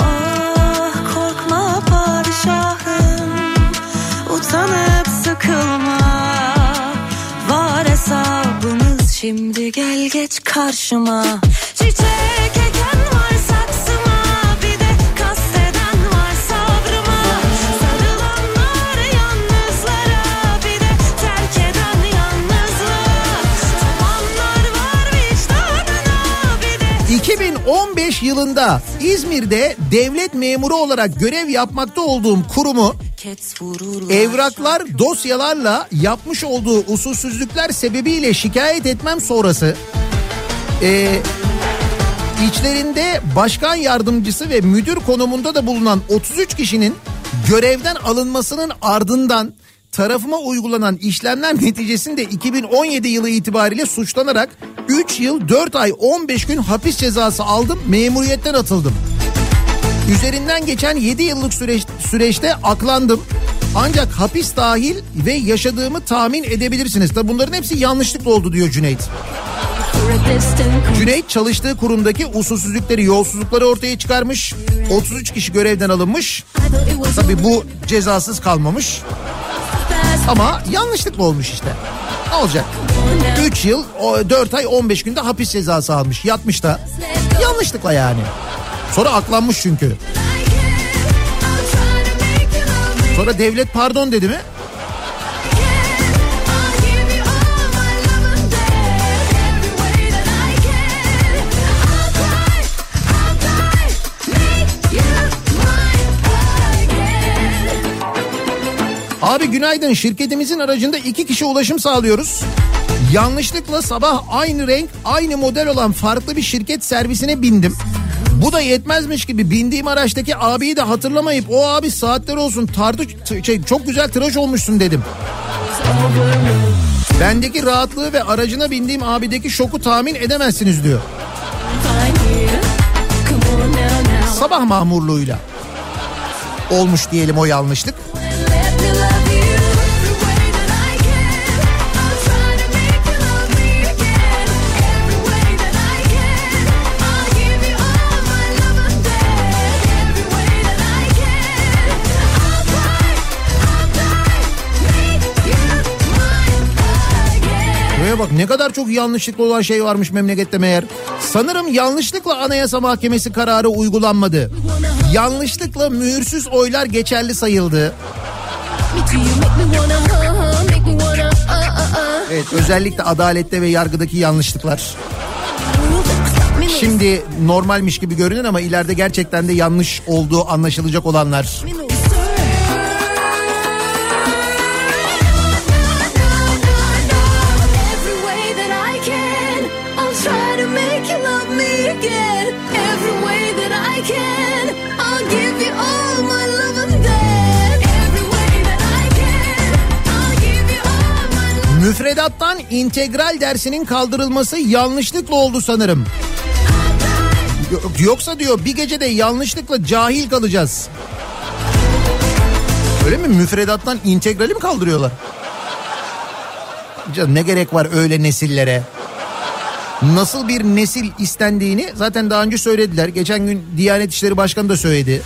Ah 0.00 1.14
korkma 1.14 1.80
padişahım. 1.90 3.30
Utanıp 4.30 5.08
sıkılma. 5.24 6.00
Var 7.50 7.88
hesabımız. 7.88 9.12
Şimdi 9.12 9.72
gel 9.72 10.08
geç 10.12 10.44
karşıma. 10.44 11.24
Çiçek 11.74 12.56
eken 12.56 13.00
var 13.18 13.25
yılında 28.36 28.82
İzmir'de 29.00 29.76
devlet 29.90 30.34
memuru 30.34 30.74
olarak 30.74 31.20
görev 31.20 31.48
yapmakta 31.48 32.00
olduğum 32.00 32.48
kurumu 32.48 32.94
evraklar 34.10 34.98
dosyalarla 34.98 35.88
yapmış 35.92 36.44
olduğu 36.44 36.92
usulsüzlükler 36.92 37.70
sebebiyle 37.70 38.34
şikayet 38.34 38.86
etmem 38.86 39.20
sonrası 39.20 39.76
e, 40.82 41.18
içlerinde 42.48 43.20
başkan 43.36 43.74
yardımcısı 43.74 44.50
ve 44.50 44.60
müdür 44.60 44.96
konumunda 44.96 45.54
da 45.54 45.66
bulunan 45.66 46.00
33 46.08 46.54
kişinin 46.54 46.94
görevden 47.48 47.94
alınmasının 47.94 48.72
ardından 48.82 49.54
tarafıma 49.92 50.38
uygulanan 50.38 50.96
işlemler 50.96 51.54
neticesinde 51.62 52.22
2017 52.22 53.08
yılı 53.08 53.28
itibariyle 53.28 53.86
suçlanarak 53.86 54.48
3 54.88 55.20
yıl 55.20 55.48
4 55.48 55.76
ay 55.76 55.92
15 55.98 56.44
gün 56.46 56.56
hapis 56.56 56.96
cezası 56.96 57.44
aldım 57.44 57.82
memuriyetten 57.88 58.54
atıldım. 58.54 58.94
Üzerinden 60.14 60.66
geçen 60.66 60.96
7 60.96 61.22
yıllık 61.22 61.54
süreç, 61.54 61.82
süreçte 62.10 62.54
aklandım. 62.54 63.22
Ancak 63.76 64.12
hapis 64.12 64.56
dahil 64.56 64.96
ve 65.26 65.32
yaşadığımı 65.32 66.00
tahmin 66.00 66.44
edebilirsiniz. 66.44 67.14
Tabi 67.14 67.28
bunların 67.28 67.52
hepsi 67.52 67.78
yanlışlıkla 67.78 68.30
oldu 68.30 68.52
diyor 68.52 68.70
Cüneyt. 68.70 69.00
Cüneyt 70.98 71.28
çalıştığı 71.28 71.76
kurumdaki 71.76 72.26
usulsüzlükleri, 72.26 73.04
yolsuzlukları 73.04 73.66
ortaya 73.66 73.98
çıkarmış. 73.98 74.54
33 74.90 75.32
kişi 75.32 75.52
görevden 75.52 75.88
alınmış. 75.88 76.44
Tabi 77.16 77.44
bu 77.44 77.64
cezasız 77.86 78.40
kalmamış. 78.40 79.02
Ama 80.28 80.62
yanlışlıkla 80.70 81.22
olmuş 81.24 81.50
işte. 81.50 81.66
Ne 82.30 82.34
olacak? 82.34 82.64
3 83.46 83.64
yıl, 83.64 83.84
4 84.30 84.54
ay 84.54 84.66
15 84.66 85.02
günde 85.02 85.20
hapis 85.20 85.50
cezası 85.50 85.94
almış. 85.94 86.24
Yatmış 86.24 86.62
da. 86.62 86.80
Yanlışlıkla 87.42 87.92
yani. 87.92 88.20
Sonra 88.92 89.10
aklanmış 89.10 89.60
çünkü. 89.62 89.96
Sonra 93.16 93.38
devlet 93.38 93.72
pardon 93.72 94.12
dedi 94.12 94.28
mi? 94.28 94.40
Abi 109.26 109.46
günaydın 109.46 109.92
şirketimizin 109.92 110.58
aracında 110.58 110.98
iki 110.98 111.26
kişi 111.26 111.44
ulaşım 111.44 111.78
sağlıyoruz. 111.78 112.42
Yanlışlıkla 113.12 113.82
sabah 113.82 114.22
aynı 114.30 114.66
renk 114.66 114.90
aynı 115.04 115.36
model 115.36 115.68
olan 115.68 115.92
farklı 115.92 116.36
bir 116.36 116.42
şirket 116.42 116.84
servisine 116.84 117.42
bindim. 117.42 117.76
Bu 118.42 118.52
da 118.52 118.60
yetmezmiş 118.60 119.24
gibi 119.24 119.50
bindiğim 119.50 119.86
araçtaki 119.88 120.36
abiyi 120.36 120.76
de 120.76 120.80
hatırlamayıp 120.80 121.44
o 121.50 121.66
abi 121.66 121.90
saatler 121.90 122.36
olsun 122.36 122.66
tartı 122.66 123.04
şey, 123.44 123.62
çok 123.62 123.86
güzel 123.86 124.08
tıraş 124.08 124.36
olmuşsun 124.36 124.80
dedim. 124.80 125.02
Bendeki 127.20 127.66
rahatlığı 127.66 128.12
ve 128.12 128.22
aracına 128.22 128.70
bindiğim 128.70 129.02
abideki 129.02 129.50
şoku 129.50 129.80
tahmin 129.80 130.14
edemezsiniz 130.14 130.84
diyor. 130.84 131.00
Sabah 134.38 134.64
mahmurluğuyla 134.64 135.38
olmuş 136.70 137.10
diyelim 137.10 137.38
o 137.38 137.44
yanlışlık. 137.44 137.94
Bak 158.26 158.32
ne 158.38 158.46
kadar 158.46 158.72
çok 158.72 158.88
yanlışlıkla 158.88 159.44
olan 159.44 159.62
şey 159.62 159.84
varmış 159.84 160.10
memlekette 160.10 160.58
meğer. 160.58 160.84
Sanırım 161.20 161.74
yanlışlıkla 161.74 162.38
Anayasa 162.38 162.80
Mahkemesi 162.80 163.32
kararı 163.32 163.68
uygulanmadı. 163.68 164.50
Yanlışlıkla 165.12 165.90
mühürsüz 165.90 166.48
oylar 166.48 166.86
geçerli 166.86 167.34
sayıldı. 167.34 167.94
Evet 172.32 172.52
özellikle 172.52 173.02
adalette 173.02 173.62
ve 173.62 173.68
yargıdaki 173.68 174.16
yanlışlıklar. 174.16 174.94
Şimdi 176.80 177.22
normalmiş 177.44 177.98
gibi 177.98 178.16
görünür 178.16 178.44
ama 178.44 178.60
ileride 178.60 178.94
gerçekten 178.94 179.48
de 179.48 179.52
yanlış 179.52 180.02
olduğu 180.06 180.48
anlaşılacak 180.48 181.06
olanlar. 181.06 181.62
Müfredattan 202.16 202.58
integral 202.70 203.40
dersinin 203.40 203.84
kaldırılması 203.84 204.56
yanlışlıkla 204.58 205.34
oldu 205.34 205.60
sanırım. 205.60 206.04
Yo- 207.72 207.80
Yoksa 208.04 208.38
diyor 208.38 208.64
bir 208.64 208.76
gecede 208.76 209.06
yanlışlıkla 209.06 209.84
cahil 209.84 210.30
kalacağız. 210.30 210.88
Öyle 213.06 213.16
mi? 213.16 213.28
Müfredattan 213.28 213.98
integrali 214.04 214.54
mi 214.54 214.60
kaldırıyorlar? 214.60 215.12
Canım 217.14 217.34
ne 217.34 217.42
gerek 217.42 217.74
var 217.74 217.88
öyle 217.94 218.22
nesillere? 218.22 218.82
Nasıl 220.02 220.48
bir 220.48 220.64
nesil 220.64 221.10
istendiğini 221.18 221.88
zaten 221.94 222.30
daha 222.30 222.42
önce 222.42 222.58
söylediler. 222.58 223.08
Geçen 223.08 223.46
gün 223.46 223.62
Diyanet 223.76 224.12
İşleri 224.12 224.36
Başkanı 224.36 224.68
da 224.68 224.76
söyledi. 224.76 225.22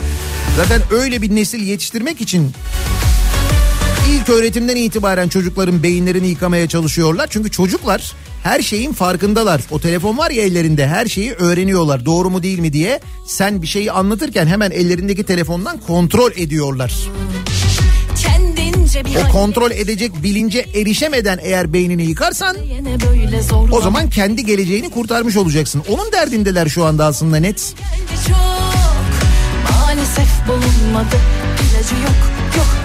Zaten 0.56 0.82
öyle 1.00 1.22
bir 1.22 1.36
nesil 1.36 1.60
yetiştirmek 1.62 2.20
için 2.20 2.52
ilk 4.10 4.28
öğretimden 4.28 4.76
itibaren 4.76 5.28
çocukların 5.28 5.82
beyinlerini 5.82 6.28
yıkamaya 6.28 6.68
çalışıyorlar. 6.68 7.26
Çünkü 7.30 7.50
çocuklar 7.50 8.12
her 8.42 8.62
şeyin 8.62 8.92
farkındalar. 8.92 9.60
O 9.70 9.80
telefon 9.80 10.18
var 10.18 10.30
ya 10.30 10.42
ellerinde 10.42 10.86
her 10.86 11.06
şeyi 11.06 11.32
öğreniyorlar. 11.32 12.04
Doğru 12.04 12.30
mu 12.30 12.42
değil 12.42 12.58
mi 12.58 12.72
diye 12.72 13.00
sen 13.26 13.62
bir 13.62 13.66
şeyi 13.66 13.92
anlatırken 13.92 14.46
hemen 14.46 14.70
ellerindeki 14.70 15.24
telefondan 15.24 15.78
kontrol 15.78 16.30
ediyorlar. 16.36 16.92
O 19.28 19.32
kontrol 19.32 19.70
edecek 19.70 20.22
bilince 20.22 20.66
erişemeden 20.74 21.38
eğer 21.42 21.72
beynini 21.72 22.02
yıkarsan 22.02 22.56
o 23.72 23.80
zaman 23.80 24.10
kendi 24.10 24.44
geleceğini 24.44 24.90
kurtarmış 24.90 25.36
olacaksın. 25.36 25.82
Onun 25.88 26.12
derdindeler 26.12 26.68
şu 26.68 26.84
anda 26.84 27.06
aslında 27.06 27.36
net. 27.36 27.74
çok 28.28 28.36
maalesef 29.70 30.28
bulunmadı. 30.48 31.16
İlacı 31.62 31.94
yok 31.94 32.16
yok 32.56 32.79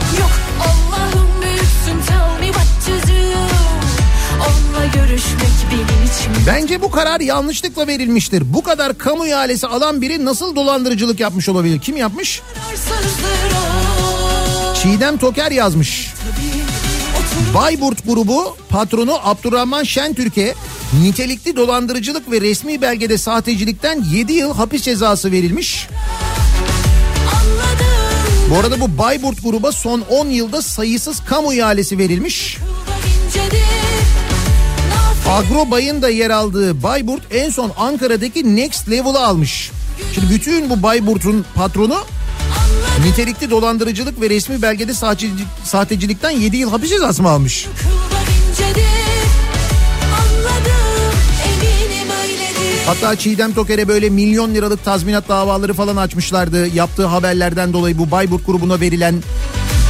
Bence 6.48 6.82
bu 6.82 6.92
karar 6.92 7.20
yanlışlıkla 7.20 7.88
verilmiştir. 7.88 8.54
Bu 8.54 8.64
kadar 8.64 8.98
kamu 8.98 9.28
ihalesi 9.28 9.68
alan 9.68 10.02
biri 10.02 10.26
nasıl 10.26 10.56
dolandırıcılık 10.56 11.20
yapmış 11.20 11.50
olabilir? 11.50 11.80
Kim 11.80 11.98
yapmış? 11.98 12.42
Çiğdem 14.82 15.18
Toker 15.18 15.52
yazmış. 15.52 16.14
Bayburt 17.54 18.08
grubu 18.08 18.58
patronu 18.70 19.20
Abdurrahman 19.24 19.84
Şentürk'e 19.84 20.56
nitelikli 21.02 21.56
dolandırıcılık 21.56 22.32
ve 22.32 22.42
resmi 22.42 22.82
belgede 22.82 23.18
sahtecilikten 23.18 24.04
7 24.14 24.34
yıl 24.34 24.54
hapis 24.54 24.82
cezası 24.82 25.32
verilmiş. 25.32 25.88
Bu 28.50 28.60
arada 28.60 28.80
bu 28.80 28.98
Bayburt 28.98 29.44
gruba 29.44 29.72
son 29.72 30.02
10 30.10 30.28
yılda 30.28 30.62
sayısız 30.62 31.22
kamu 31.26 31.54
ihalesi 31.54 31.98
verilmiş. 31.98 32.58
Agrobay'ın 35.30 36.02
da 36.02 36.10
yer 36.10 36.30
aldığı 36.30 36.84
Bayburt 36.84 37.22
en 37.32 37.50
son 37.50 37.72
Ankara'daki 37.78 38.56
Next 38.56 38.90
Level'ı 38.90 39.20
almış. 39.20 39.72
Şimdi 40.14 40.30
bütün 40.30 40.70
bu 40.70 40.84
Bayburt'un 40.84 41.46
patronu 41.56 41.98
nitelikli 43.06 43.50
dolandırıcılık 43.50 44.22
ve 44.22 44.30
resmi 44.30 44.62
belgede 44.62 44.94
sahtecilik, 44.94 45.48
sahtecilikten 45.64 46.30
7 46.30 46.58
yıl 46.58 46.72
hapis 46.72 46.90
cezası 46.90 47.22
mı 47.22 47.30
almış? 47.30 47.68
Hatta 52.86 53.16
Çiğdem 53.16 53.54
Toker'e 53.54 53.88
böyle 53.88 54.10
milyon 54.10 54.56
liralık 54.56 54.86
tazminat 54.86 55.30
davaları 55.30 55.74
falan 55.74 55.96
açmışlardı. 55.96 56.68
Yaptığı 56.68 57.06
haberlerden 57.06 57.74
dolayı 57.74 57.98
bu 57.98 58.12
Bayburt 58.12 58.46
grubuna 58.46 58.80
verilen 58.80 59.24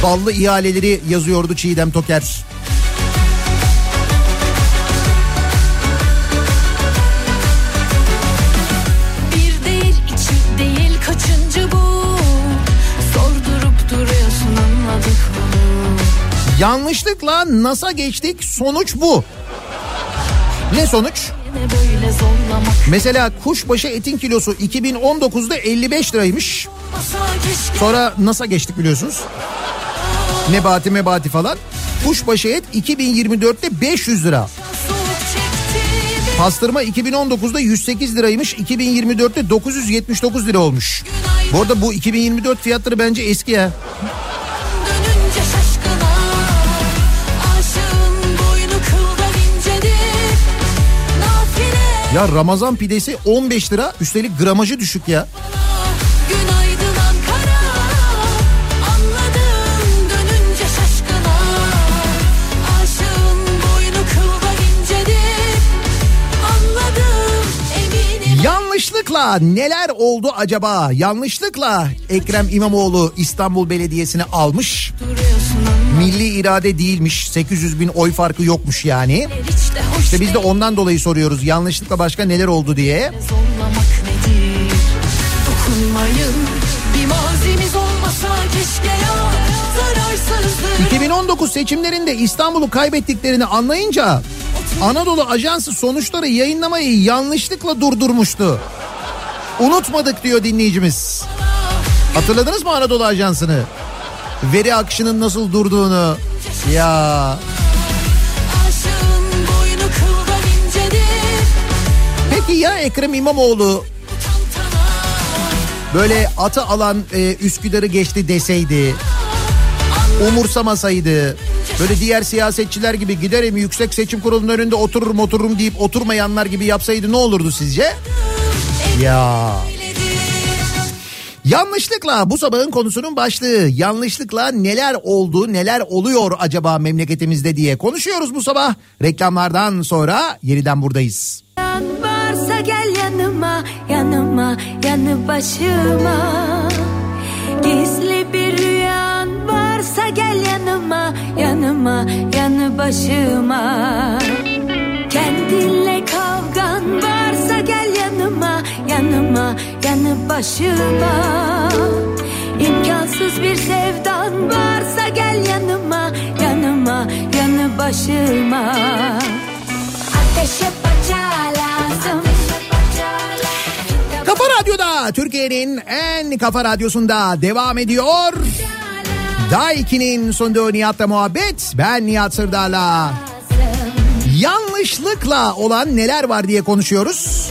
ballı 0.02 0.32
ihaleleri 0.32 1.00
yazıyordu 1.08 1.56
Çiğdem 1.56 1.90
Toker. 1.90 2.44
Yanlışlıkla 16.60 17.44
NASA 17.62 17.92
geçtik 17.92 18.44
sonuç 18.44 18.94
bu. 18.96 19.24
Ne 20.74 20.86
sonuç? 20.86 21.30
Mesela 22.90 23.32
kuşbaşı 23.44 23.88
etin 23.88 24.18
kilosu 24.18 24.52
2019'da 24.52 25.56
55 25.56 26.14
liraymış. 26.14 26.68
Sonra 27.78 28.14
NASA 28.18 28.46
geçtik 28.46 28.78
biliyorsunuz. 28.78 29.20
Nebati 30.50 30.90
mebati 30.90 31.28
falan. 31.28 31.58
Kuşbaşı 32.06 32.48
et 32.48 32.64
2024'te 32.74 33.80
500 33.80 34.24
lira. 34.24 34.48
Pastırma 36.38 36.82
2019'da 36.82 37.60
108 37.60 38.16
liraymış. 38.16 38.54
2024'te 38.54 39.50
979 39.50 40.46
lira 40.46 40.58
olmuş. 40.58 41.02
Bu 41.52 41.60
arada 41.60 41.80
bu 41.80 41.92
2024 41.92 42.58
fiyatları 42.60 42.98
bence 42.98 43.22
eski 43.22 43.50
ya. 43.50 43.70
Ya 52.16 52.28
Ramazan 52.28 52.76
pidesi 52.76 53.16
15 53.24 53.72
lira. 53.72 53.92
Üstelik 54.00 54.38
gramajı 54.38 54.80
düşük 54.80 55.08
ya. 55.08 55.26
Yanlışlıkla 68.44 69.38
neler 69.38 69.90
oldu 69.94 70.32
acaba? 70.36 70.90
Yanlışlıkla 70.92 71.88
Ekrem 72.08 72.48
İmamoğlu 72.50 73.12
İstanbul 73.16 73.70
Belediyesi'ni 73.70 74.22
almış. 74.24 74.92
Milli 75.98 76.28
irade 76.28 76.78
değilmiş. 76.78 77.30
800 77.30 77.80
bin 77.80 77.88
oy 77.88 78.12
farkı 78.12 78.42
yokmuş 78.42 78.84
yani. 78.84 79.28
hoş 79.46 79.85
İşte 80.06 80.20
biz 80.20 80.34
de 80.34 80.38
ondan 80.38 80.76
dolayı 80.76 81.00
soruyoruz. 81.00 81.44
Yanlışlıkla 81.44 81.98
başka 81.98 82.24
neler 82.24 82.46
oldu 82.46 82.76
diye. 82.76 83.12
Dokunmayın 85.46 86.34
bir 86.94 87.06
mazimiz 87.06 87.76
olmasa 87.76 88.28
keşke 88.52 88.88
ya 88.88 89.14
Zararsızdır 89.76 90.86
2019 90.86 91.52
seçimlerinde 91.52 92.14
İstanbul'u 92.14 92.70
kaybettiklerini 92.70 93.44
anlayınca 93.44 94.22
Anadolu 94.82 95.22
Ajansı 95.22 95.72
sonuçları 95.72 96.26
yayınlamayı 96.26 97.02
yanlışlıkla 97.02 97.80
durdurmuştu. 97.80 98.60
Unutmadık 99.60 100.24
diyor 100.24 100.44
dinleyicimiz. 100.44 101.24
Hatırladınız 102.14 102.64
mı 102.64 102.70
Anadolu 102.70 103.04
Ajansı'nı? 103.04 103.62
Veri 104.52 104.74
akışının 104.74 105.20
nasıl 105.20 105.52
durduğunu. 105.52 106.16
Ya 106.72 107.38
peki 112.46 112.58
ya 112.58 112.78
Ekrem 112.78 113.14
İmamoğlu 113.14 113.84
böyle 115.94 116.28
atı 116.38 116.62
alan 116.62 117.04
e, 117.14 117.34
Üsküdar'ı 117.34 117.86
geçti 117.86 118.28
deseydi, 118.28 118.94
umursamasaydı, 120.28 121.36
böyle 121.80 122.00
diğer 122.00 122.22
siyasetçiler 122.22 122.94
gibi 122.94 123.20
giderim 123.20 123.56
yüksek 123.56 123.94
seçim 123.94 124.20
kurulunun 124.20 124.48
önünde 124.48 124.74
otururum 124.74 125.18
otururum 125.18 125.58
deyip 125.58 125.80
oturmayanlar 125.80 126.46
gibi 126.46 126.64
yapsaydı 126.64 127.12
ne 127.12 127.16
olurdu 127.16 127.50
sizce? 127.50 127.92
Ya. 129.02 129.52
Yanlışlıkla 131.44 132.30
bu 132.30 132.38
sabahın 132.38 132.70
konusunun 132.70 133.16
başlığı 133.16 133.68
yanlışlıkla 133.68 134.48
neler 134.48 134.96
oldu 135.02 135.52
neler 135.52 135.82
oluyor 135.88 136.32
acaba 136.38 136.78
memleketimizde 136.78 137.56
diye 137.56 137.78
konuşuyoruz 137.78 138.34
bu 138.34 138.42
sabah. 138.42 138.74
Reklamlardan 139.02 139.82
sonra 139.82 140.38
yeniden 140.42 140.82
buradayız. 140.82 141.46
varsa 141.56 142.05
yanıma 143.36 143.62
yanıma 143.88 144.56
yanı 144.84 145.28
başıma. 145.28 146.16
Gizli 147.62 148.26
bir 148.32 148.58
rüyan 148.58 149.48
varsa 149.48 150.08
gel 150.08 150.36
yanıma 150.46 151.14
yanıma 151.38 152.06
yanı 152.36 152.78
başıma. 152.78 154.18
Kendinle 155.10 156.04
kavgan 156.04 157.02
varsa 157.02 157.60
gel 157.60 157.96
yanıma 158.00 158.62
yanıma 158.88 159.54
yanı 159.84 160.28
başıma. 160.28 161.14
İmkansız 162.60 163.42
bir 163.42 163.56
sevdan 163.56 164.50
varsa 164.50 165.08
gel 165.08 165.46
yanıma 165.46 166.10
yanıma 166.42 167.06
yanı 167.38 167.78
başıma. 167.78 168.72
Ateşe 170.16 170.85
Radyo'da 174.66 175.12
Türkiye'nin 175.12 175.80
en 175.86 176.38
kafa 176.38 176.64
radyosunda 176.64 177.42
devam 177.42 177.78
ediyor. 177.78 178.32
Daiki'nin 179.50 180.30
sunduğu 180.30 180.72
Nihat'la 180.72 181.06
muhabbet. 181.06 181.72
Ben 181.78 182.06
Nihat 182.06 182.34
Sırdar'la. 182.34 183.14
yanlışlıkla 184.36 185.54
olan 185.54 185.96
neler 185.96 186.24
var 186.24 186.48
diye 186.48 186.62
konuşuyoruz. 186.62 187.50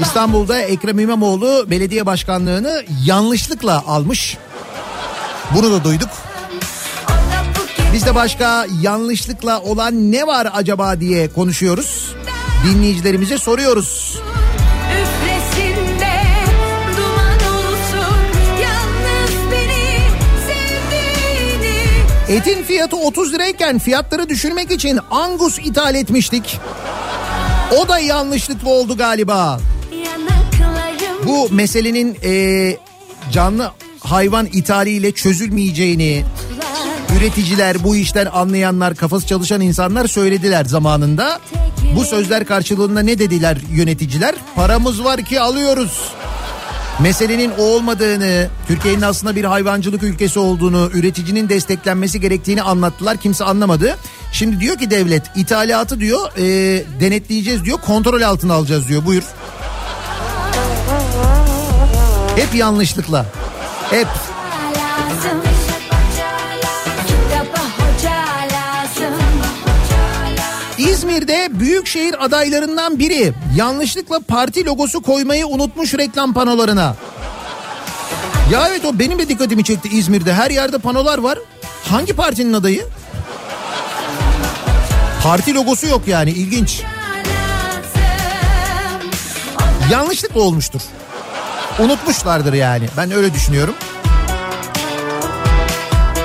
İstanbul'da 0.00 0.60
Ekrem 0.60 0.98
İmamoğlu 0.98 1.70
belediye 1.70 2.06
başkanlığını 2.06 2.84
yanlışlıkla 3.04 3.84
almış. 3.86 4.38
Bunu 5.54 5.72
da 5.72 5.84
duyduk. 5.84 6.10
Biz 7.92 8.06
de 8.06 8.14
başka 8.14 8.66
yanlışlıkla 8.80 9.60
olan 9.60 10.12
ne 10.12 10.26
var 10.26 10.48
acaba 10.54 11.00
diye 11.00 11.32
konuşuyoruz. 11.32 12.14
Dinleyicilerimize 12.66 13.38
soruyoruz. 13.38 14.18
Etin 22.28 22.62
fiyatı 22.62 22.96
30 22.96 23.32
lirayken 23.32 23.78
fiyatları 23.78 24.28
düşürmek 24.28 24.70
için 24.70 24.98
Angus 25.10 25.58
ithal 25.58 25.94
etmiştik. 25.94 26.58
O 27.78 27.88
da 27.88 27.98
yanlışlıkla 27.98 28.68
oldu 28.70 28.96
galiba. 28.96 29.60
Bu 31.26 31.48
meselenin 31.50 32.16
eee, 32.22 32.78
canlı 33.32 33.70
hayvan 34.00 34.46
ithaliyle 34.46 35.12
çözülmeyeceğini 35.12 36.24
üreticiler, 37.18 37.84
bu 37.84 37.96
işten 37.96 38.26
anlayanlar, 38.26 38.94
kafası 38.94 39.26
çalışan 39.26 39.60
insanlar 39.60 40.06
söylediler 40.06 40.64
zamanında. 40.64 41.40
Bu 41.96 42.04
sözler 42.04 42.44
karşılığında 42.44 43.00
ne 43.00 43.18
dediler 43.18 43.58
yöneticiler? 43.72 44.34
Paramız 44.56 45.04
var 45.04 45.22
ki 45.24 45.40
alıyoruz. 45.40 46.00
Meselenin 47.00 47.52
o 47.58 47.62
olmadığını, 47.62 48.48
Türkiye'nin 48.66 49.02
aslında 49.02 49.36
bir 49.36 49.44
hayvancılık 49.44 50.02
ülkesi 50.02 50.38
olduğunu, 50.38 50.90
üreticinin 50.94 51.48
desteklenmesi 51.48 52.20
gerektiğini 52.20 52.62
anlattılar. 52.62 53.16
Kimse 53.16 53.44
anlamadı. 53.44 53.96
Şimdi 54.32 54.60
diyor 54.60 54.76
ki 54.76 54.90
devlet 54.90 55.22
ithalatı 55.36 56.00
diyor 56.00 56.30
e, 56.36 56.42
denetleyeceğiz 57.00 57.64
diyor, 57.64 57.78
kontrol 57.78 58.22
altına 58.22 58.54
alacağız 58.54 58.88
diyor. 58.88 59.06
Buyur. 59.06 59.22
Hep 62.36 62.54
yanlışlıkla. 62.54 63.26
Hep. 63.90 64.08
İzmir'de 71.14 71.60
büyükşehir 71.60 72.24
adaylarından 72.24 72.98
biri 72.98 73.32
yanlışlıkla 73.56 74.20
parti 74.20 74.64
logosu 74.64 75.02
koymayı 75.02 75.46
unutmuş 75.46 75.94
reklam 75.94 76.34
panolarına. 76.34 76.96
Ya 78.52 78.68
evet 78.68 78.84
o 78.84 78.98
benim 78.98 79.18
de 79.18 79.28
dikkatimi 79.28 79.64
çekti 79.64 79.88
İzmir'de. 79.88 80.34
Her 80.34 80.50
yerde 80.50 80.78
panolar 80.78 81.18
var. 81.18 81.38
Hangi 81.84 82.12
partinin 82.12 82.52
adayı? 82.52 82.86
Parti 85.22 85.54
logosu 85.54 85.86
yok 85.86 86.02
yani 86.06 86.30
ilginç. 86.30 86.82
Yanlışlıkla 89.90 90.40
olmuştur. 90.40 90.80
Unutmuşlardır 91.78 92.52
yani. 92.52 92.88
Ben 92.96 93.10
öyle 93.10 93.34
düşünüyorum. 93.34 93.74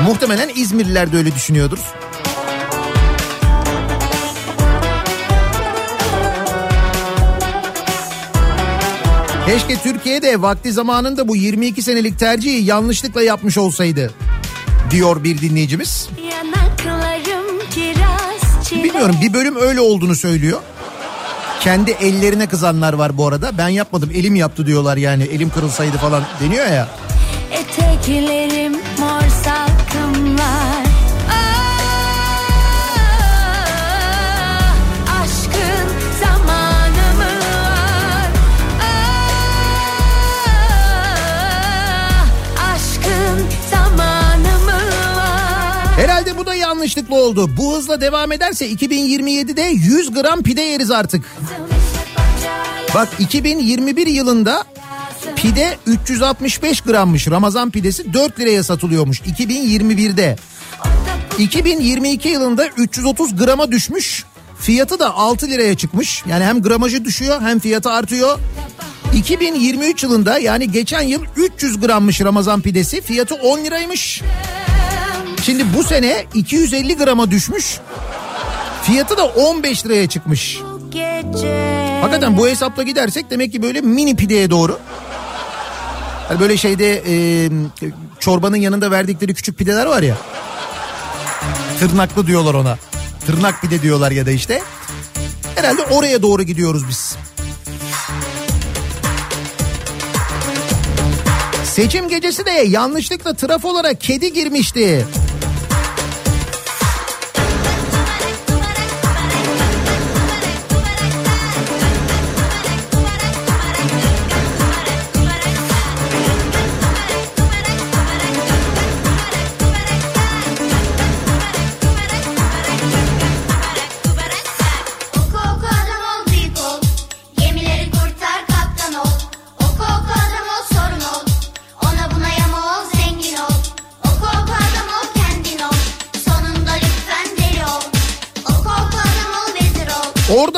Muhtemelen 0.04 0.50
İzmirliler 0.56 1.12
de 1.12 1.18
öyle 1.18 1.36
düşünüyordur. 1.36 1.80
Keşke 9.50 9.76
Türkiye'de 9.76 10.41
vakti 10.41 10.72
zamanında 10.72 11.28
bu 11.28 11.36
22 11.36 11.82
senelik 11.82 12.20
tercihi 12.20 12.64
yanlışlıkla 12.64 13.24
yapmış 13.24 13.58
olsaydı 13.58 14.14
diyor 14.91 15.24
bir 15.24 15.41
dinleyicimiz. 15.41 16.10
Bilmiyorum 18.84 19.16
bir 19.22 19.34
bölüm 19.34 19.56
öyle 19.56 19.82
olduğunu 19.82 20.16
söylüyor. 20.16 20.62
Kendi 21.60 21.91
ellerine 21.91 22.47
kızanlar 22.47 22.93
var 22.93 23.18
bu 23.18 23.28
arada. 23.28 23.58
Ben 23.58 23.68
yapmadım 23.68 24.10
elim 24.14 24.36
yaptı 24.36 24.66
diyorlar 24.66 24.97
yani 24.97 25.24
elim 25.24 25.50
kırılsaydı 25.50 25.97
falan 25.97 26.24
deniyor 26.43 26.66
ya. 26.66 26.88
Eteklerim 27.52 28.74
mor 28.74 29.22
salkımlar 29.43 30.78
Herhalde 46.00 46.38
bu 46.38 46.45
da 46.45 46.56
yanlışlıkla 46.56 47.16
oldu. 47.16 47.58
Bu 47.58 47.78
hızla 47.78 48.02
devam 48.02 48.32
ederse 48.32 48.72
2027'de 48.72 49.62
100 49.62 50.14
gram 50.14 50.43
pide 50.43 50.62
yeriz 50.62 50.91
artık. 50.91 51.26
Bak 52.95 53.10
2021 53.20 54.08
yılında 54.08 54.64
pide 55.36 55.78
365 55.86 56.82
grammış. 56.82 57.28
Ramazan 57.28 57.72
pidesi 57.72 58.14
4 58.14 58.39
liraya 58.39 58.64
satılıyormuş 58.64 59.22
2021'de. 59.22 60.36
2022 61.39 62.30
yılında 62.30 62.68
330 62.68 63.36
grama 63.36 63.72
düşmüş. 63.72 64.26
Fiyatı 64.60 65.00
da 65.00 65.14
6 65.14 65.50
liraya 65.50 65.78
çıkmış. 65.78 66.24
Yani 66.30 66.43
hem 66.43 66.62
gramajı 66.62 67.06
düşüyor 67.06 67.41
hem 67.41 67.60
fiyatı 67.60 67.91
artıyor. 67.91 68.39
2023 69.14 70.04
yılında 70.04 70.39
yani 70.39 70.72
geçen 70.72 71.02
yıl 71.02 71.22
300 71.36 71.80
grammış 71.80 72.22
Ramazan 72.22 72.62
pidesi. 72.62 73.02
Fiyatı 73.02 73.36
10 73.36 73.58
liraymış. 73.60 74.22
Şimdi 75.44 75.74
bu 75.78 75.84
sene 75.84 76.26
250 76.34 76.98
grama 76.98 77.32
düşmüş. 77.32 77.78
Fiyatı 78.84 79.18
da 79.18 79.26
15 79.26 79.86
liraya 79.86 80.08
çıkmış. 80.10 80.60
Hakikaten 82.02 82.38
bu 82.38 82.48
hesapla 82.48 82.84
gidersek 82.84 83.30
demek 83.30 83.52
ki 83.52 83.62
böyle 83.62 83.82
mini 83.82 84.16
pideye 84.16 84.50
doğru. 84.50 84.80
Hani 86.28 86.40
böyle 86.40 86.58
şeyde 86.58 87.04
e, 87.08 87.50
çorbanın 88.20 88.56
yanında 88.58 88.92
verdikleri 88.92 89.34
küçük 89.34 89.58
pideler 89.58 89.86
var 89.86 90.02
ya. 90.02 90.18
Tırnaklı 91.80 92.28
diyorlar 92.28 92.54
ona. 92.54 92.78
Tırnak 93.26 93.62
pide 93.62 93.82
diyorlar 93.82 94.12
ya 94.12 94.26
da 94.26 94.32
işte. 94.32 94.62
Herhalde 95.56 95.82
oraya 95.82 96.22
doğru 96.22 96.44
gidiyoruz 96.44 96.84
biz. 96.90 97.16
Seçim 101.64 102.10
gecesi 102.10 102.46
de 102.46 102.52
yanlışlıkla 102.52 103.34
trafolara 103.34 103.94
kedi 103.94 104.34
girmişti. 104.34 105.06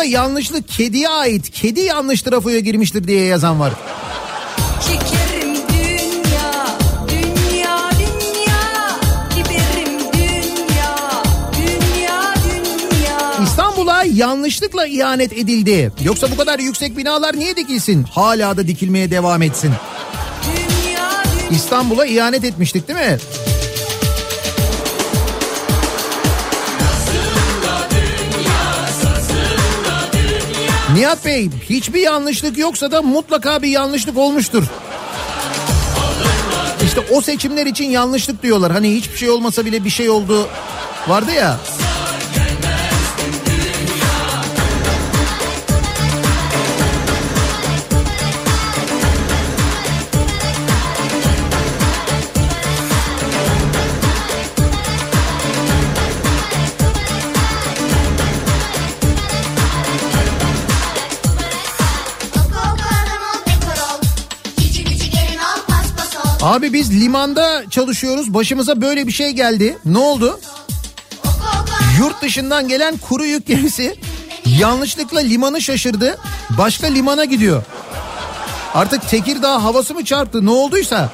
Orada 0.02 0.10
yanlışlık 0.10 0.68
kediye 0.68 1.10
ait. 1.10 1.50
Kedi 1.50 1.80
yanlış 1.80 2.22
trafoya 2.22 2.60
girmiştir 2.60 3.08
diye 3.08 3.26
yazan 3.26 3.60
var. 3.60 3.74
İstanbul'a 13.44 14.04
yanlışlıkla 14.04 14.88
ihanet 14.88 15.34
edildi. 15.34 15.92
Yoksa 16.04 16.32
bu 16.32 16.38
kadar 16.38 16.60
yüksek 16.60 16.98
binalar 16.98 17.36
niye 17.36 17.56
dikilsin? 17.56 18.04
Hala 18.04 18.58
da 18.58 18.68
dikilmeye 18.68 19.12
devam 19.12 19.42
etsin. 19.42 19.72
İstanbul'a 21.52 22.06
ihanet 22.06 22.44
etmiştik 22.44 22.88
değil 22.88 23.00
mi? 23.00 23.18
Nihat 30.94 31.26
Bey 31.26 31.50
hiçbir 31.70 32.00
yanlışlık 32.00 32.58
yoksa 32.58 32.92
da 32.92 33.02
mutlaka 33.02 33.62
bir 33.62 33.68
yanlışlık 33.68 34.18
olmuştur. 34.18 34.64
İşte 36.86 37.02
o 37.12 37.22
seçimler 37.22 37.66
için 37.66 37.90
yanlışlık 37.90 38.44
diyorlar. 38.44 38.72
Hani 38.72 38.96
hiçbir 38.96 39.18
şey 39.18 39.30
olmasa 39.30 39.66
bile 39.66 39.84
bir 39.84 39.90
şey 39.90 40.10
oldu 40.10 40.48
vardı 41.08 41.32
ya. 41.32 41.58
Abi 66.42 66.74
biz 66.74 67.02
limanda 67.02 67.70
çalışıyoruz. 67.70 68.34
Başımıza 68.34 68.82
böyle 68.82 69.08
bir 69.08 69.12
şey 69.12 69.32
geldi. 69.32 69.78
Ne 69.86 69.98
oldu? 69.98 70.40
Yurt 72.00 72.22
dışından 72.22 72.68
gelen 72.68 72.98
kuru 72.98 73.26
yük 73.26 73.48
gemisi 73.48 73.96
yanlışlıkla 74.46 75.20
limanı 75.20 75.62
şaşırdı. 75.62 76.18
Başka 76.50 76.88
limana 76.88 77.26
gidiyor. 77.26 77.64
Artık 78.74 79.10
Tekirdağ 79.10 79.64
havası 79.64 79.94
mı 79.94 80.06
çarptı? 80.06 80.46
Ne 80.46 80.50
olduysa? 80.50 81.10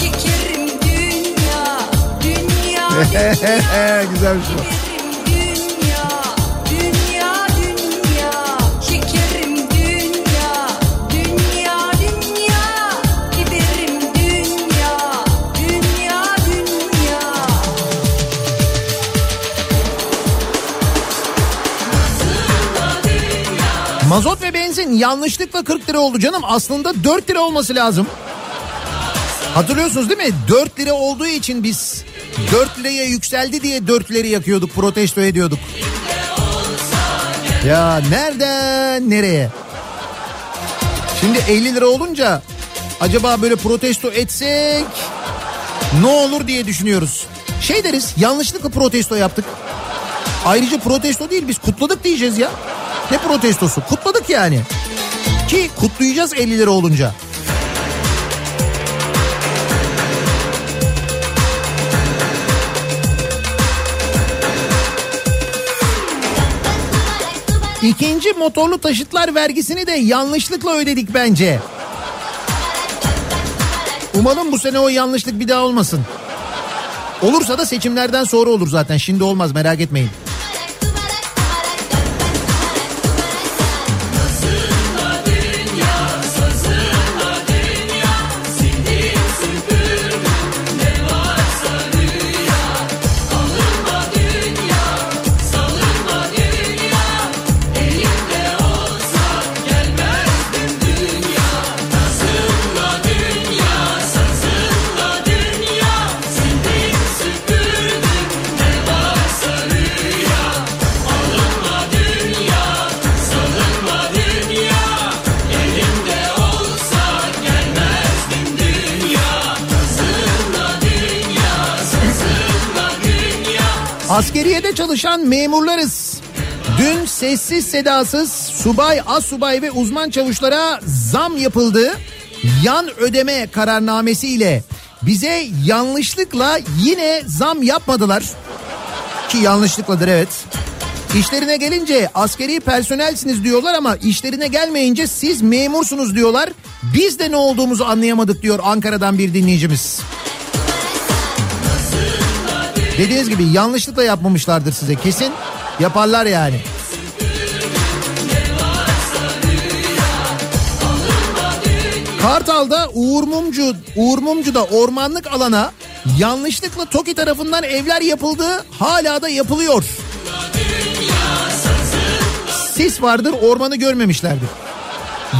Dünya, 0.00 1.78
dünya. 2.22 4.02
Güzel 4.14 4.36
bir 4.38 4.44
şey. 4.44 4.75
Mazot 24.08 24.42
ve 24.42 24.54
benzin 24.54 24.92
yanlışlıkla 24.92 25.64
40 25.64 25.88
lira 25.88 25.98
oldu 25.98 26.18
canım. 26.18 26.42
Aslında 26.44 27.04
4 27.04 27.30
lira 27.30 27.40
olması 27.40 27.74
lazım. 27.74 28.06
Hatırlıyorsunuz 29.54 30.08
değil 30.10 30.18
mi? 30.18 30.34
4 30.48 30.78
lira 30.78 30.92
olduğu 30.92 31.26
için 31.26 31.62
biz 31.62 32.04
4 32.52 32.78
liraya 32.78 33.04
yükseldi 33.04 33.62
diye 33.62 33.86
4 33.86 34.10
lirayı 34.10 34.32
yakıyorduk, 34.32 34.74
protesto 34.74 35.20
ediyorduk. 35.20 35.58
Ya 37.66 38.02
nereden 38.10 39.10
nereye? 39.10 39.50
Şimdi 41.20 41.38
50 41.48 41.74
lira 41.74 41.86
olunca 41.86 42.42
acaba 43.00 43.42
böyle 43.42 43.56
protesto 43.56 44.08
etsek 44.08 44.86
ne 46.02 46.06
olur 46.06 46.46
diye 46.46 46.66
düşünüyoruz. 46.66 47.26
Şey 47.60 47.84
deriz 47.84 48.14
yanlışlıkla 48.16 48.68
protesto 48.68 49.14
yaptık. 49.14 49.44
Ayrıca 50.44 50.78
protesto 50.78 51.30
değil 51.30 51.48
biz 51.48 51.58
kutladık 51.58 52.04
diyeceğiz 52.04 52.38
ya. 52.38 52.50
Ne 53.10 53.18
protestosu? 53.18 53.82
Kutladık 53.88 54.30
yani. 54.30 54.60
Ki 55.48 55.70
kutlayacağız 55.76 56.34
50 56.34 56.58
lira 56.58 56.70
olunca. 56.70 57.12
İkinci 67.82 68.32
motorlu 68.32 68.78
taşıtlar 68.78 69.34
vergisini 69.34 69.86
de 69.86 69.92
yanlışlıkla 69.92 70.76
ödedik 70.76 71.14
bence. 71.14 71.60
Umalım 74.14 74.52
bu 74.52 74.58
sene 74.58 74.78
o 74.78 74.88
yanlışlık 74.88 75.40
bir 75.40 75.48
daha 75.48 75.62
olmasın. 75.62 76.00
Olursa 77.22 77.58
da 77.58 77.66
seçimlerden 77.66 78.24
sonra 78.24 78.50
olur 78.50 78.68
zaten. 78.68 78.96
Şimdi 78.96 79.24
olmaz 79.24 79.52
merak 79.52 79.80
etmeyin. 79.80 80.10
Askeriyede 124.16 124.74
çalışan 124.74 125.20
memurlarız. 125.20 126.20
Dün 126.78 127.06
sessiz 127.06 127.66
sedasız 127.66 128.32
subay, 128.32 129.00
assubay 129.06 129.62
ve 129.62 129.70
uzman 129.70 130.10
çavuşlara 130.10 130.80
zam 130.86 131.36
yapıldı. 131.36 131.98
Yan 132.64 132.90
ödeme 133.00 133.46
kararnamesiyle 133.46 134.62
bize 135.02 135.46
yanlışlıkla 135.64 136.58
yine 136.82 137.22
zam 137.26 137.62
yapmadılar. 137.62 138.24
Ki 139.28 139.38
yanlışlıkladır 139.38 140.08
evet. 140.08 140.44
İşlerine 141.18 141.56
gelince 141.56 142.10
askeri 142.14 142.60
personelsiniz 142.60 143.44
diyorlar 143.44 143.74
ama 143.74 143.96
işlerine 143.96 144.46
gelmeyince 144.48 145.06
siz 145.06 145.42
memursunuz 145.42 146.14
diyorlar. 146.14 146.50
Biz 146.94 147.18
de 147.18 147.30
ne 147.30 147.36
olduğumuzu 147.36 147.84
anlayamadık 147.84 148.42
diyor 148.42 148.58
Ankara'dan 148.62 149.18
bir 149.18 149.34
dinleyicimiz. 149.34 150.00
Dediğiniz 152.98 153.28
gibi 153.28 153.44
yanlışlıkla 153.44 154.04
yapmamışlardır 154.04 154.72
size 154.72 154.94
kesin. 154.94 155.32
Yaparlar 155.80 156.26
yani. 156.26 156.60
Kartal'da 162.22 162.88
Uğur 162.94 163.22
Mumcu, 163.22 163.76
Uğur 163.96 164.18
Mumcu'da 164.18 164.64
ormanlık 164.64 165.26
alana 165.26 165.72
yanlışlıkla 166.18 166.84
TOKİ 166.84 167.14
tarafından 167.14 167.62
evler 167.62 168.00
yapıldı. 168.00 168.64
Hala 168.78 169.22
da 169.22 169.28
yapılıyor. 169.28 169.84
Sis 172.74 173.02
vardır 173.02 173.34
ormanı 173.42 173.76
görmemişlerdir. 173.76 174.48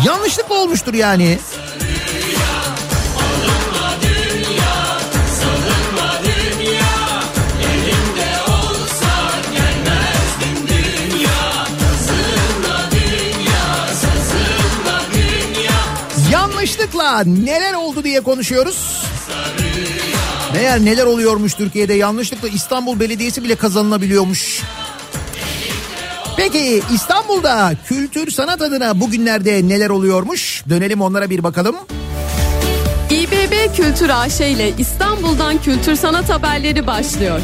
Yanlışlıkla 0.07 0.55
olmuştur 0.55 0.95
yani. 0.95 1.39
Yanlışlıkla 16.87 17.25
neler 17.25 17.75
oldu 17.75 18.05
diye 18.05 18.21
konuşuyoruz. 18.21 19.03
Meğer 20.55 20.85
neler 20.85 21.07
oluyormuş 21.07 21.55
Türkiye'de 21.55 21.95
yanlışlıkla 21.95 22.49
İstanbul 22.49 23.01
Belediyesi 23.01 23.45
bile 23.45 23.55
kazanılabiliyormuş. 23.55 24.63
Peki 26.37 26.83
İstanbul'da 26.95 27.73
kültür 27.89 28.31
sanat 28.31 28.63
adına 28.63 29.01
bugünlerde 29.01 29.69
neler 29.69 29.91
oluyormuş? 29.91 30.65
Dönelim 30.69 31.03
onlara 31.03 31.31
bir 31.31 31.43
bakalım. 31.43 31.77
İBB 33.11 33.77
Kültür 33.77 34.09
AŞ 34.09 34.41
ile 34.41 34.73
İstanbul'dan 34.79 35.63
kültür 35.63 35.97
sanat 35.97 36.31
haberleri 36.31 36.87
başlıyor. 36.87 37.41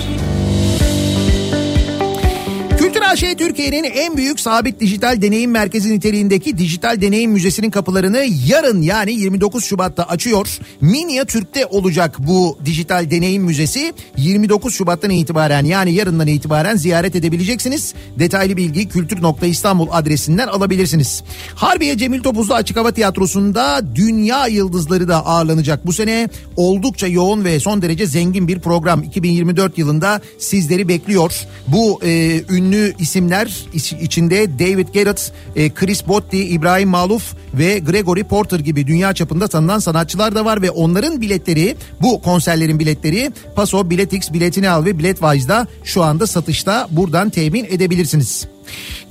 Kültür 2.93 3.07
AŞ 3.07 3.21
Türkiye'nin 3.39 3.85
en 3.85 4.17
büyük 4.17 4.41
sabit 4.41 4.81
dijital 4.81 5.23
deneyim 5.23 5.51
merkezi 5.51 5.95
niteliğindeki 5.95 6.59
dijital 6.59 7.01
deneyim 7.01 7.31
müzesinin 7.31 7.71
kapılarını 7.71 8.25
yarın 8.47 8.83
yani 8.83 9.13
29 9.13 9.65
Şubat'ta 9.65 10.05
açıyor. 10.05 10.59
Minya 10.81 11.25
Türk'te 11.25 11.67
olacak 11.67 12.17
bu 12.19 12.59
dijital 12.65 13.11
deneyim 13.11 13.43
müzesi. 13.43 13.93
29 14.17 14.75
Şubat'tan 14.75 15.11
itibaren 15.11 15.65
yani 15.65 15.93
yarından 15.93 16.27
itibaren 16.27 16.77
ziyaret 16.77 17.17
edebileceksiniz. 17.17 17.95
Detaylı 18.19 18.57
bilgi 18.57 18.89
kültür.istanbul 18.89 19.89
adresinden 19.91 20.49
alabilirsiniz. 20.49 21.23
Harbiye 21.55 21.99
Cemil 21.99 22.23
Topuzlu 22.23 22.55
Açık 22.55 22.77
Hava 22.77 22.93
Tiyatrosu'nda 22.93 23.95
dünya 23.95 24.47
yıldızları 24.47 25.09
da 25.09 25.27
ağırlanacak. 25.27 25.87
Bu 25.87 25.93
sene 25.93 26.29
oldukça 26.57 27.07
yoğun 27.07 27.45
ve 27.45 27.61
son 27.61 27.83
derece 27.83 28.07
zengin 28.07 28.49
bir 28.49 28.61
program 28.61 29.03
2024 29.03 29.79
yılında 29.79 30.21
sizleri 30.39 30.89
bekliyor. 30.89 31.47
Bu 31.69 32.01
e, 32.05 32.43
ünlü 32.51 32.82
isimler 32.99 33.67
iç- 33.75 33.93
içinde 33.93 34.59
David 34.59 34.89
Garrett, 34.95 35.33
e, 35.57 35.71
Chris 35.71 36.07
Botti, 36.09 36.39
İbrahim 36.45 36.89
Maluf 36.89 37.35
ve 37.55 37.79
Gregory 37.79 38.23
Porter 38.23 38.59
gibi 38.61 38.87
dünya 38.87 39.15
çapında 39.15 39.49
tanınan 39.49 39.79
sanatçılar 39.79 40.35
da 40.35 40.45
var 40.45 40.63
ve 40.63 40.71
onların 40.71 41.21
biletleri 41.21 41.77
bu 42.03 42.23
konserlerin 42.23 42.79
biletleri 42.79 43.31
Paso, 43.57 43.91
Biletix, 43.91 44.33
Biletini 44.33 44.71
Al 44.71 44.85
ve 44.85 44.99
Biletwise'da 44.99 45.67
şu 45.85 46.03
anda 46.03 46.27
satışta 46.27 46.89
buradan 46.91 47.31
temin 47.31 47.65
edebilirsiniz. 47.65 48.47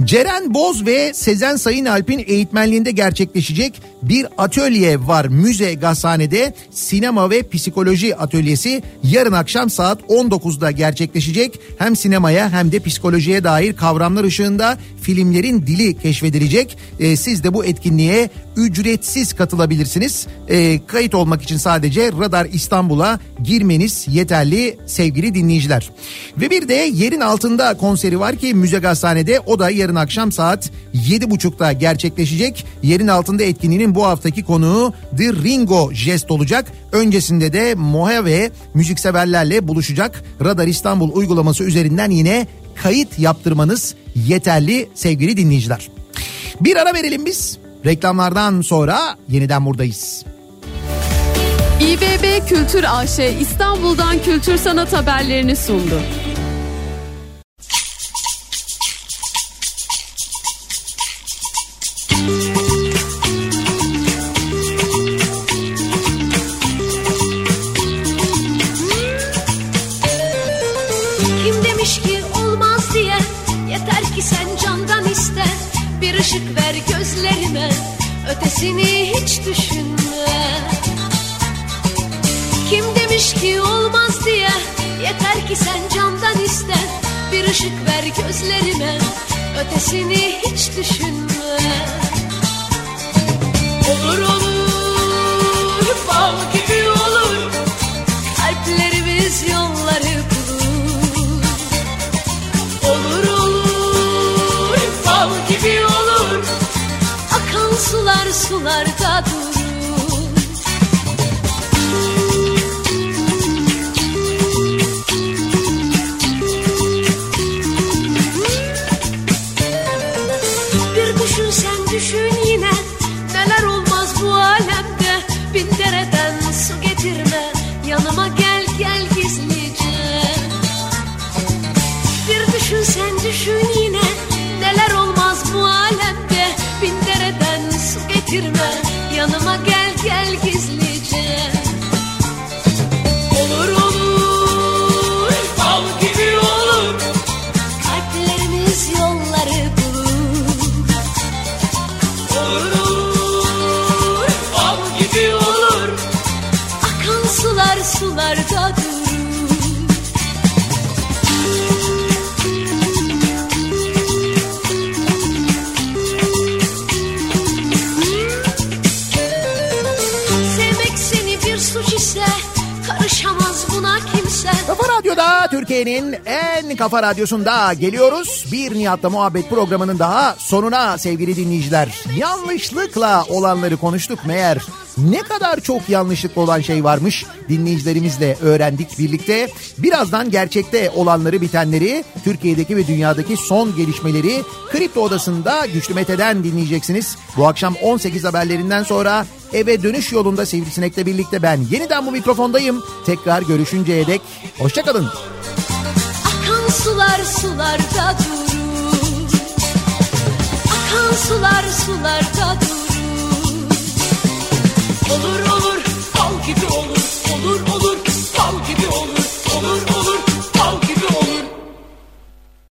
Ceren 0.04 0.54
Boz 0.54 0.86
ve 0.86 1.14
Sezen 1.14 1.56
Sayın 1.56 1.86
Alp'in 1.86 2.24
eğitmenliğinde 2.28 2.92
gerçekleşecek 2.92 3.82
bir 4.02 4.28
atölye 4.38 5.00
var. 5.00 5.26
Müze 5.26 5.74
Gazhane'de 5.74 6.54
sinema 6.72 7.30
ve 7.30 7.50
psikoloji 7.50 8.16
atölyesi 8.16 8.84
yarın 9.04 9.32
akşam 9.32 9.70
saat 9.70 10.02
19'da 10.02 10.72
gerçekleşecek. 10.72 11.60
Hem 11.78 11.96
sinemaya 11.96 12.50
hem 12.50 12.72
de 12.72 12.80
psikolojiye 12.80 13.44
dair 13.44 13.76
kavramlar 13.76 14.24
ışığında 14.24 14.78
filmlerin 15.02 15.68
dili 15.68 15.98
keşfedilecek. 15.98 16.78
E, 17.00 17.16
siz 17.16 17.44
de 17.44 17.54
bu 17.54 17.66
etkinliğe 17.66 18.30
ücretsiz 18.56 19.34
katılabilirsiniz. 19.34 20.28
E, 20.48 20.86
kayıt 20.88 21.16
olmak 21.16 21.42
için 21.42 21.58
sadece 21.58 22.12
Radar 22.12 22.46
İstanbul'a 22.46 23.20
girmeniz 23.44 24.06
yeterli 24.10 24.78
sevgili 24.86 25.36
dinleyiciler. 25.36 25.90
Ve 26.38 26.50
bir 26.50 26.68
de 26.68 26.74
yerin 26.74 27.22
altında 27.22 27.78
konseri 27.78 28.20
var 28.20 28.36
ki 28.36 28.54
Müze 28.54 28.80
Gazhane'de 28.80 29.40
o 29.40 29.60
da 29.60 29.70
yarın 29.70 29.96
akşam 29.96 30.32
saat 30.32 30.72
7.30'da 30.94 31.72
gerçekleşecek. 31.72 32.66
Yerin 32.84 33.08
altında 33.08 33.44
etkinliğinin 33.44 33.96
bu 33.96 34.06
haftaki 34.06 34.44
konuğu 34.44 34.94
The 35.18 35.34
Ringo 35.34 35.94
Jest 35.94 36.32
olacak. 36.32 36.66
Öncesinde 36.92 37.54
de 37.54 37.76
Mojave 37.76 38.52
müzikseverlerle 38.74 39.68
buluşacak. 39.68 40.24
Radar 40.44 40.68
İstanbul 40.68 41.16
uygulaması 41.16 41.64
üzerinden 41.64 42.12
yine 42.12 42.48
kayıt 42.76 43.20
yaptırmanız 43.20 43.96
yeterli 44.16 44.90
sevgili 44.96 45.38
dinleyiciler. 45.38 45.90
Bir 46.62 46.76
ara 46.76 46.94
verelim 46.94 47.26
biz. 47.26 47.58
Reklamlardan 47.86 48.62
sonra 48.62 49.00
yeniden 49.30 49.66
buradayız. 49.66 50.26
İBB 51.80 52.48
Kültür 52.48 52.86
AŞ 52.88 53.20
İstanbul'dan 53.40 54.24
kültür 54.24 54.58
sanat 54.58 54.94
haberlerini 54.94 55.56
sundu. 55.56 56.02
Işık 76.22 76.56
ver 76.56 76.76
gözlerime 76.98 77.70
Ötesini 78.30 79.14
hiç 79.14 79.46
düşünme. 79.46 80.28
Kim 82.70 82.86
demiş 82.96 83.34
ki 83.34 83.62
olmaz 83.62 84.26
diye 84.26 84.50
Yeter 85.04 85.48
ki 85.48 85.56
sen 85.56 85.96
candan 85.96 86.46
iste. 86.46 86.74
Bir 87.32 87.44
ışık 87.44 87.74
ver 87.88 88.04
gözlerime 88.26 88.98
Ötesini 89.60 90.40
hiç 90.46 90.78
düşünme. 90.78 91.58
Olur 93.92 94.20
olur 94.20 95.86
Bal 96.08 96.36
gibi 96.54 96.71
sularda 108.52 109.24
durur 109.32 109.51
Türkiye'nin 175.52 176.16
en 176.26 176.76
kafa 176.76 177.04
radyosunda 177.04 177.74
geliyoruz. 177.74 178.46
Bir 178.52 178.76
Nihat'la 178.76 179.10
muhabbet 179.10 179.50
programının 179.50 180.00
daha 180.00 180.36
sonuna 180.38 180.98
sevgili 180.98 181.36
dinleyiciler. 181.36 182.04
Yanlışlıkla 182.18 183.26
olanları 183.30 183.78
konuştuk 183.78 184.26
meğer. 184.26 184.58
Ne 185.10 185.22
kadar 185.22 185.60
çok 185.60 185.90
yanlışlıkla 185.90 186.42
olan 186.42 186.62
şey 186.62 186.84
varmış 186.84 187.26
dinleyicilerimizle 187.50 188.38
öğrendik 188.42 189.00
birlikte. 189.00 189.50
Birazdan 189.78 190.32
gerçekte 190.32 190.90
olanları 190.90 191.42
bitenleri, 191.42 192.04
Türkiye'deki 192.24 192.78
ve 192.78 192.88
dünyadaki 192.88 193.38
son 193.38 193.76
gelişmeleri 193.76 194.42
Kripto 194.72 195.02
Odası'nda 195.02 195.66
Güçlü 195.66 195.94
Mete'den 195.94 196.44
dinleyeceksiniz. 196.44 197.18
Bu 197.38 197.48
akşam 197.48 197.76
18 197.82 198.24
haberlerinden 198.24 198.84
sonra 198.84 199.26
eve 199.54 199.84
dönüş 199.84 200.12
yolunda 200.12 200.46
Sivrisinek'le 200.46 201.06
birlikte 201.06 201.42
ben 201.42 201.60
yeniden 201.72 202.06
bu 202.06 202.12
mikrofondayım. 202.12 202.84
Tekrar 203.06 203.42
görüşünceye 203.42 204.08
dek 204.08 204.22
hoşçakalın. 204.60 205.08
Akan 206.26 206.70
sular 206.70 207.20
sularda 207.42 208.18
durur 208.20 209.32
Akan 210.66 211.16
sular 211.16 211.64
sularda 211.86 212.62
durur 212.62 212.81
Olur 215.12 215.40
olur. 215.40 215.82
Bal 216.18 216.46
gibi 216.48 216.66
olur. 216.66 217.04
Olur 217.34 217.60
olur. 217.76 217.98
Bal 218.38 218.68
gibi 218.68 218.88
olur. 218.88 219.21